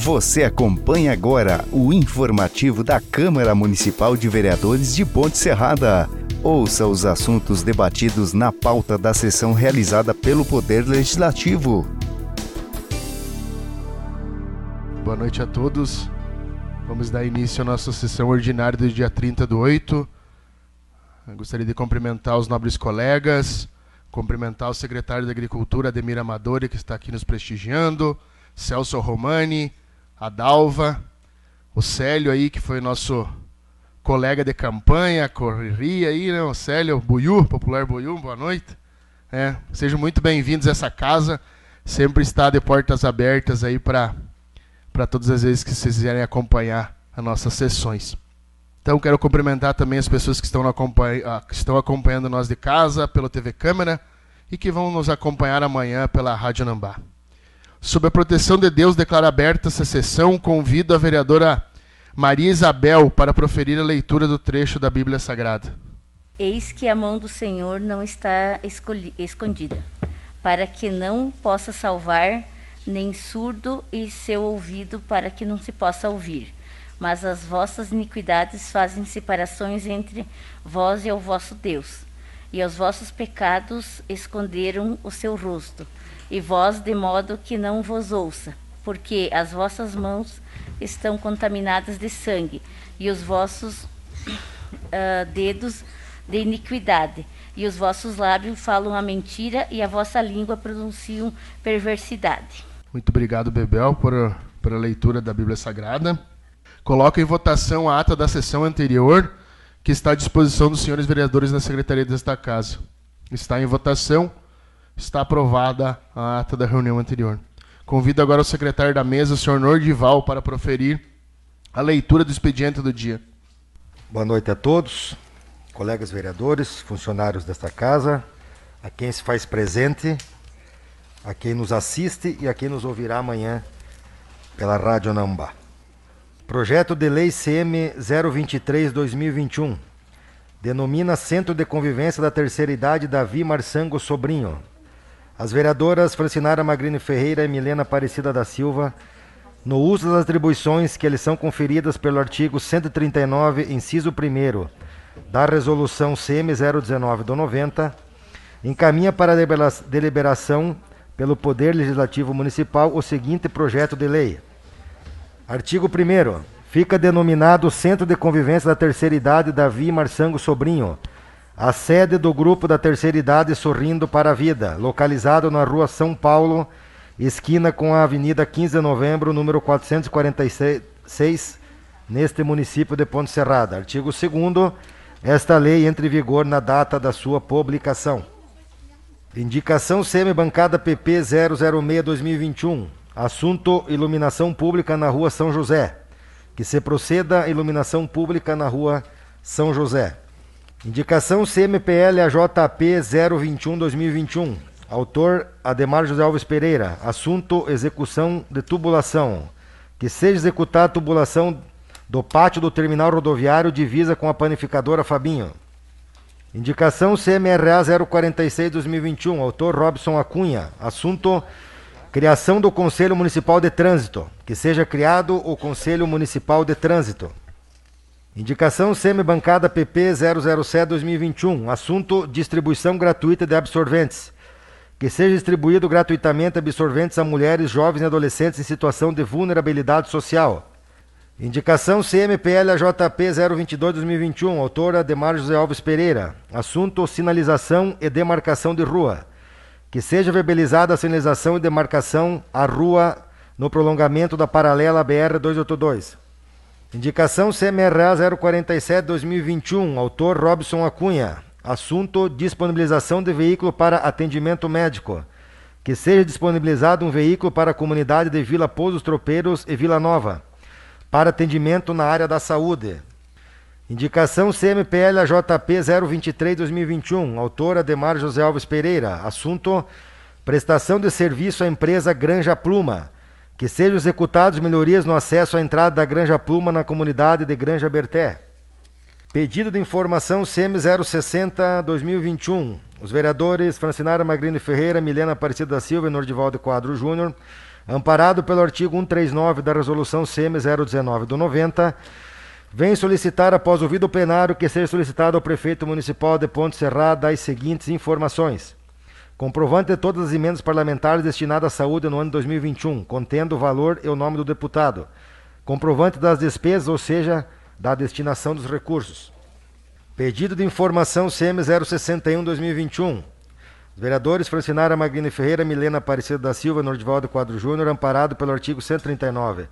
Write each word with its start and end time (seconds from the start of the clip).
Você 0.00 0.44
acompanha 0.44 1.12
agora 1.12 1.64
o 1.72 1.92
informativo 1.92 2.84
da 2.84 3.00
Câmara 3.00 3.52
Municipal 3.52 4.16
de 4.16 4.28
Vereadores 4.28 4.94
de 4.94 5.04
Ponte 5.04 5.36
Serrada. 5.36 6.08
Ouça 6.40 6.86
os 6.86 7.04
assuntos 7.04 7.64
debatidos 7.64 8.32
na 8.32 8.52
pauta 8.52 8.96
da 8.96 9.12
sessão 9.12 9.52
realizada 9.52 10.14
pelo 10.14 10.44
Poder 10.44 10.86
Legislativo. 10.86 11.84
Boa 15.02 15.16
noite 15.16 15.42
a 15.42 15.46
todos. 15.46 16.08
Vamos 16.86 17.10
dar 17.10 17.24
início 17.24 17.62
à 17.62 17.64
nossa 17.64 17.90
sessão 17.90 18.28
ordinária 18.28 18.78
do 18.78 18.88
dia 18.88 19.10
30 19.10 19.48
do 19.48 19.58
8. 19.58 20.08
Eu 21.26 21.36
gostaria 21.36 21.66
de 21.66 21.74
cumprimentar 21.74 22.38
os 22.38 22.46
nobres 22.46 22.76
colegas, 22.76 23.68
cumprimentar 24.12 24.70
o 24.70 24.74
secretário 24.74 25.26
da 25.26 25.32
Agricultura, 25.32 25.88
Ademir 25.88 26.18
Amadori, 26.18 26.68
que 26.68 26.76
está 26.76 26.94
aqui 26.94 27.10
nos 27.10 27.24
prestigiando, 27.24 28.16
Celso 28.54 29.00
Romani, 29.00 29.72
a 30.20 30.28
Dalva, 30.28 31.00
o 31.74 31.80
Célio 31.80 32.32
aí, 32.32 32.50
que 32.50 32.60
foi 32.60 32.80
nosso 32.80 33.28
colega 34.02 34.44
de 34.44 34.52
campanha, 34.52 35.28
correria 35.28 36.08
aí, 36.08 36.32
né? 36.32 36.42
O 36.42 36.54
Célio 36.54 36.98
Buiu, 36.98 37.44
popular 37.44 37.86
Buiu, 37.86 38.18
boa 38.18 38.34
noite. 38.34 38.76
É, 39.30 39.54
sejam 39.72 39.98
muito 39.98 40.20
bem-vindos 40.20 40.66
a 40.66 40.72
essa 40.72 40.90
casa. 40.90 41.40
Sempre 41.84 42.22
está 42.22 42.50
de 42.50 42.60
portas 42.60 43.04
abertas 43.04 43.62
aí 43.62 43.78
para 43.78 44.12
todas 45.08 45.30
as 45.30 45.42
vezes 45.42 45.62
que 45.62 45.72
vocês 45.72 45.94
quiserem 45.94 46.22
acompanhar 46.22 46.96
as 47.16 47.24
nossas 47.24 47.54
sessões. 47.54 48.16
Então 48.82 48.98
quero 48.98 49.18
cumprimentar 49.18 49.74
também 49.74 49.98
as 50.00 50.08
pessoas 50.08 50.40
que 50.40 50.46
estão, 50.46 50.68
ah, 50.68 51.42
que 51.46 51.54
estão 51.54 51.76
acompanhando 51.76 52.28
nós 52.28 52.48
de 52.48 52.56
casa 52.56 53.06
pela 53.06 53.30
TV 53.30 53.52
Câmara 53.52 54.00
e 54.50 54.58
que 54.58 54.72
vão 54.72 54.90
nos 54.90 55.08
acompanhar 55.08 55.62
amanhã 55.62 56.08
pela 56.08 56.34
Rádio 56.34 56.64
Nambá. 56.64 56.96
Sob 57.80 58.06
a 58.06 58.10
proteção 58.10 58.58
de 58.58 58.68
Deus, 58.70 58.96
declaro 58.96 59.26
aberta 59.26 59.68
essa 59.68 59.84
sessão. 59.84 60.36
Convido 60.36 60.94
a 60.94 60.98
vereadora 60.98 61.64
Maria 62.14 62.50
Isabel 62.50 63.10
para 63.10 63.32
proferir 63.32 63.78
a 63.78 63.84
leitura 63.84 64.26
do 64.26 64.38
trecho 64.38 64.78
da 64.78 64.90
Bíblia 64.90 65.18
Sagrada. 65.18 65.74
Eis 66.38 66.72
que 66.72 66.88
a 66.88 66.94
mão 66.94 67.18
do 67.18 67.28
Senhor 67.28 67.80
não 67.80 68.02
está 68.02 68.60
escondida, 69.18 69.82
para 70.42 70.66
que 70.66 70.90
não 70.90 71.30
possa 71.30 71.72
salvar, 71.72 72.44
nem 72.86 73.12
surdo 73.12 73.84
e 73.92 74.10
seu 74.10 74.42
ouvido 74.42 75.00
para 75.00 75.30
que 75.30 75.44
não 75.44 75.58
se 75.58 75.72
possa 75.72 76.08
ouvir. 76.08 76.54
Mas 76.98 77.24
as 77.24 77.44
vossas 77.44 77.92
iniquidades 77.92 78.70
fazem 78.72 79.04
separações 79.04 79.86
entre 79.86 80.26
vós 80.64 81.06
e 81.06 81.12
o 81.12 81.18
vosso 81.18 81.54
Deus, 81.54 82.00
e 82.52 82.62
os 82.62 82.74
vossos 82.74 83.10
pecados 83.10 84.02
esconderam 84.08 84.98
o 85.02 85.10
seu 85.10 85.36
rosto 85.36 85.86
e 86.30 86.40
vós 86.40 86.80
de 86.80 86.94
modo 86.94 87.38
que 87.42 87.56
não 87.56 87.82
vos 87.82 88.12
ouça, 88.12 88.54
porque 88.84 89.30
as 89.32 89.52
vossas 89.52 89.94
mãos 89.94 90.40
estão 90.80 91.16
contaminadas 91.18 91.98
de 91.98 92.08
sangue, 92.08 92.62
e 92.98 93.10
os 93.10 93.22
vossos 93.22 93.84
uh, 93.84 95.26
dedos 95.32 95.84
de 96.28 96.38
iniquidade, 96.38 97.26
e 97.56 97.66
os 97.66 97.76
vossos 97.76 98.16
lábios 98.16 98.60
falam 98.60 98.94
a 98.94 99.02
mentira, 99.02 99.66
e 99.70 99.82
a 99.82 99.86
vossa 99.86 100.20
língua 100.20 100.56
pronunciam 100.56 101.32
perversidade. 101.62 102.64
Muito 102.92 103.08
obrigado, 103.10 103.50
Bebel, 103.50 103.94
por, 103.94 104.36
por 104.60 104.72
a 104.72 104.78
leitura 104.78 105.20
da 105.20 105.32
Bíblia 105.34 105.56
Sagrada. 105.56 106.18
Coloco 106.84 107.20
em 107.20 107.24
votação 107.24 107.88
a 107.88 108.00
ata 108.00 108.16
da 108.16 108.28
sessão 108.28 108.64
anterior, 108.64 109.32
que 109.82 109.92
está 109.92 110.12
à 110.12 110.14
disposição 110.14 110.70
dos 110.70 110.80
senhores 110.80 111.06
vereadores 111.06 111.50
da 111.50 111.60
Secretaria 111.60 112.04
desta 112.04 112.36
Casa. 112.36 112.78
Está 113.30 113.60
em 113.60 113.66
votação. 113.66 114.30
Está 114.98 115.20
aprovada 115.20 115.96
a 116.12 116.40
ata 116.40 116.56
da 116.56 116.66
reunião 116.66 116.98
anterior. 116.98 117.38
Convido 117.86 118.20
agora 118.20 118.42
o 118.42 118.44
secretário 118.44 118.92
da 118.92 119.04
mesa, 119.04 119.34
o 119.34 119.36
senhor 119.36 119.60
Nordival, 119.60 120.24
para 120.24 120.42
proferir 120.42 121.00
a 121.72 121.80
leitura 121.80 122.24
do 122.24 122.32
expediente 122.32 122.82
do 122.82 122.92
dia. 122.92 123.22
Boa 124.10 124.24
noite 124.24 124.50
a 124.50 124.56
todos, 124.56 125.16
colegas 125.72 126.10
vereadores, 126.10 126.80
funcionários 126.80 127.44
desta 127.44 127.70
casa, 127.70 128.24
a 128.82 128.90
quem 128.90 129.12
se 129.12 129.22
faz 129.22 129.46
presente, 129.46 130.18
a 131.24 131.32
quem 131.32 131.54
nos 131.54 131.72
assiste 131.72 132.36
e 132.40 132.48
a 132.48 132.52
quem 132.52 132.68
nos 132.68 132.84
ouvirá 132.84 133.18
amanhã 133.18 133.62
pela 134.56 134.76
Rádio 134.76 135.14
Nambá. 135.14 135.52
Projeto 136.44 136.96
de 136.96 137.08
Lei 137.08 137.30
CM 137.30 137.92
023-2021 137.96 139.78
denomina 140.60 141.14
Centro 141.14 141.54
de 141.54 141.64
Convivência 141.64 142.20
da 142.20 142.32
Terceira 142.32 142.72
Idade 142.72 143.06
Davi 143.06 143.44
Marçango 143.44 144.00
Sobrinho, 144.00 144.58
as 145.38 145.52
vereadoras 145.52 146.16
Francinara 146.16 146.64
Magrini 146.64 146.98
Ferreira 146.98 147.44
e 147.44 147.48
Milena 147.48 147.82
Aparecida 147.82 148.32
da 148.32 148.44
Silva, 148.44 148.92
no 149.64 149.78
uso 149.78 150.10
das 150.10 150.22
atribuições 150.22 150.96
que 150.96 151.08
lhes 151.08 151.20
são 151.20 151.36
conferidas 151.36 151.96
pelo 151.96 152.18
artigo 152.18 152.58
139, 152.58 153.72
inciso 153.72 154.10
1 154.10 154.66
da 155.30 155.46
Resolução 155.46 156.14
CM 156.14 156.52
019 156.52 157.22
do 157.22 157.36
90, 157.36 157.94
encaminha 158.64 159.12
para 159.12 159.36
deliberação 159.86 160.76
pelo 161.16 161.36
Poder 161.36 161.74
Legislativo 161.74 162.34
Municipal 162.34 162.90
o 162.94 163.00
seguinte 163.00 163.48
projeto 163.48 163.94
de 163.94 164.08
lei. 164.08 164.40
Artigo 165.46 165.86
1 165.86 166.58
Fica 166.70 166.98
denominado 166.98 167.70
Centro 167.70 168.04
de 168.04 168.14
Convivência 168.14 168.68
da 168.68 168.76
Terceira 168.76 169.14
Idade 169.14 169.52
Davi 169.52 169.90
Marçango 169.90 170.38
Sobrinho, 170.38 170.98
a 171.58 171.72
sede 171.72 172.16
do 172.18 172.32
grupo 172.32 172.68
da 172.68 172.78
terceira 172.78 173.18
idade 173.18 173.52
Sorrindo 173.56 174.06
para 174.06 174.30
a 174.30 174.34
Vida, 174.34 174.76
localizado 174.78 175.50
na 175.50 175.64
rua 175.64 175.88
São 175.88 176.14
Paulo, 176.14 176.68
esquina 177.18 177.72
com 177.72 177.92
a 177.92 178.04
Avenida 178.04 178.46
15 178.46 178.76
de 178.76 178.80
Novembro, 178.80 179.32
número 179.32 179.60
446, 179.60 181.58
neste 182.08 182.44
município 182.44 182.96
de 182.96 183.04
Ponte 183.04 183.32
Serrada. 183.32 183.74
Artigo 183.76 184.10
2 184.12 184.72
esta 185.20 185.58
lei 185.58 185.84
entra 185.84 186.06
em 186.06 186.08
vigor 186.08 186.44
na 186.44 186.60
data 186.60 187.00
da 187.00 187.10
sua 187.10 187.40
publicação. 187.40 188.24
Indicação 189.36 190.04
semi-bancada 190.04 190.78
PP 190.78 191.22
006-2021. 191.22 192.86
Assunto: 193.16 193.84
iluminação 193.88 194.54
pública 194.54 194.96
na 194.96 195.08
rua 195.08 195.28
São 195.28 195.52
José. 195.52 195.98
Que 196.54 196.62
se 196.62 196.80
proceda 196.80 197.42
a 197.42 197.48
iluminação 197.48 198.06
pública 198.06 198.54
na 198.54 198.68
rua 198.68 199.02
São 199.42 199.74
José. 199.74 200.16
Indicação 200.86 201.44
CMPL 201.44 202.20
AJP 202.20 203.00
021-2021. 203.00 204.54
Autor 204.88 205.48
Ademar 205.62 206.06
José 206.06 206.22
Alves 206.22 206.44
Pereira. 206.44 206.96
Assunto 207.02 207.68
execução 207.68 208.44
de 208.48 208.62
tubulação. 208.62 209.48
Que 209.98 210.08
seja 210.08 210.36
executada 210.36 210.84
a 210.84 210.88
tubulação 210.88 211.60
do 212.08 212.22
pátio 212.22 212.60
do 212.60 212.70
terminal 212.70 213.10
rodoviário 213.10 213.72
divisa 213.72 214.14
com 214.14 214.28
a 214.28 214.34
panificadora 214.34 215.02
Fabinho. 215.02 215.50
Indicação 216.54 217.16
CMRA 217.16 217.82
046-2021. 218.06 219.40
Autor 219.40 219.74
Robson 219.74 220.16
Acunha. 220.16 220.68
Assunto 220.78 221.42
criação 222.12 222.60
do 222.60 222.70
Conselho 222.70 223.16
Municipal 223.16 223.60
de 223.60 223.68
Trânsito. 223.68 224.30
Que 224.46 224.54
seja 224.54 224.86
criado 224.86 225.36
o 225.44 225.56
Conselho 225.56 226.06
Municipal 226.06 226.64
de 226.64 226.76
Trânsito. 226.76 227.32
Indicação 228.38 228.94
semi-bancada 228.94 229.68
PP 229.68 230.12
007-2021. 230.12 231.68
Assunto: 231.68 232.24
distribuição 232.24 232.96
gratuita 232.96 233.44
de 233.44 233.56
absorventes. 233.56 234.32
Que 234.96 235.10
seja 235.10 235.34
distribuído 235.34 235.88
gratuitamente 235.88 236.56
absorventes 236.56 237.18
a 237.18 237.24
mulheres, 237.24 237.68
jovens 237.68 238.02
e 238.02 238.04
adolescentes 238.04 238.60
em 238.60 238.62
situação 238.62 239.12
de 239.12 239.24
vulnerabilidade 239.24 240.08
social. 240.08 240.70
Indicação 241.40 242.00
CMPL-AJP 242.00 243.24
022-2021. 243.76 244.56
Autora 244.60 245.02
Demar 245.02 245.36
José 245.36 245.56
Alves 245.56 245.80
Pereira. 245.80 246.36
Assunto: 246.54 247.08
sinalização 247.08 247.96
e 248.00 248.08
demarcação 248.08 248.72
de 248.72 248.84
rua. 248.84 249.26
Que 249.90 250.00
seja 250.00 250.30
viabilizada 250.30 250.94
a 250.94 250.96
sinalização 250.96 251.56
e 251.56 251.60
demarcação 251.60 252.44
à 252.54 252.66
rua 252.66 253.18
no 253.58 253.68
prolongamento 253.68 254.36
da 254.36 254.46
paralela 254.46 255.02
BR 255.02 255.40
282. 255.40 256.27
Indicação 256.92 257.50
CMRA 257.50 258.16
047-2021, 258.16 259.98
autor 259.98 260.38
Robson 260.38 260.86
Acunha. 260.86 261.36
Assunto: 261.62 262.30
disponibilização 262.30 263.22
de 263.22 263.30
veículo 263.30 263.70
para 263.70 263.98
atendimento 263.98 264.70
médico. 264.70 265.22
Que 265.84 265.94
seja 265.94 266.24
disponibilizado 266.24 267.04
um 267.04 267.10
veículo 267.10 267.52
para 267.52 267.72
a 267.72 267.74
comunidade 267.74 268.30
de 268.30 268.42
Vila 268.42 268.66
Pousos 268.66 269.02
Tropeiros 269.02 269.66
e 269.68 269.76
Vila 269.76 270.00
Nova, 270.00 270.42
para 271.10 271.28
atendimento 271.28 271.92
na 271.92 272.04
área 272.04 272.26
da 272.26 272.40
saúde. 272.40 272.96
Indicação 273.90 274.50
CMPL 274.50 275.18
AJP 275.20 275.80
023-2021, 275.80 277.36
autor 277.36 277.76
Ademar 277.76 278.16
José 278.16 278.40
Alves 278.40 278.64
Pereira. 278.64 279.16
Assunto: 279.16 279.84
prestação 280.42 280.98
de 280.98 281.10
serviço 281.10 281.62
à 281.62 281.66
empresa 281.66 282.14
Granja 282.14 282.56
Pluma 282.56 283.10
que 283.58 283.68
sejam 283.68 283.96
executados 283.96 284.60
melhorias 284.60 285.04
no 285.04 285.14
acesso 285.14 285.58
à 285.58 285.60
entrada 285.60 285.96
da 285.96 286.04
Granja 286.06 286.38
Pluma 286.38 286.72
na 286.72 286.82
comunidade 286.82 287.44
de 287.44 287.54
Granja 287.54 287.90
Berté. 287.90 288.40
Pedido 289.30 289.70
de 289.70 289.78
informação 289.78 290.44
CM 290.44 290.78
060-2021. 290.78 292.78
Os 293.02 293.10
vereadores 293.10 293.76
Francinara 293.76 294.24
Magrini 294.24 294.58
Ferreira, 294.58 295.00
Milena 295.00 295.32
Aparecida 295.32 295.74
da 295.74 295.80
Silva 295.80 296.06
e 296.06 296.10
Nordivaldo 296.10 296.58
Quadro 296.58 296.96
Júnior 296.96 297.34
amparado 297.88 298.44
pelo 298.44 298.60
artigo 298.60 298.94
139 298.94 299.62
da 299.62 299.72
Resolução 299.72 300.24
CM 300.24 300.58
019 300.58 301.24
do 301.24 301.38
90, 301.38 301.94
vem 302.70 302.94
solicitar, 302.94 303.54
após 303.54 303.80
ouvido 303.80 304.04
o 304.04 304.08
plenário, 304.08 304.54
que 304.54 304.68
seja 304.68 304.86
solicitado 304.86 305.38
ao 305.38 305.40
prefeito 305.40 305.86
municipal 305.86 306.36
de 306.36 306.46
Ponte 306.46 306.76
Serrada 306.76 307.28
as 307.28 307.40
seguintes 307.40 307.88
informações. 307.88 308.76
Comprovante 309.38 309.92
de 309.92 309.96
todas 309.96 310.26
as 310.26 310.34
emendas 310.34 310.60
parlamentares 310.60 311.22
destinadas 311.22 311.72
à 311.72 311.76
saúde 311.76 312.08
no 312.08 312.18
ano 312.18 312.28
de 312.28 312.32
2021, 312.32 313.04
contendo 313.04 313.54
o 313.54 313.58
valor 313.58 314.00
e 314.02 314.08
o 314.08 314.16
nome 314.16 314.36
do 314.36 314.44
deputado. 314.44 315.06
Comprovante 315.64 316.18
das 316.18 316.40
despesas, 316.40 316.88
ou 316.88 316.98
seja, 316.98 317.46
da 317.78 317.94
destinação 317.94 318.52
dos 318.52 318.66
recursos. 318.66 319.32
Pedido 320.16 320.56
de 320.56 320.64
informação 320.64 321.28
CM 321.28 321.62
061-2021. 321.62 323.22
Os 323.94 324.02
vereadores 324.02 324.48
Francinara 324.48 324.96
Magrini 324.96 325.30
Ferreira, 325.30 325.64
Milena 325.64 325.98
Aparecida 325.98 326.40
da 326.40 326.52
Silva, 326.52 326.82
Nordivaldo 326.82 327.28
Quadro 327.28 327.60
Júnior, 327.60 327.86
amparado 327.86 328.34
pelo 328.34 328.50
artigo 328.50 328.82
139 328.82 329.68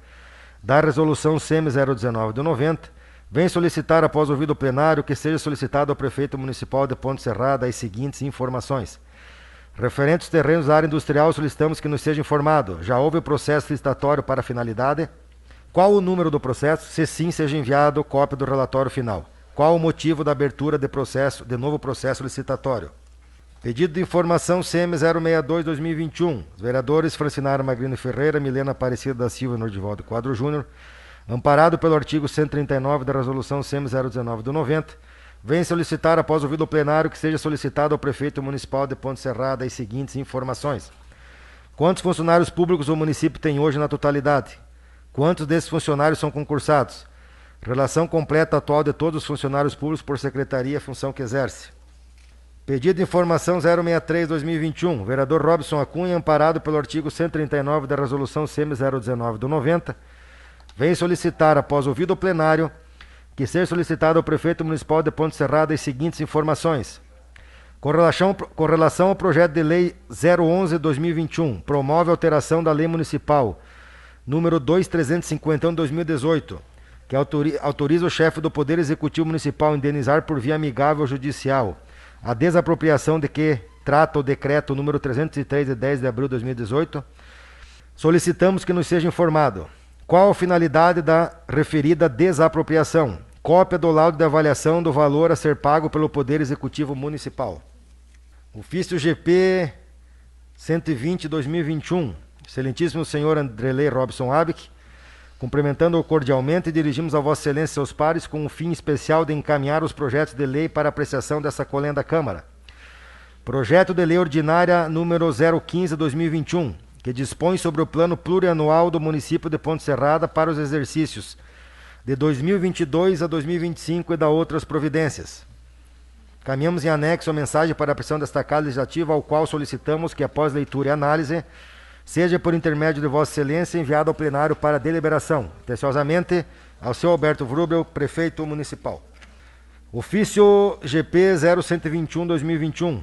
da 0.62 0.80
Resolução 0.80 1.38
CM 1.38 1.68
019 1.68 2.32
do 2.32 2.42
90, 2.44 2.88
vem 3.28 3.48
solicitar, 3.48 4.04
após 4.04 4.30
ouvido 4.30 4.50
o 4.50 4.56
plenário, 4.56 5.02
que 5.02 5.14
seja 5.16 5.38
solicitado 5.38 5.90
ao 5.90 5.96
prefeito 5.96 6.38
municipal 6.38 6.86
de 6.86 6.94
Ponte 6.94 7.20
Serrada 7.20 7.66
as 7.66 7.74
seguintes 7.74 8.22
informações. 8.22 9.00
Referentes 9.78 10.30
terrenos 10.30 10.66
da 10.66 10.76
área 10.76 10.86
industrial, 10.86 11.30
solicitamos 11.34 11.80
que 11.80 11.88
nos 11.88 12.00
seja 12.00 12.20
informado. 12.20 12.78
Já 12.82 12.98
houve 12.98 13.18
o 13.18 13.22
processo 13.22 13.70
licitatório 13.70 14.22
para 14.22 14.42
finalidade? 14.42 15.06
Qual 15.70 15.92
o 15.92 16.00
número 16.00 16.30
do 16.30 16.40
processo? 16.40 16.90
Se 16.90 17.06
sim, 17.06 17.30
seja 17.30 17.58
enviado 17.58 18.02
cópia 18.02 18.38
do 18.38 18.46
relatório 18.46 18.90
final. 18.90 19.28
Qual 19.54 19.76
o 19.76 19.78
motivo 19.78 20.24
da 20.24 20.32
abertura 20.32 20.78
de 20.78 20.88
processo, 20.88 21.44
de 21.44 21.58
novo 21.58 21.78
processo 21.78 22.22
licitatório? 22.22 22.90
Pedido 23.62 23.92
de 23.92 24.00
informação 24.00 24.62
CM 24.62 24.96
062-2021. 24.96 26.44
Os 26.56 26.62
vereadores 26.62 27.14
Francinaro 27.14 27.62
Magrino 27.62 27.98
Ferreira, 27.98 28.40
Milena 28.40 28.70
Aparecida 28.70 29.14
da 29.14 29.28
Silva 29.28 29.56
e 29.56 29.58
Nordivaldo 29.58 30.02
Quadro 30.02 30.34
Júnior, 30.34 30.64
amparado 31.28 31.78
pelo 31.78 31.94
artigo 31.94 32.26
139 32.26 33.04
da 33.04 33.12
Resolução 33.12 33.62
CM 33.62 33.86
019 33.86 34.42
do 34.42 34.54
90, 34.54 34.94
vem 35.46 35.62
solicitar, 35.62 36.18
após 36.18 36.42
ouvido 36.42 36.62
o 36.62 36.66
plenário, 36.66 37.08
que 37.08 37.16
seja 37.16 37.38
solicitado 37.38 37.94
ao 37.94 37.98
prefeito 38.00 38.42
municipal 38.42 38.84
de 38.84 38.96
Ponte 38.96 39.20
Serrada 39.20 39.64
as 39.64 39.72
seguintes 39.72 40.16
informações. 40.16 40.90
Quantos 41.76 42.02
funcionários 42.02 42.50
públicos 42.50 42.88
o 42.88 42.96
município 42.96 43.40
tem 43.40 43.60
hoje 43.60 43.78
na 43.78 43.86
totalidade? 43.86 44.58
Quantos 45.12 45.46
desses 45.46 45.70
funcionários 45.70 46.18
são 46.18 46.32
concursados? 46.32 47.06
Relação 47.62 48.08
completa 48.08 48.56
atual 48.56 48.82
de 48.82 48.92
todos 48.92 49.22
os 49.22 49.26
funcionários 49.26 49.72
públicos 49.76 50.02
por 50.02 50.18
secretaria, 50.18 50.80
função 50.80 51.12
que 51.12 51.22
exerce. 51.22 51.68
Pedido 52.66 52.96
de 52.96 53.04
informação 53.04 53.58
063-2021. 53.58 55.04
Vereador 55.04 55.46
Robson 55.46 55.80
Acunha, 55.80 56.16
amparado 56.16 56.60
pelo 56.60 56.76
artigo 56.76 57.08
139 57.08 57.86
da 57.86 57.94
Resolução 57.94 58.46
CM 58.46 58.74
019 58.74 59.38
do 59.38 59.46
90, 59.46 59.94
vem 60.76 60.92
solicitar, 60.92 61.56
após 61.56 61.86
ouvido 61.86 62.14
o 62.14 62.16
plenário, 62.16 62.68
que 63.36 63.46
seja 63.46 63.66
solicitado 63.66 64.18
ao 64.18 64.22
prefeito 64.22 64.64
municipal 64.64 65.02
de 65.02 65.10
Ponte 65.10 65.36
Serrada 65.36 65.74
as 65.74 65.80
seguintes 65.82 66.22
informações. 66.22 67.02
Com 67.78 67.90
relação, 67.90 68.32
com 68.32 68.64
relação 68.64 69.08
ao 69.08 69.14
projeto 69.14 69.52
de 69.52 69.62
lei 69.62 69.94
011-2021, 70.10 71.60
promove 71.60 72.10
alteração 72.10 72.64
da 72.64 72.72
lei 72.72 72.88
municipal 72.88 73.60
número 74.26 74.58
2351-2018, 74.58 76.58
que 77.06 77.14
autoriza 77.14 78.06
o 78.06 78.10
chefe 78.10 78.40
do 78.40 78.50
Poder 78.50 78.78
Executivo 78.78 79.26
Municipal 79.26 79.76
indenizar 79.76 80.22
por 80.22 80.40
via 80.40 80.54
amigável 80.56 81.06
judicial 81.06 81.78
a 82.22 82.32
desapropriação 82.32 83.20
de 83.20 83.28
que 83.28 83.58
trata 83.84 84.18
o 84.18 84.22
decreto 84.22 84.74
número 84.74 84.98
303 84.98 85.66
de 85.68 85.74
10 85.74 86.00
de 86.00 86.06
abril 86.06 86.26
de 86.26 86.30
2018. 86.30 87.04
Solicitamos 87.94 88.64
que 88.64 88.72
nos 88.72 88.86
seja 88.86 89.06
informado 89.06 89.68
qual 90.06 90.30
a 90.30 90.34
finalidade 90.34 91.02
da 91.02 91.32
referida 91.48 92.08
desapropriação, 92.08 93.18
cópia 93.42 93.76
do 93.76 93.90
laudo 93.90 94.16
de 94.16 94.22
avaliação 94.22 94.80
do 94.80 94.92
valor 94.92 95.32
a 95.32 95.36
ser 95.36 95.56
pago 95.56 95.90
pelo 95.90 96.08
Poder 96.08 96.40
Executivo 96.40 96.94
Municipal. 96.94 97.60
Ofício 98.54 98.98
GP 98.98 99.72
120-2021. 100.58 102.14
Excelentíssimo 102.46 103.04
senhor 103.04 103.36
Andrelei 103.36 103.88
Robson 103.88 104.32
Abic, 104.32 104.68
cumprimentando-o 105.40 106.04
cordialmente, 106.04 106.70
dirigimos 106.70 107.12
a 107.12 107.18
Vossa 107.18 107.42
Excelência 107.42 107.72
e 107.72 107.74
seus 107.74 107.92
pares 107.92 108.28
com 108.28 108.46
o 108.46 108.48
fim 108.48 108.70
especial 108.70 109.24
de 109.24 109.34
encaminhar 109.34 109.82
os 109.82 109.92
projetos 109.92 110.34
de 110.34 110.46
lei 110.46 110.68
para 110.68 110.88
apreciação 110.88 111.42
dessa 111.42 111.64
colenda 111.64 112.04
Câmara. 112.04 112.44
Projeto 113.44 113.92
de 113.92 114.04
Lei 114.04 114.18
Ordinária 114.18 114.88
número 114.88 115.26
015-2021, 115.28 116.74
que 117.06 117.12
dispõe 117.12 117.56
sobre 117.56 117.80
o 117.80 117.86
plano 117.86 118.16
plurianual 118.16 118.90
do 118.90 118.98
município 118.98 119.48
de 119.48 119.56
Ponte 119.56 119.80
Serrada 119.80 120.26
para 120.26 120.50
os 120.50 120.58
exercícios 120.58 121.38
de 122.04 122.16
2022 122.16 123.22
a 123.22 123.28
2025 123.28 124.12
e 124.12 124.16
da 124.16 124.28
outras 124.28 124.64
providências. 124.64 125.46
Caminhamos 126.42 126.84
em 126.84 126.88
anexo 126.88 127.30
a 127.30 127.32
mensagem 127.32 127.76
para 127.76 127.92
a 127.92 127.94
pressão 127.94 128.18
desta 128.18 128.42
Casa 128.42 128.62
Legislativa, 128.62 129.12
ao 129.12 129.22
qual 129.22 129.46
solicitamos 129.46 130.14
que, 130.14 130.24
após 130.24 130.52
leitura 130.52 130.88
e 130.88 130.90
análise, 130.90 131.44
seja 132.04 132.40
por 132.40 132.54
intermédio 132.54 133.00
de 133.00 133.06
Vossa 133.06 133.30
Excelência 133.30 133.78
enviado 133.78 134.10
ao 134.10 134.14
plenário 134.14 134.56
para 134.56 134.76
deliberação. 134.76 135.48
Atenciosamente, 135.62 136.44
ao 136.80 136.92
senhor 136.92 137.12
Alberto 137.12 137.46
Vrubel, 137.46 137.84
prefeito 137.84 138.44
municipal. 138.44 139.00
Ofício 139.92 140.76
GP 140.82 141.34
0121-2021. 141.36 143.00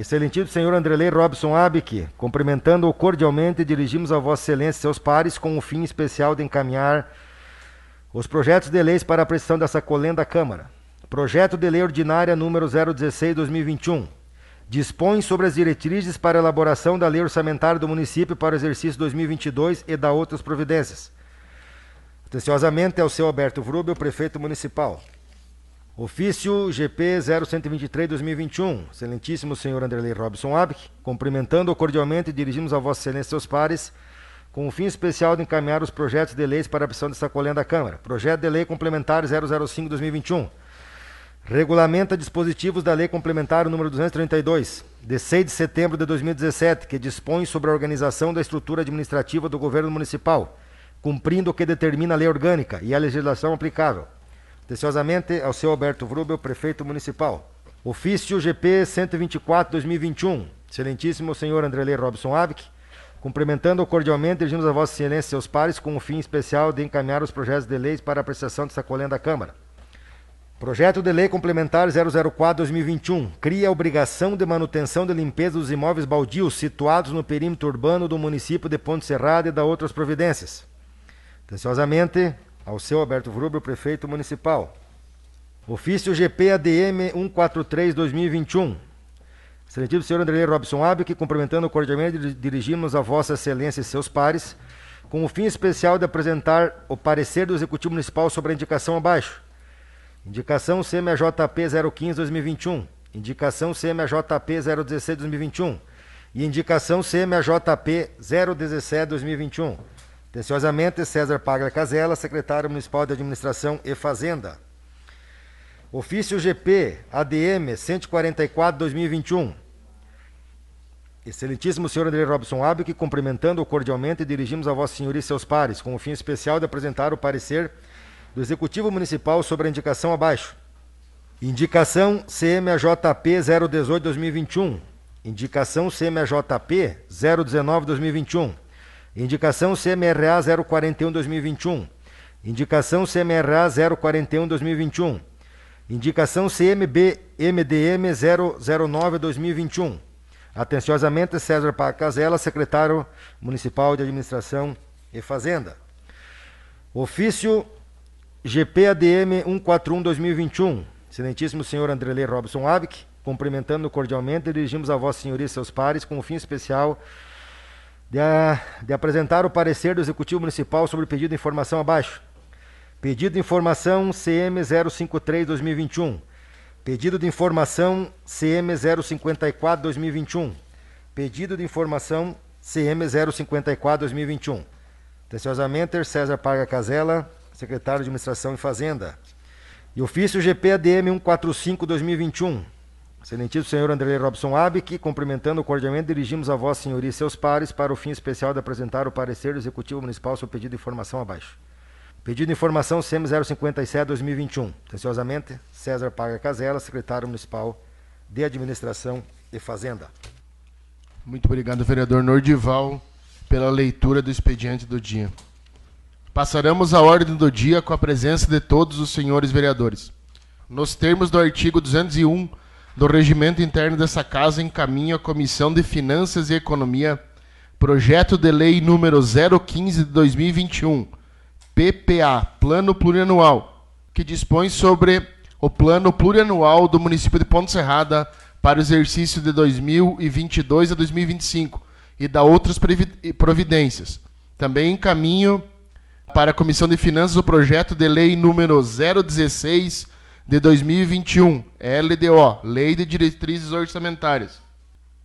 Excelentíssimo 0.00 0.50
senhor 0.50 0.72
Andrelei 0.72 1.10
Robson 1.10 1.54
Abic, 1.54 2.08
cumprimentando-o 2.16 2.94
cordialmente, 2.94 3.62
dirigimos 3.66 4.10
a 4.10 4.18
Vossa 4.18 4.44
Excelência 4.44 4.80
seus 4.80 4.98
pares 4.98 5.36
com 5.36 5.58
o 5.58 5.60
fim 5.60 5.82
especial 5.82 6.34
de 6.34 6.42
encaminhar 6.42 7.12
os 8.10 8.26
projetos 8.26 8.70
de 8.70 8.82
leis 8.82 9.02
para 9.02 9.20
a 9.20 9.24
apreciação 9.24 9.58
dessa 9.58 9.82
colenda 9.82 10.24
Câmara. 10.24 10.70
Projeto 11.10 11.58
de 11.58 11.68
Lei 11.68 11.82
Ordinária 11.82 12.34
número 12.34 12.66
016-2021. 12.66 14.08
Dispõe 14.70 15.20
sobre 15.20 15.46
as 15.46 15.56
diretrizes 15.56 16.16
para 16.16 16.38
elaboração 16.38 16.98
da 16.98 17.06
Lei 17.06 17.20
Orçamentária 17.20 17.78
do 17.78 17.86
município 17.86 18.34
para 18.34 18.54
o 18.54 18.56
exercício 18.56 18.98
2022 18.98 19.84
e 19.86 19.98
da 19.98 20.10
outras 20.10 20.40
providências. 20.40 21.12
Atenciosamente, 22.24 23.02
é 23.02 23.04
o 23.04 23.10
seu 23.10 23.26
Alberto 23.26 23.60
Vrubel, 23.60 23.94
prefeito 23.94 24.40
municipal. 24.40 25.02
Ofício 25.96 26.70
GP 26.72 27.18
0123-2021. 27.18 28.84
Excelentíssimo 28.92 29.56
senhor 29.56 29.82
Anderlei 29.82 30.12
Robson 30.12 30.56
Abic, 30.56 30.88
cumprimentando-o 31.02 31.76
cordialmente, 31.76 32.32
dirigimos 32.32 32.72
a 32.72 32.78
Vossa 32.78 33.00
Excelência 33.00 33.28
e 33.28 33.30
seus 33.30 33.46
pares 33.46 33.92
com 34.52 34.66
o 34.66 34.70
fim 34.70 34.84
especial 34.84 35.36
de 35.36 35.42
encaminhar 35.42 35.82
os 35.82 35.90
projetos 35.90 36.34
de 36.34 36.44
leis 36.46 36.66
para 36.66 36.84
a 36.84 36.86
opção 36.86 37.08
dessa 37.08 37.28
colenda 37.28 37.56
da 37.56 37.64
Câmara. 37.64 37.98
Projeto 37.98 38.40
de 38.40 38.48
Lei 38.48 38.64
Complementar 38.64 39.24
005-2021. 39.24 40.50
Regulamenta 41.44 42.16
dispositivos 42.16 42.82
da 42.82 42.92
Lei 42.92 43.08
Complementar 43.08 43.68
número 43.68 43.90
232, 43.90 44.84
de 45.02 45.18
6 45.18 45.44
de 45.44 45.50
setembro 45.50 45.96
de 45.96 46.04
2017, 46.04 46.86
que 46.86 46.98
dispõe 46.98 47.44
sobre 47.44 47.70
a 47.70 47.72
organização 47.72 48.32
da 48.32 48.40
estrutura 48.40 48.82
administrativa 48.82 49.48
do 49.48 49.58
governo 49.58 49.90
municipal, 49.90 50.58
cumprindo 51.00 51.50
o 51.50 51.54
que 51.54 51.66
determina 51.66 52.14
a 52.14 52.16
lei 52.16 52.28
orgânica 52.28 52.80
e 52.82 52.94
a 52.94 52.98
legislação 52.98 53.52
aplicável. 53.52 54.06
Atenciosamente, 54.70 55.42
ao 55.42 55.52
seu 55.52 55.68
Alberto 55.68 56.06
Vrubel, 56.06 56.38
prefeito 56.38 56.84
municipal. 56.84 57.50
Ofício 57.82 58.38
GP 58.38 58.82
124-2021. 58.84 60.46
Excelentíssimo 60.70 61.34
senhor 61.34 61.64
Andrelei 61.64 61.96
Robson 61.96 62.36
Avic, 62.36 62.62
Cumprimentando 63.20 63.84
cordialmente, 63.84 64.38
dirigimos 64.38 64.64
a 64.64 64.70
Vossa 64.70 64.92
Excelência 64.92 65.26
e 65.26 65.30
seus 65.30 65.48
pares 65.48 65.80
com 65.80 65.96
o 65.96 65.98
fim 65.98 66.20
especial 66.20 66.72
de 66.72 66.84
encaminhar 66.84 67.20
os 67.20 67.32
projetos 67.32 67.66
de 67.66 67.76
leis 67.76 68.00
para 68.00 68.20
apreciação 68.20 68.64
dessa 68.64 68.80
colenda 68.80 69.08
da 69.08 69.18
Câmara. 69.18 69.56
Projeto 70.60 71.02
de 71.02 71.10
Lei 71.10 71.28
Complementar 71.28 71.88
004-2021 71.88 73.28
cria 73.40 73.72
obrigação 73.72 74.36
de 74.36 74.46
manutenção 74.46 75.04
de 75.04 75.12
limpeza 75.12 75.58
dos 75.58 75.72
imóveis 75.72 76.06
baldios 76.06 76.54
situados 76.54 77.10
no 77.10 77.24
perímetro 77.24 77.68
urbano 77.68 78.06
do 78.06 78.16
município 78.16 78.68
de 78.68 78.78
Ponte 78.78 79.04
Serrada 79.04 79.48
e 79.48 79.52
da 79.52 79.64
outras 79.64 79.90
providências. 79.90 80.64
Atenciosamente, 81.44 82.36
ao 82.70 82.78
seu 82.78 83.00
Alberto 83.00 83.32
Vrubel, 83.32 83.60
prefeito 83.60 84.06
municipal. 84.06 84.76
Ofício 85.66 86.14
GP-ADM 86.14 87.12
143-2021 87.14 88.76
Excelentíssimo 89.68 90.02
senhor 90.02 90.20
André 90.20 90.44
Robson 90.44 90.82
Abic, 90.82 91.14
cumprimentando 91.14 91.68
cordialmente, 91.68 92.18
dirigimos 92.34 92.94
a 92.94 93.00
Vossa 93.00 93.34
Excelência 93.34 93.80
e 93.80 93.84
seus 93.84 94.08
pares, 94.08 94.56
com 95.08 95.24
o 95.24 95.28
fim 95.28 95.44
especial 95.44 95.98
de 95.98 96.04
apresentar 96.04 96.84
o 96.88 96.96
parecer 96.96 97.46
do 97.46 97.54
Executivo 97.54 97.92
Municipal 97.92 98.30
sobre 98.30 98.52
a 98.52 98.54
indicação 98.54 98.96
abaixo. 98.96 99.42
Indicação 100.24 100.82
CMAJP 100.82 101.62
015-2021, 101.62 102.86
indicação 103.14 103.72
CMAJP 103.72 104.58
016-2021 104.58 105.78
e 106.34 106.44
indicação 106.44 107.00
CMAJP 107.00 108.10
017-2021. 108.20 109.76
Atenciosamente, 110.30 111.04
César 111.04 111.40
Pagla 111.40 111.72
Casella, 111.72 112.14
secretário 112.14 112.70
municipal 112.70 113.04
de 113.04 113.14
Administração 113.14 113.80
e 113.84 113.96
Fazenda. 113.96 114.58
Ofício 115.90 116.38
GP 116.38 116.98
ADM 117.12 117.74
144-2021. 117.74 119.52
Excelentíssimo 121.26 121.88
senhor 121.88 122.06
André 122.06 122.22
Robson 122.22 122.62
Abic, 122.62 122.94
cumprimentando-o 122.94 123.66
cordialmente, 123.66 124.24
dirigimos 124.24 124.68
a 124.68 124.72
Vossa 124.72 124.94
Senhoria 124.94 125.18
e 125.18 125.22
seus 125.22 125.44
pares, 125.44 125.82
com 125.82 125.96
o 125.96 125.98
fim 125.98 126.12
especial 126.12 126.60
de 126.60 126.64
apresentar 126.64 127.12
o 127.12 127.16
parecer 127.16 127.72
do 128.32 128.40
Executivo 128.40 128.88
Municipal 128.88 129.42
sobre 129.42 129.66
a 129.66 129.70
indicação 129.70 130.12
abaixo. 130.12 130.54
Indicação 131.42 132.24
CMAJP 132.28 133.30
018-2021. 133.40 134.80
Indicação 135.24 135.88
CMAJP 135.90 136.98
019-2021. 137.10 138.54
Indicação 139.14 139.74
CMRA 139.74 140.38
041-2021. 140.40 141.88
Indicação 142.44 143.04
CMRA 143.04 143.66
041-2021. 143.68 145.20
Indicação 145.88 146.46
CMB 146.46 147.18
MDM 147.36 148.12
009-2021. 148.12 149.98
Atenciosamente, 150.54 151.38
César 151.40 151.72
Pacazela, 151.72 152.38
secretário 152.38 153.04
municipal 153.40 153.96
de 153.96 154.02
Administração 154.02 154.76
e 155.12 155.20
Fazenda. 155.20 155.76
Ofício 156.94 157.66
GPADM 158.44 159.42
141-2021. 159.44 160.84
Excelentíssimo 161.10 161.64
senhor 161.64 161.90
Andrelê 161.90 162.24
Robson 162.24 162.66
Abic, 162.68 163.04
cumprimentando 163.24 163.90
cordialmente, 163.90 164.52
dirigimos 164.52 164.88
a 164.88 164.96
Vossa 164.96 165.20
Senhoria 165.20 165.46
e 165.46 165.48
seus 165.48 165.70
pares 165.70 166.04
com 166.04 166.18
o 166.18 166.22
fim 166.22 166.34
especial 166.34 166.94
de, 166.94 167.29
a, 168.18 168.60
de 168.82 168.92
apresentar 168.92 169.46
o 169.46 169.50
parecer 169.50 169.94
do 169.94 170.00
Executivo 170.00 170.40
Municipal 170.40 170.86
sobre 170.88 171.04
o 171.04 171.06
pedido 171.06 171.28
de 171.28 171.36
informação 171.36 171.78
abaixo. 171.78 172.20
Pedido 173.00 173.34
de 173.34 173.38
informação 173.38 174.10
CM 174.10 174.60
053-2021. 174.60 176.20
Pedido 176.82 177.18
de 177.18 177.26
informação 177.26 178.12
CM 178.26 178.72
054-2021. 178.72 180.52
Pedido 181.14 181.56
de 181.56 181.62
informação 181.62 182.34
CM 182.60 183.04
054-2021. 183.04 184.64
Atenciosamente, 185.28 186.04
César 186.04 186.36
Parga 186.36 186.66
Casella, 186.66 187.30
secretário 187.52 188.00
de 188.00 188.08
Administração 188.08 188.54
e 188.54 188.56
Fazenda. 188.56 189.16
E 189.94 190.02
ofício 190.02 190.40
GPADM 190.40 191.20
145-2021. 191.20 192.64
Excelentíssimo 193.22 193.64
senhor 193.64 193.90
André 193.90 194.16
Robson 194.16 194.56
Abic, 194.56 194.98
cumprimentando 194.98 195.62
cordialmente, 195.62 196.06
dirigimos 196.06 196.48
a 196.48 196.56
Vossa 196.56 196.82
Senhoria 196.82 197.10
e 197.10 197.12
seus 197.12 197.36
pares 197.36 197.70
para 197.70 197.92
o 197.92 197.96
fim 197.96 198.10
especial 198.10 198.52
de 198.54 198.58
apresentar 198.58 199.06
o 199.06 199.12
parecer 199.12 199.52
do 199.52 199.58
Executivo 199.58 200.00
Municipal 200.00 200.36
sobre 200.36 200.50
o 200.50 200.52
pedido 200.52 200.70
de 200.70 200.76
informação 200.76 201.20
abaixo. 201.20 201.58
Pedido 202.24 202.46
de 202.46 202.52
informação 202.52 203.00
CM 203.02 203.26
057-2021. 203.26 204.72
Atenciosamente, 204.88 205.60
César 205.70 206.10
Paga 206.10 206.38
Casella, 206.38 206.80
secretário 206.80 207.28
municipal 207.28 207.82
de 208.28 208.42
Administração 208.42 209.22
e 209.52 209.58
Fazenda. 209.58 210.08
Muito 211.24 211.46
obrigado, 211.46 211.84
vereador 211.84 212.22
Nordival, 212.22 213.02
pela 213.48 213.70
leitura 213.70 214.22
do 214.22 214.30
expediente 214.30 214.86
do 214.86 215.00
dia. 215.00 215.30
Passaremos 216.32 216.94
a 216.94 217.02
ordem 217.02 217.36
do 217.36 217.50
dia 217.50 217.82
com 217.82 217.92
a 217.92 217.98
presença 217.98 218.46
de 218.46 218.60
todos 218.60 218.98
os 218.98 219.10
senhores 219.10 219.50
vereadores. 219.50 220.12
Nos 220.68 220.94
termos 220.94 221.30
do 221.30 221.38
artigo 221.38 221.80
201 221.80 222.48
do 222.96 223.06
regimento 223.06 223.62
interno 223.62 223.96
dessa 223.96 224.22
casa 224.24 224.62
encaminha 224.62 225.16
à 225.16 225.18
Comissão 225.18 225.72
de 225.72 225.82
Finanças 225.82 226.50
e 226.50 226.54
Economia 226.54 227.18
projeto 227.80 228.36
de 228.36 228.52
lei 228.52 228.78
número 228.78 229.18
015 229.22 230.04
de 230.04 230.10
2021, 230.10 231.06
PPA, 231.74 232.46
Plano 232.60 232.94
Plurianual, 232.94 233.88
que 234.12 234.22
dispõe 234.22 234.68
sobre 234.68 235.26
o 235.58 235.70
plano 235.70 236.12
plurianual 236.12 236.86
do 236.86 237.00
município 237.00 237.38
de 237.38 237.44
Ponte 237.46 237.72
Serrada 237.72 238.28
para 238.60 238.78
o 238.78 238.82
exercício 238.82 239.40
de 239.40 239.50
2022 239.50 240.92
a 240.92 240.94
2025 240.94 241.80
e 242.18 242.28
da 242.28 242.42
outras 242.42 242.78
providências. 243.38 244.20
Também 244.58 244.92
encaminho 244.92 245.62
para 246.34 246.50
a 246.50 246.54
Comissão 246.54 246.86
de 246.86 246.98
Finanças 246.98 247.38
o 247.38 247.42
projeto 247.42 247.94
de 247.94 248.06
lei 248.06 248.36
número 248.36 248.82
016 248.82 250.06
de 250.50 250.58
2021, 250.58 251.62
LDO, 251.80 252.58
Lei 252.64 252.96
de 252.96 253.06
Diretrizes 253.06 253.70
Orçamentárias. 253.70 254.58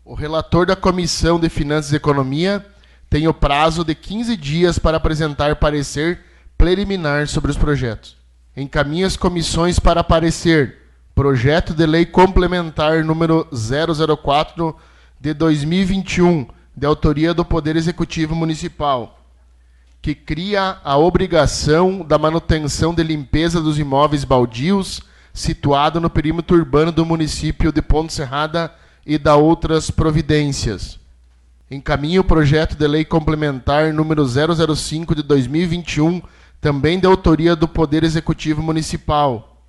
O 0.05 0.13
relator 0.13 0.67
da 0.67 0.75
Comissão 0.75 1.39
de 1.39 1.49
Finanças 1.49 1.91
e 1.91 1.95
Economia 1.95 2.63
tem 3.09 3.27
o 3.27 3.33
prazo 3.33 3.83
de 3.83 3.95
15 3.95 4.37
dias 4.37 4.77
para 4.77 4.97
apresentar 4.97 5.55
parecer 5.55 6.19
preliminar 6.55 7.27
sobre 7.27 7.49
os 7.49 7.57
projetos. 7.57 8.15
Encaminha 8.55 9.07
as 9.07 9.17
comissões 9.17 9.79
para 9.79 10.03
parecer 10.03 10.77
projeto 11.15 11.73
de 11.73 11.87
lei 11.87 12.05
complementar 12.05 13.03
número 13.03 13.47
004 13.51 14.75
de 15.19 15.33
2021, 15.33 16.47
de 16.77 16.85
autoria 16.85 17.33
do 17.33 17.43
Poder 17.43 17.75
Executivo 17.75 18.35
Municipal, 18.35 19.19
que 20.03 20.13
cria 20.13 20.77
a 20.83 20.95
obrigação 20.99 22.05
da 22.07 22.19
manutenção 22.19 22.93
de 22.93 23.01
limpeza 23.01 23.59
dos 23.59 23.79
imóveis 23.79 24.23
baldios 24.23 25.01
situado 25.35 25.99
no 25.99 26.09
perímetro 26.09 26.55
urbano 26.55 26.93
do 26.93 27.05
município 27.05 27.69
de 27.69 27.81
Ponte 27.81 28.13
Serrada 28.13 28.73
e 29.05 29.17
da 29.17 29.35
outras 29.35 29.91
providências. 29.91 30.97
Encaminha 31.69 32.21
o 32.21 32.23
projeto 32.23 32.77
de 32.77 32.87
lei 32.87 33.03
complementar 33.03 33.93
número 33.93 34.25
005 34.25 35.13
de 35.13 35.21
2021, 35.21 36.21
também 36.61 36.97
de 36.97 37.05
autoria 37.05 37.53
do 37.53 37.67
Poder 37.67 38.05
Executivo 38.05 38.63
Municipal, 38.63 39.61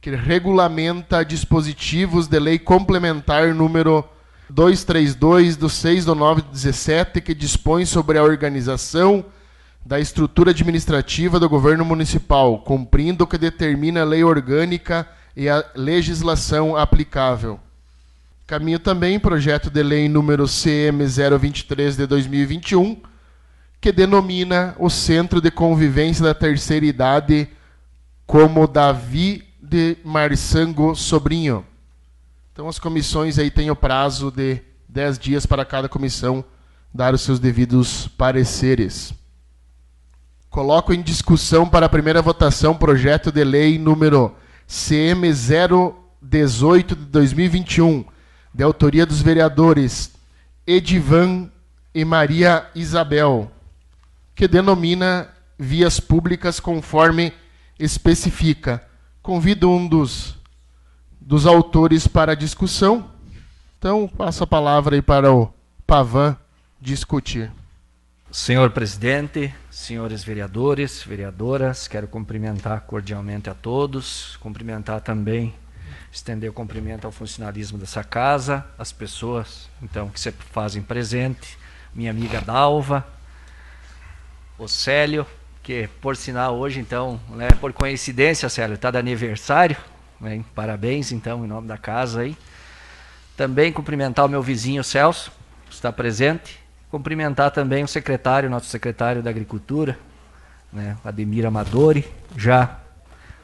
que 0.00 0.10
regulamenta 0.10 1.22
dispositivos 1.22 2.26
de 2.26 2.38
lei 2.38 2.58
complementar 2.58 3.54
número 3.54 4.02
232 4.48 5.56
do 5.56 5.68
6 5.68 6.06
de 6.06 6.14
9 6.14 6.42
de 6.42 6.48
17, 6.48 7.20
que 7.20 7.34
dispõe 7.34 7.84
sobre 7.84 8.16
a 8.16 8.22
organização 8.22 9.22
da 9.84 10.00
estrutura 10.00 10.50
administrativa 10.50 11.38
do 11.38 11.48
governo 11.48 11.84
municipal, 11.84 12.58
cumprindo 12.60 13.24
o 13.24 13.26
que 13.26 13.36
determina 13.36 14.00
a 14.00 14.04
lei 14.04 14.24
orgânica 14.24 15.06
e 15.36 15.48
a 15.48 15.64
legislação 15.74 16.76
aplicável. 16.76 17.60
Caminho 18.46 18.78
também 18.78 19.18
projeto 19.18 19.70
de 19.70 19.82
lei 19.82 20.08
número 20.08 20.46
CM 20.46 21.04
023 21.04 21.96
de 21.96 22.06
2021, 22.06 23.00
que 23.80 23.92
denomina 23.92 24.74
o 24.78 24.88
Centro 24.88 25.40
de 25.40 25.50
Convivência 25.50 26.24
da 26.24 26.34
Terceira 26.34 26.86
Idade 26.86 27.48
como 28.26 28.66
Davi 28.66 29.44
de 29.60 29.98
Marçango 30.02 30.94
Sobrinho. 30.94 31.64
Então 32.52 32.68
as 32.68 32.78
comissões 32.78 33.38
aí 33.38 33.50
têm 33.50 33.70
o 33.70 33.76
prazo 33.76 34.30
de 34.30 34.60
10 34.88 35.18
dias 35.18 35.44
para 35.44 35.64
cada 35.64 35.88
comissão 35.88 36.44
dar 36.92 37.12
os 37.12 37.20
seus 37.20 37.40
devidos 37.40 38.08
pareceres. 38.08 39.12
Coloco 40.54 40.94
em 40.94 41.02
discussão 41.02 41.68
para 41.68 41.86
a 41.86 41.88
primeira 41.88 42.22
votação 42.22 42.76
projeto 42.76 43.32
de 43.32 43.42
lei 43.42 43.76
número 43.76 44.32
CM 44.68 45.28
018 46.22 46.94
de 46.94 47.04
2021, 47.06 48.04
de 48.54 48.62
autoria 48.62 49.04
dos 49.04 49.20
vereadores 49.20 50.12
Edivan 50.64 51.50
e 51.92 52.04
Maria 52.04 52.70
Isabel, 52.72 53.50
que 54.32 54.46
denomina 54.46 55.28
vias 55.58 55.98
públicas 55.98 56.60
conforme 56.60 57.32
especifica. 57.76 58.80
Convido 59.20 59.68
um 59.68 59.88
dos, 59.88 60.36
dos 61.20 61.46
autores 61.46 62.06
para 62.06 62.30
a 62.30 62.36
discussão. 62.36 63.10
Então, 63.76 64.06
passo 64.06 64.44
a 64.44 64.46
palavra 64.46 64.94
aí 64.94 65.02
para 65.02 65.32
o 65.32 65.52
Pavan 65.84 66.36
discutir. 66.80 67.50
Senhor 68.34 68.70
presidente, 68.70 69.54
senhores 69.70 70.24
vereadores, 70.24 71.04
vereadoras, 71.04 71.86
quero 71.86 72.08
cumprimentar 72.08 72.80
cordialmente 72.80 73.48
a 73.48 73.54
todos, 73.54 74.36
cumprimentar 74.40 75.00
também, 75.02 75.54
estender 76.10 76.50
o 76.50 76.52
cumprimento 76.52 77.04
ao 77.04 77.12
funcionalismo 77.12 77.78
dessa 77.78 78.02
casa, 78.02 78.66
as 78.76 78.90
pessoas, 78.90 79.70
então, 79.80 80.08
que 80.08 80.18
se 80.18 80.32
fazem 80.32 80.82
presente, 80.82 81.56
minha 81.94 82.10
amiga 82.10 82.40
Dalva, 82.40 83.06
o 84.58 84.66
Célio, 84.66 85.24
que 85.62 85.88
por 86.02 86.16
sinal 86.16 86.56
hoje, 86.56 86.80
então, 86.80 87.20
né, 87.28 87.50
por 87.60 87.72
coincidência, 87.72 88.48
Célio, 88.48 88.74
está 88.74 88.90
de 88.90 88.98
aniversário, 88.98 89.76
né, 90.20 90.44
parabéns, 90.56 91.12
então, 91.12 91.44
em 91.44 91.48
nome 91.48 91.68
da 91.68 91.78
casa 91.78 92.22
aí. 92.22 92.36
Também 93.36 93.72
cumprimentar 93.72 94.24
o 94.24 94.28
meu 94.28 94.42
vizinho 94.42 94.82
Celso, 94.82 95.30
que 95.68 95.74
está 95.74 95.92
presente, 95.92 96.63
Cumprimentar 96.94 97.50
também 97.50 97.82
o 97.82 97.88
secretário, 97.88 98.48
nosso 98.48 98.66
secretário 98.66 99.20
da 99.20 99.28
Agricultura, 99.28 99.98
né, 100.72 100.96
Ademir 101.04 101.44
Amadori, 101.44 102.08
já 102.36 102.78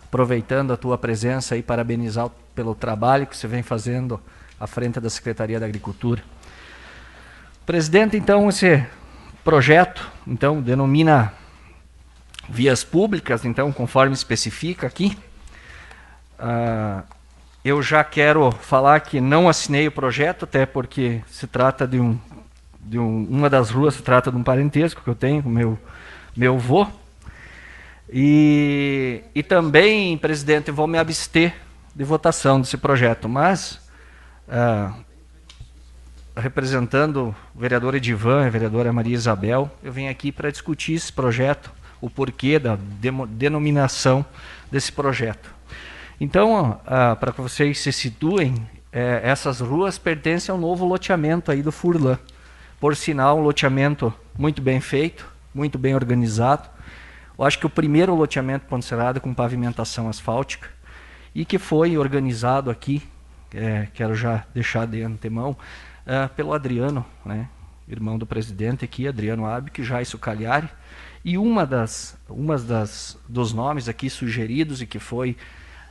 aproveitando 0.05 0.73
a 0.73 0.77
tua 0.77 0.97
presença 0.97 1.57
e 1.57 1.63
parabenizar 1.65 2.31
pelo 2.55 2.77
trabalho 2.77 3.27
que 3.27 3.37
você 3.37 3.49
vem 3.49 3.61
fazendo 3.61 4.21
à 4.61 4.69
frente 4.69 5.01
da 5.01 5.11
Secretaria 5.11 5.59
da 5.59 5.67
Agricultura. 5.67 6.23
Presidente, 7.67 8.17
então, 8.17 8.49
esse 8.49 8.87
projeto, 9.43 10.09
então, 10.25 10.63
denomina 10.63 11.35
vias 12.49 12.85
públicas, 12.85 13.45
então, 13.45 13.73
conforme 13.73 14.15
especifica 14.15 14.87
aqui, 14.87 15.19
ah, 16.39 17.03
eu 17.65 17.83
já 17.83 18.05
quero 18.05 18.51
falar 18.53 19.01
que 19.01 19.21
não 19.21 19.49
assinei 19.49 19.89
o 19.89 19.93
projeto, 19.93 20.45
até 20.45 20.65
porque 20.65 21.21
se 21.27 21.47
trata 21.47 21.85
de 21.85 21.99
um, 21.99 22.17
de 22.83 22.99
um 22.99 23.27
uma 23.29 23.51
das 23.51 23.71
ruas 23.71 23.95
se 23.95 24.03
trata 24.03 24.31
de 24.31 24.37
um 24.37 24.43
parentesco 24.43 25.03
que 25.03 25.09
eu 25.09 25.15
tenho 25.15 25.43
com 25.43 25.49
meu 25.49 25.79
meu 26.37 26.55
avô. 26.55 26.87
E, 28.13 29.23
e 29.35 29.43
também, 29.43 30.19
presidente, 30.19 30.71
vou 30.73 30.87
me 30.89 30.99
abster 30.99 31.55
de 31.95 32.03
votação 32.03 32.61
desse 32.61 32.77
projeto, 32.77 33.29
mas 33.29 33.81
ah, 34.49 34.95
representando 36.37 37.35
o 37.55 37.61
vereador 37.61 37.95
Edivan 37.95 38.45
e 38.45 38.47
a 38.47 38.51
vereadora 38.51 38.93
Maria 38.93 39.15
Isabel, 39.15 39.71
eu 39.83 39.93
venho 39.93 40.11
aqui 40.11 40.33
para 40.33 40.51
discutir 40.51 40.95
esse 40.95 41.13
projeto, 41.13 41.71
o 42.01 42.11
porquê 42.11 42.59
da 42.59 42.77
denominação 43.29 44.25
desse 44.73 44.91
projeto. 44.91 45.55
Então, 46.21 46.81
ah, 46.87 47.15
para 47.15 47.33
que 47.33 47.41
vocês 47.41 47.79
se 47.79 47.93
situem, 47.93 48.67
é, 48.93 49.21
essas 49.23 49.61
ruas 49.61 49.99
pertencem 49.99 50.53
ao 50.53 50.59
novo 50.59 50.85
loteamento 50.85 51.53
aí 51.53 51.63
do 51.63 51.71
Furlan. 51.71 52.19
Por 52.81 52.97
sinal, 52.97 53.39
um 53.39 53.43
loteamento 53.43 54.13
muito 54.39 54.63
bem 54.63 54.81
feito, 54.81 55.31
muito 55.55 55.79
bem 55.79 55.95
organizado. 55.95 56.67
Eu 57.39 57.45
acho 57.45 57.59
que 57.59 57.67
o 57.67 57.71
primeiro 57.71 58.15
loteamento 58.15 58.65
Ponte 58.65 58.89
com 59.21 59.35
pavimentação 59.35 60.09
asfáltica 60.09 60.67
e 61.35 61.45
que 61.45 61.59
foi 61.59 61.99
organizado 61.99 62.71
aqui, 62.71 63.03
é, 63.53 63.87
quero 63.93 64.15
já 64.15 64.47
deixar 64.55 64.87
de 64.87 65.03
antemão, 65.03 65.55
é, 66.07 66.27
pelo 66.29 66.55
Adriano, 66.55 67.05
né, 67.23 67.51
irmão 67.87 68.17
do 68.17 68.25
presidente 68.25 68.83
aqui, 68.83 69.07
Adriano 69.07 69.45
Abic, 69.45 69.83
Jaisso 69.85 70.17
Cagliari, 70.17 70.71
e 71.23 71.37
uma 71.37 71.67
das, 71.67 72.17
uma 72.31 72.57
das 72.57 73.19
dos 73.29 73.53
nomes 73.53 73.91
aqui 73.91 74.09
sugeridos 74.09 74.81
e 74.81 74.87
que 74.87 74.99
foi 74.99 75.37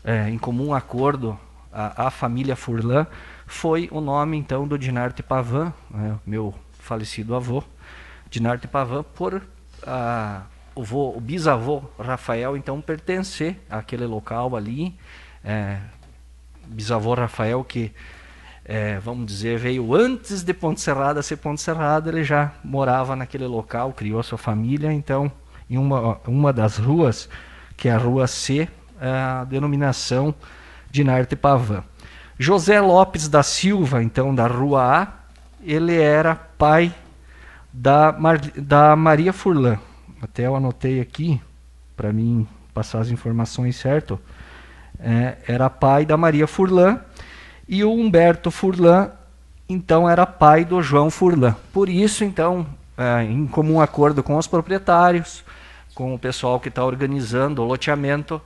é, 0.04 0.28
em 0.28 0.40
comum 0.40 0.74
acordo 0.74 1.40
a, 1.72 2.10
família 2.10 2.56
Furlan 2.56 3.06
foi 3.46 3.88
o 3.92 4.02
nome 4.02 4.38
então 4.38 4.68
do 4.68 4.76
Dinarte 4.76 5.22
Pavan, 5.22 5.72
né, 5.92 6.18
meu 6.26 6.56
falecido 6.90 7.36
avô, 7.36 7.64
Dinarte 8.32 8.68
Pavan, 8.68 9.04
por 9.04 9.44
a, 9.86 10.42
o, 10.74 10.84
vô, 10.84 11.14
o 11.16 11.22
bisavô 11.22 11.84
Rafael 12.00 12.58
então 12.58 12.82
pertencer 12.82 13.60
àquele 13.70 14.08
local 14.08 14.56
ali, 14.56 14.96
é, 15.46 15.78
bisavô 16.66 17.14
Rafael 17.14 17.64
que 17.64 17.92
é, 18.66 18.98
vamos 18.98 19.28
dizer, 19.28 19.60
veio 19.60 19.94
antes 19.94 20.42
de 20.42 20.52
Ponte 20.52 20.82
Serrada 20.82 21.22
ser 21.22 21.38
Ponte 21.38 21.62
Serrada, 21.62 22.10
ele 22.10 22.24
já 22.24 22.54
morava 22.64 23.16
naquele 23.16 23.46
local, 23.46 23.94
criou 23.94 24.20
a 24.20 24.24
sua 24.24 24.38
família, 24.40 24.92
então 24.92 25.32
em 25.70 25.78
uma, 25.78 26.20
uma 26.26 26.52
das 26.52 26.78
ruas, 26.78 27.30
que 27.78 27.88
é 27.88 27.92
a 27.92 27.98
Rua 28.00 28.26
C, 28.26 28.68
a 29.00 29.44
denominação 29.44 30.34
de 30.90 31.04
Narte 31.04 31.36
Pavan. 31.36 31.84
José 32.38 32.82
Lopes 32.82 33.28
da 33.28 33.44
Silva, 33.44 34.02
então, 34.02 34.34
da 34.34 34.48
Rua 34.48 35.02
A, 35.02 35.19
ele 35.62 35.96
era 35.96 36.36
pai 36.36 36.94
da, 37.72 38.12
Mar, 38.12 38.40
da 38.56 38.96
Maria 38.96 39.34
Furlan. 39.34 39.78
Até 40.22 40.48
eu 40.48 40.56
anotei 40.56 41.00
aqui, 41.00 41.42
para 41.96 42.12
mim 42.12 42.48
passar 42.74 43.00
as 43.00 43.10
informações 43.10 43.76
certo. 43.76 44.20
É, 45.00 45.38
era 45.48 45.70
pai 45.70 46.06
da 46.06 46.18
Maria 46.18 46.48
Furlan 46.48 47.00
e 47.68 47.84
o 47.84 47.94
Humberto 47.94 48.52
Furlan, 48.52 49.12
então, 49.72 50.10
era 50.10 50.26
pai 50.26 50.66
do 50.66 50.82
João 50.82 51.12
Furlan. 51.12 51.56
Por 51.72 51.88
isso, 51.88 52.24
então, 52.24 52.66
é, 52.98 53.22
em 53.22 53.46
comum 53.46 53.80
acordo 53.80 54.24
com 54.24 54.36
os 54.36 54.48
proprietários, 54.48 55.44
com 55.94 56.16
o 56.16 56.18
pessoal 56.18 56.60
que 56.60 56.70
está 56.70 56.84
organizando 56.84 57.62
o 57.62 57.66
loteamento, 57.66 58.42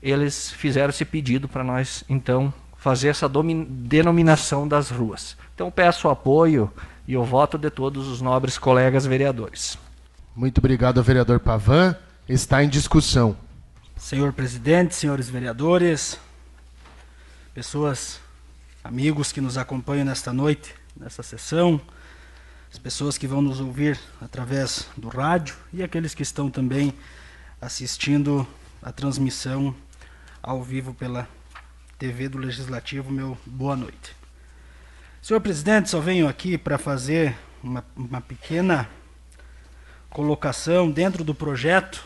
eles 0.00 0.52
fizeram 0.52 0.90
esse 0.90 1.04
pedido 1.04 1.48
para 1.48 1.64
nós, 1.64 2.04
então, 2.08 2.54
fazer 2.78 3.08
essa 3.08 3.28
denominação 3.28 4.66
das 4.66 4.88
ruas. 4.88 5.36
Então, 5.54 5.70
peço 5.70 6.08
o 6.08 6.10
apoio 6.10 6.72
e 7.06 7.16
o 7.16 7.24
voto 7.24 7.58
de 7.58 7.68
todos 7.68 8.06
os 8.06 8.20
nobres 8.20 8.56
colegas 8.56 9.04
vereadores. 9.04 9.76
Muito 10.34 10.58
obrigado, 10.58 11.02
vereador 11.02 11.40
Pavan. 11.40 11.96
Está 12.28 12.62
em 12.62 12.68
discussão. 12.68 13.36
Senhor 13.96 14.32
presidente, 14.32 14.94
senhores 14.94 15.28
vereadores, 15.28 16.20
pessoas, 17.52 18.20
amigos 18.84 19.32
que 19.32 19.40
nos 19.40 19.58
acompanham 19.58 20.04
nesta 20.04 20.32
noite, 20.32 20.72
nessa 20.96 21.22
sessão, 21.24 21.80
as 22.70 22.78
pessoas 22.78 23.18
que 23.18 23.26
vão 23.26 23.42
nos 23.42 23.60
ouvir 23.60 23.98
através 24.20 24.86
do 24.96 25.08
rádio 25.08 25.56
e 25.72 25.82
aqueles 25.82 26.14
que 26.14 26.22
estão 26.22 26.48
também 26.48 26.94
assistindo 27.60 28.46
a 28.80 28.92
transmissão 28.92 29.74
ao 30.40 30.62
vivo 30.62 30.94
pela 30.94 31.26
TV 31.98 32.28
do 32.28 32.38
Legislativo, 32.38 33.10
meu 33.10 33.36
boa 33.44 33.74
noite. 33.74 34.14
Senhor 35.20 35.40
presidente, 35.40 35.90
só 35.90 35.98
venho 35.98 36.28
aqui 36.28 36.56
para 36.56 36.78
fazer 36.78 37.36
uma, 37.60 37.84
uma 37.96 38.20
pequena 38.20 38.88
colocação 40.08 40.88
dentro 40.88 41.24
do 41.24 41.34
projeto. 41.34 42.04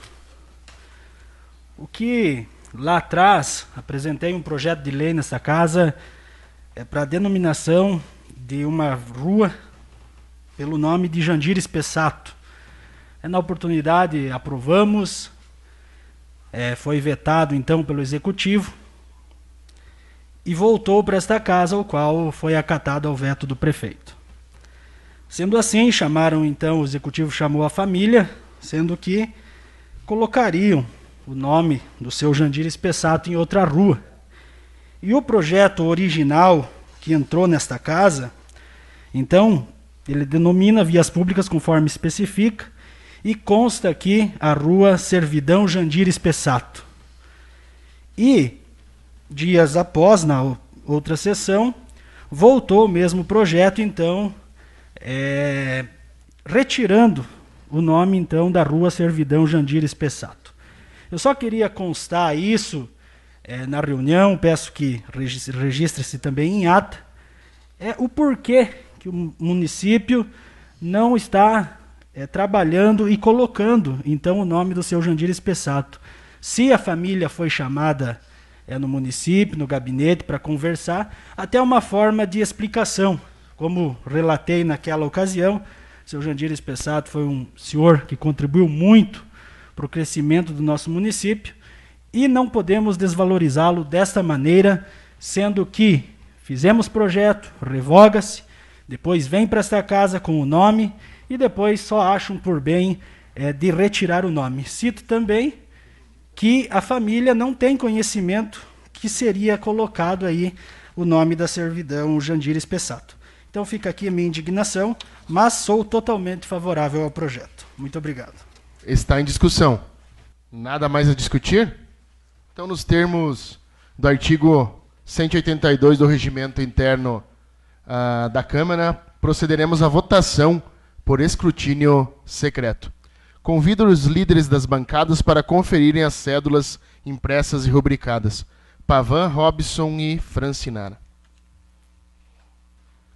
O 1.77 1.87
que 1.87 2.47
lá 2.73 2.97
atrás 2.97 3.67
apresentei 3.77 4.33
um 4.33 4.41
projeto 4.41 4.83
de 4.83 4.91
lei 4.91 5.13
nessa 5.13 5.39
casa 5.39 5.95
é 6.75 6.85
para 6.85 7.03
a 7.03 7.05
denominação 7.05 8.03
de 8.35 8.65
uma 8.65 8.95
rua 8.95 9.55
pelo 10.57 10.79
nome 10.79 11.07
de 11.07 11.21
Jandir 11.21 11.59
Espessato. 11.59 12.35
É, 13.23 13.29
na 13.29 13.39
oportunidade 13.39 14.31
aprovamos, 14.31 15.31
é, 16.51 16.75
foi 16.75 16.99
vetado 16.99 17.55
então 17.55 17.85
pelo 17.85 18.01
executivo 18.01 18.81
e 20.45 20.55
voltou 20.55 21.03
para 21.05 21.17
esta 21.17 21.39
casa, 21.39 21.77
o 21.77 21.85
qual 21.85 22.33
foi 22.33 22.57
acatado 22.57 23.09
ao 23.09 23.17
veto 23.17 23.47
do 23.47 23.55
prefeito. 23.55 24.17
Sendo 25.29 25.57
assim, 25.57 25.91
chamaram 25.91 26.45
então, 26.45 26.81
o 26.81 26.85
executivo 26.85 27.31
chamou 27.31 27.65
a 27.65 27.71
família, 27.71 28.29
sendo 28.61 28.97
que 28.97 29.31
colocariam 30.05 30.85
o 31.27 31.35
nome 31.35 31.81
do 32.01 32.11
seu 32.11 32.35
Jandir 32.35 32.67
Espessato 32.67 33.31
em 33.31 33.37
outra 33.37 33.65
rua. 33.65 34.03
E 35.03 35.15
o 35.15 35.23
projeto 35.23 35.85
original 35.85 36.71
que 37.01 37.13
entrou 37.13 37.47
nesta 37.47 37.79
casa, 37.79 38.33
então, 39.15 39.67
ele 40.09 40.25
denomina 40.25 40.85
vias 40.85 41.09
públicas 41.09 41.49
conforme 41.49 41.87
especifica, 41.87 42.67
e 43.25 43.35
consta 43.35 43.89
aqui 43.89 44.33
a 44.41 44.53
rua 44.53 44.99
Servidão 44.99 45.69
Jandir 45.69 46.09
Espessato. 46.09 46.85
E, 48.19 48.59
dias 49.33 49.77
após, 49.77 50.25
na 50.25 50.57
outra 50.87 51.17
sessão, 51.17 51.75
voltou 52.31 52.87
o 52.87 52.89
mesmo 52.89 53.25
projeto, 53.25 53.81
então, 53.81 54.35
é, 55.01 55.85
retirando 56.45 57.25
o 57.71 57.81
nome, 57.81 58.17
então, 58.17 58.51
da 58.51 58.63
rua 58.63 58.91
Servidão 58.91 59.47
Jandir 59.47 59.83
Espessato. 59.85 60.55
Eu 61.11 61.19
só 61.19 61.35
queria 61.35 61.69
constar 61.69 62.37
isso 62.37 62.89
é, 63.45 63.67
na 63.67 63.81
reunião, 63.81 64.37
peço 64.37 64.73
que 64.73 65.03
registre-se 65.13 66.19
também 66.19 66.63
em 66.63 66.67
ata, 66.67 66.99
é 67.79 67.95
o 67.99 68.09
porquê 68.09 68.69
que 68.99 69.09
o 69.09 69.35
município 69.39 70.27
não 70.81 71.17
está 71.17 71.79
é, 72.15 72.27
trabalhando 72.27 73.09
e 73.09 73.17
colocando, 73.17 74.01
então, 74.05 74.39
o 74.39 74.45
nome 74.45 74.75
do 74.75 74.83
seu 74.83 75.03
Jandir 75.03 75.29
Espessato. 75.29 76.01
Se 76.41 76.73
a 76.73 76.79
família 76.79 77.29
foi 77.29 77.51
chamada 77.51 78.21
é, 78.73 78.79
no 78.79 78.89
município, 78.89 79.59
no 79.59 79.67
gabinete, 79.67 80.25
para 80.25 80.39
conversar, 80.39 81.15
até 81.37 81.61
uma 81.61 81.81
forma 81.81 82.27
de 82.27 82.41
explicação. 82.41 83.21
Como 83.55 83.97
relatei 84.07 84.65
naquela 84.65 85.05
ocasião, 85.05 85.63
seu 86.07 86.23
Jandir 86.23 86.51
Espessato 86.51 87.11
foi 87.11 87.25
um 87.25 87.47
senhor 87.57 88.03
que 88.07 88.17
contribuiu 88.17 88.67
muito 88.67 89.25
para 89.77 89.85
o 89.85 89.89
crescimento 89.89 90.53
do 90.53 90.63
nosso 90.63 90.91
município 90.91 91.55
e 92.13 92.27
não 92.27 92.49
podemos 92.49 92.97
desvalorizá-lo 92.97 93.85
desta 93.85 94.23
maneira, 94.23 94.87
sendo 95.19 95.65
que 95.67 96.05
fizemos 96.43 96.89
projeto, 96.89 97.53
revoga-se, 97.63 98.43
depois 98.89 99.27
vem 99.27 99.47
para 99.47 99.61
esta 99.61 99.83
casa 99.83 100.19
com 100.19 100.41
o 100.41 100.47
nome 100.47 100.93
e 101.29 101.37
depois 101.37 101.81
só 101.81 102.01
acham 102.01 102.37
por 102.37 102.61
bem 102.61 102.99
é, 103.35 103.53
de 103.53 103.71
retirar 103.71 104.25
o 104.25 104.31
nome. 104.31 104.65
Cito 104.65 105.05
também 105.05 105.62
que 106.35 106.69
a 106.71 106.81
família 106.81 107.35
não 107.35 107.55
tem 107.55 107.77
conhecimento 107.77 108.65
que 108.93 109.09
seria 109.09 109.59
colocado 109.59 110.27
aí 110.27 110.55
o 110.95 111.05
nome 111.05 111.35
da 111.35 111.49
servidão 111.49 112.21
Jandir 112.21 112.57
Espessato. 112.57 113.17
Então 113.51 113.65
fica 113.65 113.91
aqui 113.91 114.09
a 114.09 114.11
minha 114.11 114.29
indignação, 114.29 114.97
mas 115.29 115.55
sou 115.55 115.85
totalmente 115.85 116.47
favorável 116.47 117.03
ao 117.03 117.11
projeto. 117.11 117.67
Muito 117.77 117.99
obrigado. 117.99 118.35
Está 118.87 119.21
em 119.21 119.25
discussão. 119.25 119.81
Nada 120.51 120.89
mais 120.89 121.09
a 121.09 121.15
discutir? 121.15 121.75
Então, 122.53 122.67
nos 122.67 122.85
termos 122.85 123.59
do 123.99 124.07
artigo 124.07 124.83
182 125.05 125.99
do 125.99 126.07
Regimento 126.07 126.61
Interno 126.61 127.23
uh, 127.87 128.29
da 128.29 128.43
Câmara, 128.43 128.93
procederemos 129.21 129.83
à 129.83 129.89
votação 129.89 130.63
por 131.05 131.21
escrutínio 131.21 132.13
secreto. 132.25 132.93
Convido 133.43 133.87
os 133.87 134.05
líderes 134.05 134.47
das 134.47 134.65
bancadas 134.65 135.21
para 135.21 135.43
conferirem 135.43 136.05
as 136.05 136.15
cédulas 136.15 136.79
impressas 137.05 137.67
e 137.67 137.71
rubricadas. 137.71 138.47
Pavan, 138.87 139.27
Robson 139.27 139.99
e 139.99 140.19
Francinara. 140.19 140.97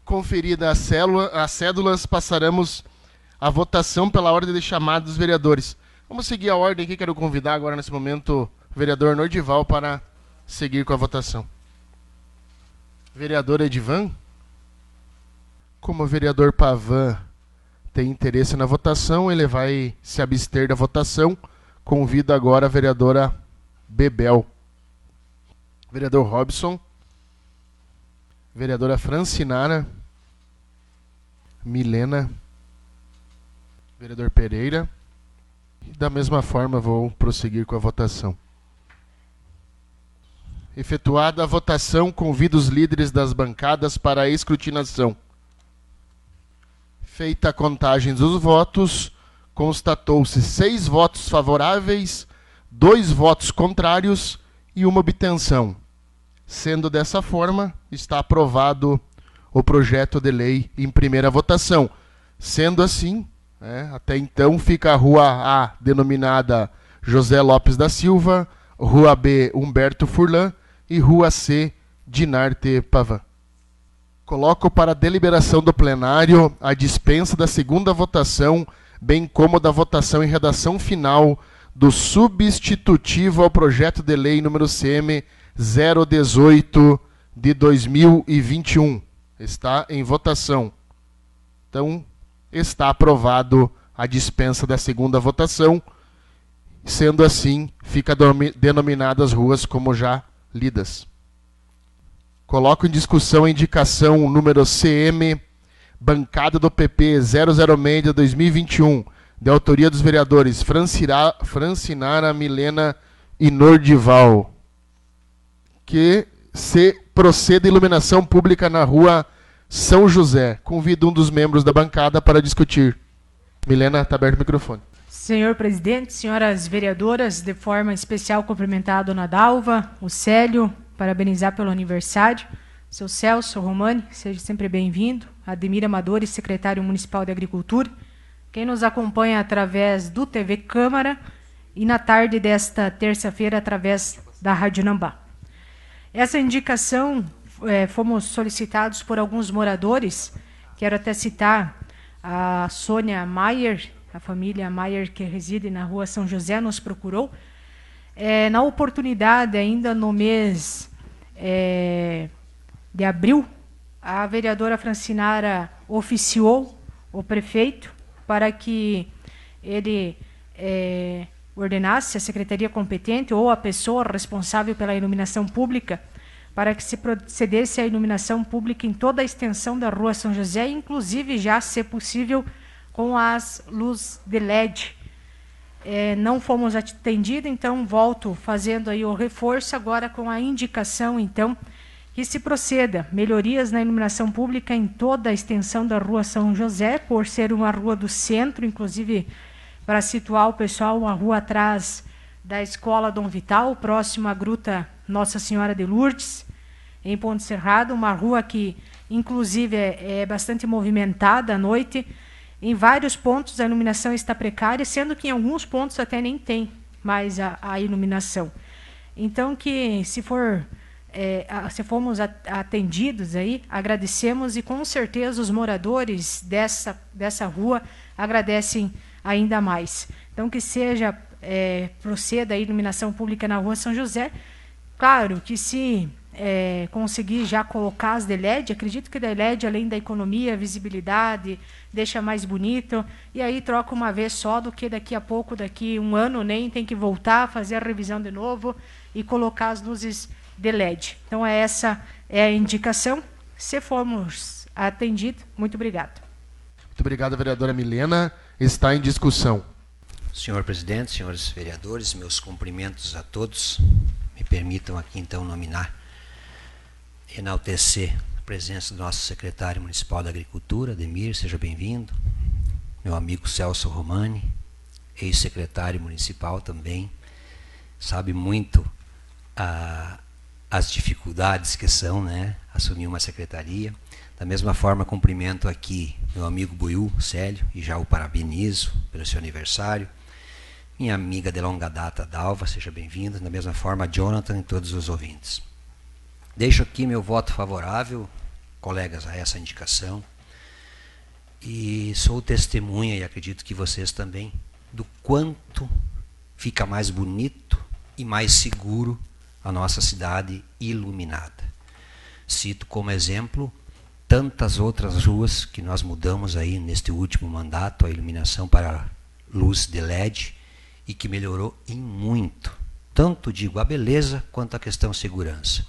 Conferida 0.04 0.70
a, 0.70 0.74
célula, 0.74 1.26
as 1.28 1.52
cédulas, 1.52 2.06
passaremos 2.06 2.84
a 3.40 3.50
votação 3.50 4.10
pela 4.10 4.32
ordem 4.32 4.52
de 4.52 4.60
chamada 4.60 5.04
dos 5.04 5.16
vereadores. 5.16 5.76
Vamos 6.08 6.26
seguir 6.26 6.50
a 6.50 6.56
ordem 6.56 6.84
aqui. 6.84 6.96
Quero 6.96 7.14
convidar 7.14 7.54
agora, 7.54 7.76
nesse 7.76 7.92
momento, 7.92 8.50
o 8.74 8.78
vereador 8.78 9.14
Nordival 9.14 9.64
para 9.64 10.02
seguir 10.44 10.84
com 10.84 10.92
a 10.92 10.96
votação. 10.96 11.46
Vereador 13.14 13.60
Edivan? 13.60 14.10
Como 15.80 16.02
o 16.02 16.06
vereador 16.06 16.52
Pavan 16.52 17.25
tem 17.96 18.10
interesse 18.10 18.58
na 18.58 18.66
votação, 18.66 19.32
ele 19.32 19.46
vai 19.46 19.94
se 20.02 20.20
abster 20.20 20.68
da 20.68 20.74
votação. 20.74 21.34
Convido 21.82 22.34
agora 22.34 22.66
a 22.66 22.68
vereadora 22.68 23.34
Bebel. 23.88 24.44
Vereador 25.90 26.26
Robson. 26.26 26.78
Vereadora 28.54 28.98
Francinara. 28.98 29.86
Milena. 31.64 32.30
Vereador 33.98 34.30
Pereira. 34.30 34.86
E 35.86 35.92
da 35.92 36.10
mesma 36.10 36.42
forma 36.42 36.78
vou 36.78 37.10
prosseguir 37.12 37.64
com 37.64 37.76
a 37.76 37.78
votação. 37.78 38.36
Efetuada 40.76 41.44
a 41.44 41.46
votação, 41.46 42.12
convido 42.12 42.58
os 42.58 42.68
líderes 42.68 43.10
das 43.10 43.32
bancadas 43.32 43.96
para 43.96 44.20
a 44.20 44.28
escrutinação. 44.28 45.16
Feita 47.16 47.48
a 47.48 47.52
contagem 47.52 48.12
dos 48.12 48.42
votos, 48.42 49.10
constatou-se 49.54 50.42
seis 50.42 50.86
votos 50.86 51.30
favoráveis, 51.30 52.26
dois 52.70 53.10
votos 53.10 53.50
contrários 53.50 54.38
e 54.74 54.84
uma 54.84 55.00
obtenção. 55.00 55.74
Sendo 56.46 56.90
dessa 56.90 57.22
forma, 57.22 57.72
está 57.90 58.18
aprovado 58.18 59.00
o 59.50 59.62
projeto 59.62 60.20
de 60.20 60.30
lei 60.30 60.70
em 60.76 60.90
primeira 60.90 61.30
votação. 61.30 61.88
Sendo 62.38 62.82
assim, 62.82 63.26
né, 63.58 63.90
até 63.94 64.18
então 64.18 64.58
fica 64.58 64.92
a 64.92 64.96
Rua 64.96 65.24
A 65.26 65.72
denominada 65.80 66.70
José 67.00 67.40
Lopes 67.40 67.78
da 67.78 67.88
Silva, 67.88 68.46
Rua 68.78 69.16
B 69.16 69.50
Humberto 69.54 70.06
Furlan 70.06 70.52
e 70.86 70.98
Rua 70.98 71.30
C 71.30 71.72
Dinarte 72.06 72.82
Pavan. 72.82 73.25
Coloco 74.26 74.68
para 74.68 74.92
deliberação 74.92 75.62
do 75.62 75.72
plenário 75.72 76.52
a 76.60 76.74
dispensa 76.74 77.36
da 77.36 77.46
segunda 77.46 77.92
votação, 77.92 78.66
bem 79.00 79.24
como 79.24 79.60
da 79.60 79.70
votação 79.70 80.20
em 80.20 80.26
redação 80.26 80.80
final 80.80 81.38
do 81.72 81.92
substitutivo 81.92 83.44
ao 83.44 83.50
projeto 83.50 84.02
de 84.02 84.16
lei 84.16 84.42
número 84.42 84.66
CM 84.66 85.22
018 85.56 86.98
de 87.36 87.54
2021. 87.54 89.00
Está 89.38 89.86
em 89.88 90.02
votação. 90.02 90.72
Então, 91.70 92.04
está 92.50 92.88
aprovado 92.88 93.70
a 93.96 94.08
dispensa 94.08 94.66
da 94.66 94.76
segunda 94.76 95.20
votação. 95.20 95.80
Sendo 96.84 97.22
assim, 97.22 97.70
fica 97.84 98.16
denominadas 98.56 99.32
ruas 99.32 99.64
como 99.64 99.94
já 99.94 100.24
lidas. 100.52 101.06
Coloco 102.46 102.86
em 102.86 102.90
discussão 102.90 103.44
a 103.44 103.50
indicação 103.50 104.30
número 104.30 104.62
CM, 104.64 105.40
bancada 105.98 106.60
do 106.60 106.70
PP 106.70 107.20
006 107.20 108.02
de 108.04 108.12
2021, 108.12 109.04
de 109.42 109.50
autoria 109.50 109.90
dos 109.90 110.00
vereadores 110.00 110.62
Francira, 110.62 111.34
Francinara, 111.42 112.32
Milena 112.32 112.94
e 113.40 113.50
Nordival, 113.50 114.54
que 115.84 116.28
se 116.54 116.94
proceda 117.12 117.66
iluminação 117.66 118.24
pública 118.24 118.70
na 118.70 118.84
rua 118.84 119.26
São 119.68 120.08
José. 120.08 120.60
Convido 120.62 121.08
um 121.08 121.12
dos 121.12 121.30
membros 121.30 121.64
da 121.64 121.72
bancada 121.72 122.22
para 122.22 122.40
discutir. 122.40 122.96
Milena, 123.66 124.02
está 124.02 124.14
aberto 124.14 124.36
o 124.36 124.38
microfone. 124.38 124.80
Senhor 125.08 125.56
presidente, 125.56 126.12
senhoras 126.12 126.68
vereadoras, 126.68 127.40
de 127.40 127.54
forma 127.54 127.92
especial 127.92 128.44
cumprimentar 128.44 129.00
a 129.00 129.02
dona 129.02 129.26
Dalva, 129.26 129.90
o 130.00 130.08
Célio, 130.08 130.72
parabenizar 130.96 131.54
pelo 131.54 131.70
aniversário. 131.70 132.46
Seu 132.88 133.08
Celso 133.08 133.60
Romani, 133.60 134.04
seja 134.10 134.40
sempre 134.40 134.68
bem-vindo. 134.68 135.26
Ademir 135.46 135.84
Amadores, 135.84 136.30
secretário 136.30 136.82
municipal 136.82 137.24
de 137.24 137.30
Agricultura. 137.30 137.90
Quem 138.50 138.64
nos 138.64 138.82
acompanha 138.82 139.38
através 139.38 140.08
do 140.08 140.24
TV 140.24 140.56
Câmara 140.56 141.18
e 141.74 141.84
na 141.84 141.98
tarde 141.98 142.40
desta 142.40 142.90
terça-feira 142.90 143.58
através 143.58 144.18
da 144.40 144.52
Rádio 144.52 144.84
Nambá. 144.84 145.18
Essa 146.12 146.38
indicação 146.38 147.24
é, 147.64 147.86
fomos 147.86 148.24
solicitados 148.24 149.02
por 149.02 149.18
alguns 149.18 149.50
moradores. 149.50 150.32
Quero 150.76 150.96
até 150.96 151.12
citar 151.12 151.78
a 152.22 152.66
Sônia 152.70 153.24
Maier, 153.26 153.90
a 154.12 154.18
família 154.18 154.70
Maier 154.70 155.12
que 155.12 155.22
reside 155.22 155.68
na 155.70 155.84
rua 155.84 156.06
São 156.06 156.26
José, 156.26 156.60
nos 156.60 156.80
procurou 156.80 157.30
é, 158.16 158.48
na 158.48 158.62
oportunidade, 158.62 159.58
ainda 159.58 159.94
no 159.94 160.10
mês 160.10 160.90
é, 161.36 162.30
de 162.92 163.04
abril, 163.04 163.44
a 164.00 164.26
vereadora 164.26 164.78
Francinara 164.78 165.70
oficiou 165.86 166.80
o 167.12 167.22
prefeito 167.22 167.92
para 168.26 168.50
que 168.50 169.06
ele 169.62 170.16
é, 170.56 171.26
ordenasse 171.54 172.16
a 172.16 172.20
secretaria 172.20 172.68
competente 172.68 173.34
ou 173.34 173.50
a 173.50 173.56
pessoa 173.56 174.02
responsável 174.02 174.74
pela 174.74 174.94
iluminação 174.94 175.44
pública 175.44 176.00
para 176.54 176.74
que 176.74 176.82
se 176.82 176.96
procedesse 176.96 177.82
à 177.82 177.86
iluminação 177.86 178.42
pública 178.42 178.86
em 178.86 178.92
toda 178.94 179.20
a 179.20 179.24
extensão 179.24 179.78
da 179.78 179.90
Rua 179.90 180.14
São 180.14 180.32
José, 180.32 180.66
inclusive 180.66 181.36
já, 181.36 181.60
se 181.60 181.84
possível, 181.84 182.42
com 182.94 183.14
as 183.14 183.62
luzes 183.68 184.18
de 184.24 184.38
LED 184.38 184.96
é, 185.88 186.16
não 186.16 186.40
fomos 186.40 186.74
atendidos, 186.74 187.48
então 187.48 187.86
volto 187.86 188.34
fazendo 188.34 188.90
aí 188.90 189.04
o 189.04 189.14
reforço 189.14 189.76
agora 189.76 190.08
com 190.08 190.28
a 190.28 190.40
indicação, 190.40 191.20
então, 191.20 191.56
que 192.12 192.24
se 192.24 192.40
proceda. 192.40 193.06
Melhorias 193.12 193.70
na 193.70 193.80
iluminação 193.80 194.32
pública 194.32 194.74
em 194.74 194.88
toda 194.88 195.30
a 195.30 195.32
extensão 195.32 195.86
da 195.86 195.98
Rua 195.98 196.24
São 196.24 196.52
José, 196.56 196.98
por 196.98 197.24
ser 197.24 197.52
uma 197.52 197.70
rua 197.70 197.94
do 197.94 198.08
centro, 198.08 198.66
inclusive 198.66 199.28
para 199.86 200.00
situar 200.02 200.48
o 200.48 200.54
pessoal, 200.54 200.98
uma 200.98 201.12
rua 201.12 201.36
atrás 201.36 202.04
da 202.42 202.60
Escola 202.60 203.12
Dom 203.12 203.28
Vital, 203.28 203.76
próximo 203.76 204.26
à 204.26 204.34
Gruta 204.34 204.88
Nossa 205.06 205.38
Senhora 205.38 205.72
de 205.72 205.86
Lourdes, 205.86 206.44
em 207.04 207.16
Ponte 207.16 207.44
Serrado, 207.44 207.94
uma 207.94 208.12
rua 208.12 208.42
que, 208.42 208.76
inclusive, 209.08 209.76
é, 209.76 210.22
é 210.22 210.26
bastante 210.26 210.66
movimentada 210.66 211.54
à 211.54 211.58
noite, 211.58 212.04
em 212.60 212.74
vários 212.74 213.16
pontos 213.16 213.60
a 213.60 213.64
iluminação 213.64 214.12
está 214.12 214.34
precária, 214.34 214.84
sendo 214.84 215.14
que 215.14 215.28
em 215.28 215.30
alguns 215.30 215.64
pontos 215.64 215.98
até 215.98 216.20
nem 216.20 216.38
tem 216.38 216.70
mais 217.02 217.38
a, 217.38 217.58
a 217.60 217.80
iluminação. 217.80 218.50
Então 219.16 219.54
que 219.54 220.04
se 220.04 220.22
for 220.22 220.66
é, 221.12 221.46
se 221.70 221.82
formos 221.82 222.20
atendidos 222.20 223.34
aí, 223.34 223.62
agradecemos 223.70 224.56
e 224.56 224.62
com 224.62 224.84
certeza 224.84 225.40
os 225.40 225.50
moradores 225.50 226.42
dessa, 226.42 227.00
dessa 227.12 227.46
rua 227.46 227.80
agradecem 228.18 228.92
ainda 229.24 229.60
mais. 229.60 230.08
Então 230.32 230.50
que 230.50 230.60
seja, 230.60 231.16
é, 231.40 231.88
proceda 232.02 232.54
a 232.54 232.58
iluminação 232.58 233.12
pública 233.12 233.48
na 233.48 233.56
rua 233.56 233.74
São 233.74 233.94
José. 233.94 234.30
Claro 234.98 235.40
que 235.42 235.56
se 235.56 236.06
é, 236.36 236.88
conseguir 236.90 237.44
já 237.46 237.64
colocar 237.64 238.14
as 238.14 238.26
de 238.26 238.36
LED, 238.36 238.72
acredito 238.72 239.10
que 239.10 239.18
da 239.18 239.32
LED, 239.32 239.66
além 239.66 239.88
da 239.88 239.96
economia, 239.96 240.56
visibilidade, 240.56 241.58
deixa 241.92 242.20
mais 242.20 242.44
bonito, 242.44 243.04
e 243.34 243.40
aí 243.40 243.60
troca 243.60 243.94
uma 243.94 244.12
vez 244.12 244.34
só 244.34 244.60
do 244.60 244.70
que 244.70 244.88
daqui 244.88 245.14
a 245.14 245.20
pouco, 245.20 245.56
daqui 245.56 245.98
um 245.98 246.14
ano, 246.14 246.44
nem 246.44 246.68
tem 246.68 246.84
que 246.84 246.94
voltar, 246.94 247.50
fazer 247.50 247.76
a 247.76 247.78
revisão 247.80 248.20
de 248.20 248.30
novo 248.30 248.76
e 249.14 249.22
colocar 249.22 249.70
as 249.70 249.80
luzes 249.80 250.28
de 250.58 250.70
LED. 250.70 251.16
Então, 251.26 251.44
é 251.44 251.56
essa 251.56 252.02
é 252.28 252.44
a 252.44 252.52
indicação. 252.52 253.22
Se 253.56 253.80
formos 253.80 254.66
atendidos, 254.76 255.42
muito 255.56 255.74
obrigado. 255.74 256.20
Muito 256.84 257.00
obrigado, 257.00 257.36
vereadora 257.36 257.72
Milena. 257.72 258.32
Está 258.60 258.94
em 258.94 259.00
discussão. 259.00 259.64
Senhor 260.34 260.62
presidente, 260.64 261.12
senhores 261.12 261.48
vereadores, 261.48 262.12
meus 262.12 262.38
cumprimentos 262.38 263.16
a 263.16 263.22
todos. 263.22 263.80
Me 264.36 264.44
permitam 264.44 264.98
aqui, 264.98 265.18
então, 265.18 265.42
nominar, 265.42 265.94
enaltecer 267.38 268.16
presença 268.46 268.94
do 268.94 269.02
nosso 269.02 269.20
secretário 269.20 269.82
municipal 269.82 270.22
da 270.22 270.30
Agricultura, 270.30 270.94
Demir, 270.94 271.34
seja 271.34 271.58
bem-vindo. 271.58 272.14
Meu 273.04 273.14
amigo 273.14 273.46
Celso 273.48 273.88
Romani, 273.88 274.42
ex-secretário 275.20 276.00
municipal 276.00 276.60
também, 276.60 277.10
sabe 277.98 278.32
muito 278.32 278.88
ah, 279.54 280.18
as 280.70 280.90
dificuldades 280.90 281.76
que 281.76 281.88
são, 281.88 282.22
né, 282.22 282.56
assumir 282.72 283.06
uma 283.06 283.20
secretaria. 283.20 283.92
Da 284.38 284.46
mesma 284.46 284.72
forma, 284.72 285.04
cumprimento 285.04 285.68
aqui 285.68 286.16
meu 286.34 286.46
amigo 286.46 286.74
Buiu, 286.74 287.12
Célio, 287.20 287.66
e 287.74 287.82
já 287.82 287.98
o 287.98 288.06
parabenizo 288.06 288.92
pelo 289.10 289.26
seu 289.26 289.38
aniversário. 289.38 290.08
minha 290.98 291.14
amiga 291.14 291.52
de 291.52 291.60
longa 291.60 291.90
data, 291.90 292.24
Dalva, 292.24 292.66
seja 292.66 292.90
bem-vinda, 292.90 293.38
da 293.38 293.50
mesma 293.50 293.74
forma, 293.74 294.08
Jonathan 294.08 294.58
e 294.58 294.62
todos 294.62 294.92
os 294.92 295.08
ouvintes. 295.08 295.65
Deixo 296.56 296.82
aqui 296.82 297.06
meu 297.06 297.22
voto 297.22 297.52
favorável, 297.52 298.28
colegas, 298.80 299.26
a 299.26 299.36
essa 299.36 299.58
indicação. 299.58 300.24
E 301.60 302.14
sou 302.14 302.40
testemunha, 302.40 303.14
e 303.14 303.22
acredito 303.22 303.62
que 303.62 303.74
vocês 303.74 304.10
também, 304.10 304.50
do 304.90 305.04
quanto 305.22 305.88
fica 306.56 306.86
mais 306.86 307.10
bonito 307.10 307.78
e 308.16 308.24
mais 308.24 308.52
seguro 308.52 309.18
a 309.62 309.70
nossa 309.70 310.00
cidade 310.00 310.64
iluminada. 310.80 311.64
Cito 312.46 312.86
como 312.86 313.10
exemplo 313.10 313.70
tantas 314.26 314.78
outras 314.78 315.26
ruas 315.26 315.64
que 315.64 315.82
nós 315.82 316.02
mudamos 316.02 316.56
aí 316.56 316.78
neste 316.78 317.12
último 317.12 317.50
mandato, 317.50 318.06
a 318.06 318.10
iluminação 318.10 318.66
para 318.66 319.08
luz 319.52 319.86
de 319.86 320.00
LED 320.00 320.56
e 321.06 321.12
que 321.12 321.28
melhorou 321.28 321.76
em 321.86 322.00
muito, 322.00 322.72
tanto 323.14 323.52
digo 323.52 323.78
a 323.78 323.84
beleza 323.84 324.42
quanto 324.50 324.74
a 324.74 324.80
questão 324.80 325.12
segurança. 325.12 325.86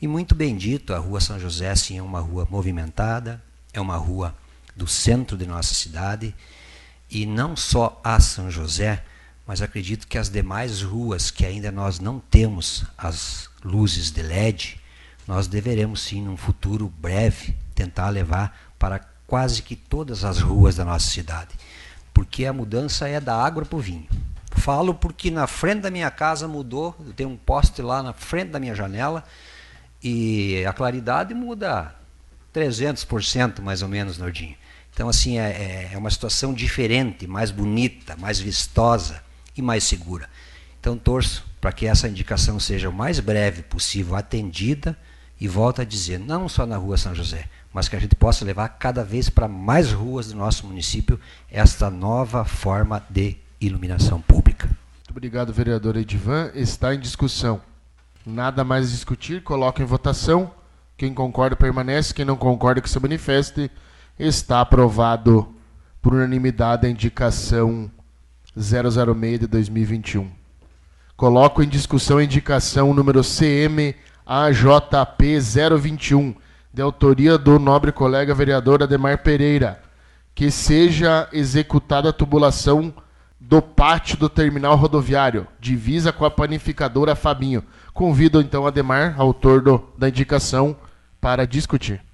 E 0.00 0.06
muito 0.06 0.34
bem 0.34 0.54
dito, 0.54 0.92
a 0.92 0.98
Rua 0.98 1.22
São 1.22 1.40
José 1.40 1.74
sim 1.74 1.96
é 1.96 2.02
uma 2.02 2.20
rua 2.20 2.46
movimentada, 2.50 3.42
é 3.72 3.80
uma 3.80 3.96
rua 3.96 4.34
do 4.76 4.86
centro 4.86 5.38
de 5.38 5.46
nossa 5.46 5.72
cidade 5.72 6.34
e 7.10 7.24
não 7.24 7.56
só 7.56 7.98
a 8.04 8.20
São 8.20 8.50
José, 8.50 9.02
mas 9.46 9.62
acredito 9.62 10.06
que 10.06 10.18
as 10.18 10.28
demais 10.28 10.82
ruas 10.82 11.30
que 11.30 11.46
ainda 11.46 11.72
nós 11.72 11.98
não 11.98 12.18
temos 12.18 12.84
as 12.98 13.48
luzes 13.64 14.10
de 14.10 14.20
LED, 14.20 14.78
nós 15.26 15.46
deveremos 15.46 16.02
sim, 16.02 16.20
num 16.20 16.36
futuro 16.36 16.92
breve, 16.98 17.56
tentar 17.74 18.10
levar 18.10 18.74
para 18.78 19.00
quase 19.26 19.62
que 19.62 19.74
todas 19.74 20.24
as 20.24 20.40
ruas 20.40 20.76
da 20.76 20.84
nossa 20.84 21.10
cidade, 21.10 21.54
porque 22.12 22.44
a 22.44 22.52
mudança 22.52 23.08
é 23.08 23.18
da 23.18 23.34
água 23.34 23.64
para 23.64 23.76
o 23.76 23.80
vinho. 23.80 24.06
Falo 24.52 24.92
porque 24.92 25.30
na 25.30 25.46
frente 25.46 25.80
da 25.80 25.90
minha 25.90 26.10
casa 26.10 26.46
mudou, 26.46 26.94
eu 27.00 27.14
tenho 27.14 27.30
um 27.30 27.36
poste 27.36 27.80
lá 27.80 28.02
na 28.02 28.12
frente 28.12 28.50
da 28.50 28.60
minha 28.60 28.74
janela 28.74 29.24
e 30.08 30.64
a 30.64 30.72
claridade 30.72 31.34
muda 31.34 31.92
300% 32.54 33.60
mais 33.60 33.82
ou 33.82 33.88
menos, 33.88 34.18
Nordinho. 34.18 34.54
Então, 34.94 35.08
assim, 35.08 35.36
é, 35.36 35.50
é, 35.50 35.90
é 35.94 35.98
uma 35.98 36.10
situação 36.10 36.54
diferente, 36.54 37.26
mais 37.26 37.50
bonita, 37.50 38.14
mais 38.16 38.38
vistosa 38.38 39.20
e 39.56 39.60
mais 39.60 39.82
segura. 39.82 40.30
Então, 40.78 40.96
torço 40.96 41.44
para 41.60 41.72
que 41.72 41.86
essa 41.86 42.08
indicação 42.08 42.60
seja 42.60 42.88
o 42.88 42.92
mais 42.92 43.18
breve 43.18 43.62
possível 43.62 44.14
atendida 44.14 44.96
e 45.40 45.48
volto 45.48 45.82
a 45.82 45.84
dizer, 45.84 46.20
não 46.20 46.48
só 46.48 46.64
na 46.64 46.76
rua 46.76 46.96
São 46.96 47.12
José, 47.12 47.48
mas 47.74 47.88
que 47.88 47.96
a 47.96 47.98
gente 47.98 48.14
possa 48.14 48.44
levar 48.44 48.68
cada 48.68 49.02
vez 49.02 49.28
para 49.28 49.48
mais 49.48 49.90
ruas 49.90 50.28
do 50.28 50.36
nosso 50.36 50.68
município 50.68 51.18
esta 51.50 51.90
nova 51.90 52.44
forma 52.44 53.04
de 53.10 53.36
iluminação 53.60 54.20
pública. 54.20 54.66
Muito 54.66 55.10
obrigado, 55.10 55.52
vereador 55.52 55.96
Edivan. 55.96 56.52
Está 56.54 56.94
em 56.94 57.00
discussão. 57.00 57.60
Nada 58.28 58.64
mais 58.64 58.90
discutir, 58.90 59.40
coloca 59.44 59.80
em 59.80 59.86
votação. 59.86 60.50
Quem 60.96 61.14
concorda 61.14 61.54
permanece, 61.54 62.12
quem 62.12 62.24
não 62.24 62.34
concorda 62.36 62.80
que 62.80 62.90
se 62.90 62.98
manifeste. 62.98 63.70
Está 64.18 64.60
aprovado 64.62 65.54
por 66.02 66.12
unanimidade 66.12 66.88
a 66.88 66.90
indicação 66.90 67.88
006 68.56 69.38
de 69.38 69.46
2021. 69.46 70.28
Coloco 71.16 71.62
em 71.62 71.68
discussão 71.68 72.18
a 72.18 72.24
indicação 72.24 72.92
número 72.92 73.20
CMAJP 73.22 73.94
021, 75.78 76.34
de 76.74 76.82
autoria 76.82 77.38
do 77.38 77.60
nobre 77.60 77.92
colega 77.92 78.34
vereador 78.34 78.82
Ademar 78.82 79.18
Pereira, 79.18 79.80
que 80.34 80.50
seja 80.50 81.28
executada 81.32 82.08
a 82.08 82.12
tubulação 82.12 82.92
do 83.38 83.62
pátio 83.62 84.16
do 84.18 84.28
terminal 84.28 84.74
rodoviário, 84.74 85.46
divisa 85.60 86.12
com 86.12 86.24
a 86.24 86.30
panificadora 86.30 87.14
Fabinho. 87.14 87.62
Convido 87.96 88.42
então 88.42 88.66
Ademar, 88.66 89.18
autor 89.18 89.62
do, 89.62 89.82
da 89.96 90.10
indicação, 90.10 90.76
para 91.18 91.46
discutir. 91.46 92.04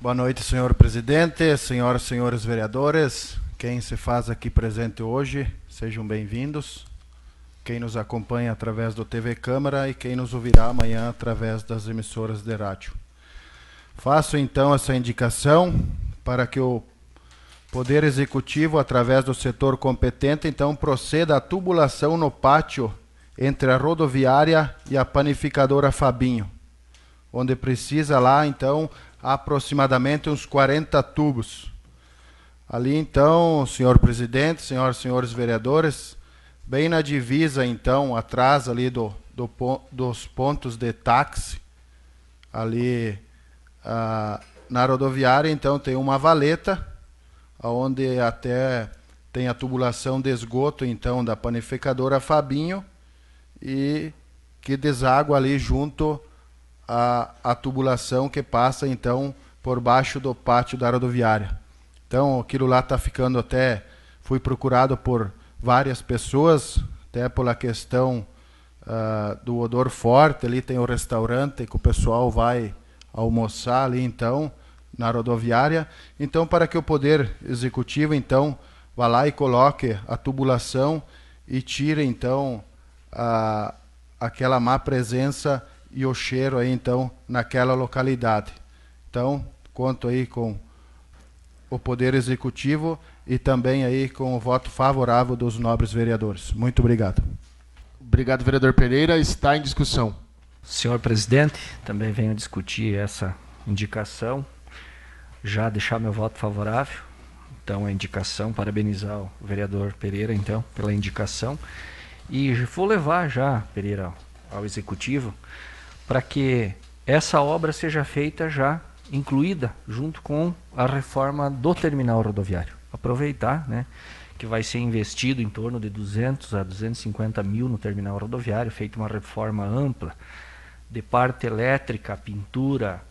Boa 0.00 0.14
noite, 0.14 0.42
senhor 0.42 0.72
presidente, 0.72 1.54
senhoras 1.58 2.00
e 2.00 2.06
senhores 2.06 2.42
vereadores. 2.42 3.36
Quem 3.58 3.78
se 3.82 3.94
faz 3.94 4.30
aqui 4.30 4.48
presente 4.48 5.02
hoje, 5.02 5.54
sejam 5.68 6.02
bem-vindos. 6.02 6.86
Quem 7.62 7.78
nos 7.78 7.94
acompanha 7.94 8.50
através 8.50 8.94
do 8.94 9.04
TV 9.04 9.34
Câmara 9.34 9.86
e 9.86 9.92
quem 9.92 10.16
nos 10.16 10.32
ouvirá 10.32 10.68
amanhã 10.68 11.10
através 11.10 11.62
das 11.62 11.86
emissoras 11.86 12.40
de 12.40 12.56
rádio. 12.56 12.94
Faço 13.98 14.38
então 14.38 14.74
essa 14.74 14.96
indicação 14.96 15.78
para 16.24 16.46
que 16.46 16.58
o 16.58 16.82
Poder 17.70 18.02
Executivo, 18.02 18.78
através 18.78 19.26
do 19.26 19.34
setor 19.34 19.76
competente, 19.76 20.48
então 20.48 20.74
proceda 20.74 21.36
à 21.36 21.40
tubulação 21.40 22.16
no 22.16 22.30
pátio 22.30 22.90
entre 23.38 23.70
a 23.70 23.76
rodoviária 23.76 24.74
e 24.90 24.96
a 24.96 25.04
panificadora 25.04 25.92
Fabinho, 25.92 26.50
onde 27.32 27.54
precisa 27.54 28.18
lá 28.18 28.46
então 28.46 28.88
aproximadamente 29.22 30.30
uns 30.30 30.46
40 30.46 31.02
tubos. 31.02 31.72
Ali 32.68 32.96
então, 32.96 33.64
senhor 33.66 33.98
presidente, 33.98 34.62
senhoras 34.62 34.96
e 34.96 35.02
senhores 35.02 35.32
vereadores, 35.32 36.16
bem 36.64 36.88
na 36.88 37.02
divisa 37.02 37.64
então, 37.64 38.16
atrás 38.16 38.68
ali 38.68 38.90
do, 38.90 39.14
do 39.34 39.48
dos 39.92 40.26
pontos 40.26 40.76
de 40.76 40.92
táxi, 40.92 41.60
ali 42.52 43.18
ah, 43.84 44.40
na 44.68 44.84
rodoviária, 44.84 45.50
então 45.50 45.78
tem 45.78 45.94
uma 45.94 46.18
valeta 46.18 46.84
onde 47.62 48.18
até 48.18 48.90
tem 49.32 49.48
a 49.48 49.54
tubulação 49.54 50.20
de 50.20 50.30
esgoto 50.30 50.84
então 50.84 51.24
da 51.24 51.36
panificadora 51.36 52.18
Fabinho 52.18 52.84
e 53.60 54.12
que 54.60 54.76
deságua 54.76 55.36
ali 55.36 55.58
junto 55.58 56.20
à, 56.86 57.34
à 57.42 57.54
tubulação 57.54 58.28
que 58.28 58.42
passa 58.42 58.86
então 58.86 59.34
por 59.62 59.80
baixo 59.80 60.20
do 60.20 60.34
pátio 60.34 60.78
da 60.78 60.90
rodoviária. 60.90 61.58
Então 62.06 62.40
aquilo 62.40 62.66
lá 62.66 62.80
está 62.80 62.98
ficando 62.98 63.38
até 63.38 63.84
fui 64.22 64.38
procurado 64.38 64.96
por 64.96 65.32
várias 65.58 66.02
pessoas 66.02 66.82
até 67.08 67.28
pela 67.28 67.54
questão 67.54 68.26
uh, 68.82 69.44
do 69.44 69.58
odor 69.58 69.88
forte 69.88 70.46
ali 70.46 70.60
tem 70.60 70.78
o 70.78 70.84
restaurante 70.84 71.66
que 71.66 71.76
o 71.76 71.78
pessoal 71.80 72.30
vai 72.30 72.74
almoçar 73.12 73.84
ali 73.84 74.02
então 74.02 74.52
na 74.96 75.10
rodoviária. 75.10 75.88
Então, 76.18 76.46
para 76.46 76.66
que 76.66 76.78
o 76.78 76.82
Poder 76.82 77.32
Executivo, 77.44 78.14
então, 78.14 78.58
vá 78.96 79.06
lá 79.06 79.26
e 79.28 79.32
coloque 79.32 79.96
a 80.06 80.16
tubulação 80.16 81.02
e 81.46 81.60
tire, 81.60 82.04
então, 82.04 82.62
a, 83.16 83.74
aquela 84.20 84.60
má 84.60 84.78
presença 84.78 85.66
e 85.90 86.04
o 86.04 86.12
cheiro 86.12 86.58
aí, 86.58 86.70
então, 86.70 87.10
naquela 87.26 87.74
localidade. 87.74 88.52
Então, 89.08 89.44
conto 89.72 90.08
aí 90.08 90.26
com 90.26 90.58
o 91.70 91.78
Poder 91.78 92.14
Executivo 92.14 92.98
e 93.26 93.38
também 93.38 93.84
aí 93.84 94.08
com 94.08 94.36
o 94.36 94.40
voto 94.40 94.70
favorável 94.70 95.34
dos 95.34 95.58
nobres 95.58 95.92
vereadores. 95.92 96.52
Muito 96.52 96.80
obrigado. 96.80 97.22
Obrigado, 98.00 98.44
vereador 98.44 98.74
Pereira. 98.74 99.18
Está 99.18 99.56
em 99.56 99.62
discussão. 99.62 100.14
Senhor 100.62 100.98
presidente, 100.98 101.58
também 101.84 102.12
venho 102.12 102.34
discutir 102.34 102.94
essa 102.94 103.34
indicação 103.66 104.44
já 105.46 105.70
deixar 105.70 105.98
meu 105.98 106.12
voto 106.12 106.38
favorável. 106.38 106.98
Então, 107.62 107.86
a 107.86 107.92
indicação, 107.92 108.52
parabenizar 108.52 109.18
o 109.18 109.30
vereador 109.40 109.92
Pereira, 109.94 110.34
então, 110.34 110.64
pela 110.74 110.92
indicação. 110.92 111.58
E 112.28 112.52
vou 112.64 112.86
levar 112.86 113.28
já, 113.28 113.62
Pereira, 113.74 114.12
ao 114.50 114.64
executivo, 114.64 115.32
para 116.06 116.20
que 116.20 116.72
essa 117.06 117.40
obra 117.40 117.72
seja 117.72 118.04
feita 118.04 118.48
já 118.48 118.80
incluída 119.12 119.72
junto 119.86 120.20
com 120.22 120.52
a 120.76 120.86
reforma 120.86 121.48
do 121.48 121.74
terminal 121.74 122.20
rodoviário. 122.20 122.74
Aproveitar, 122.92 123.68
né, 123.68 123.86
que 124.36 124.46
vai 124.46 124.62
ser 124.62 124.78
investido 124.78 125.40
em 125.40 125.48
torno 125.48 125.78
de 125.78 125.88
200 125.88 126.54
a 126.54 126.62
250 126.62 127.42
mil 127.42 127.68
no 127.68 127.78
terminal 127.78 128.18
rodoviário, 128.18 128.70
feita 128.70 128.98
uma 128.98 129.08
reforma 129.08 129.64
ampla 129.64 130.12
de 130.90 131.02
parte 131.02 131.46
elétrica, 131.46 132.16
pintura, 132.16 133.02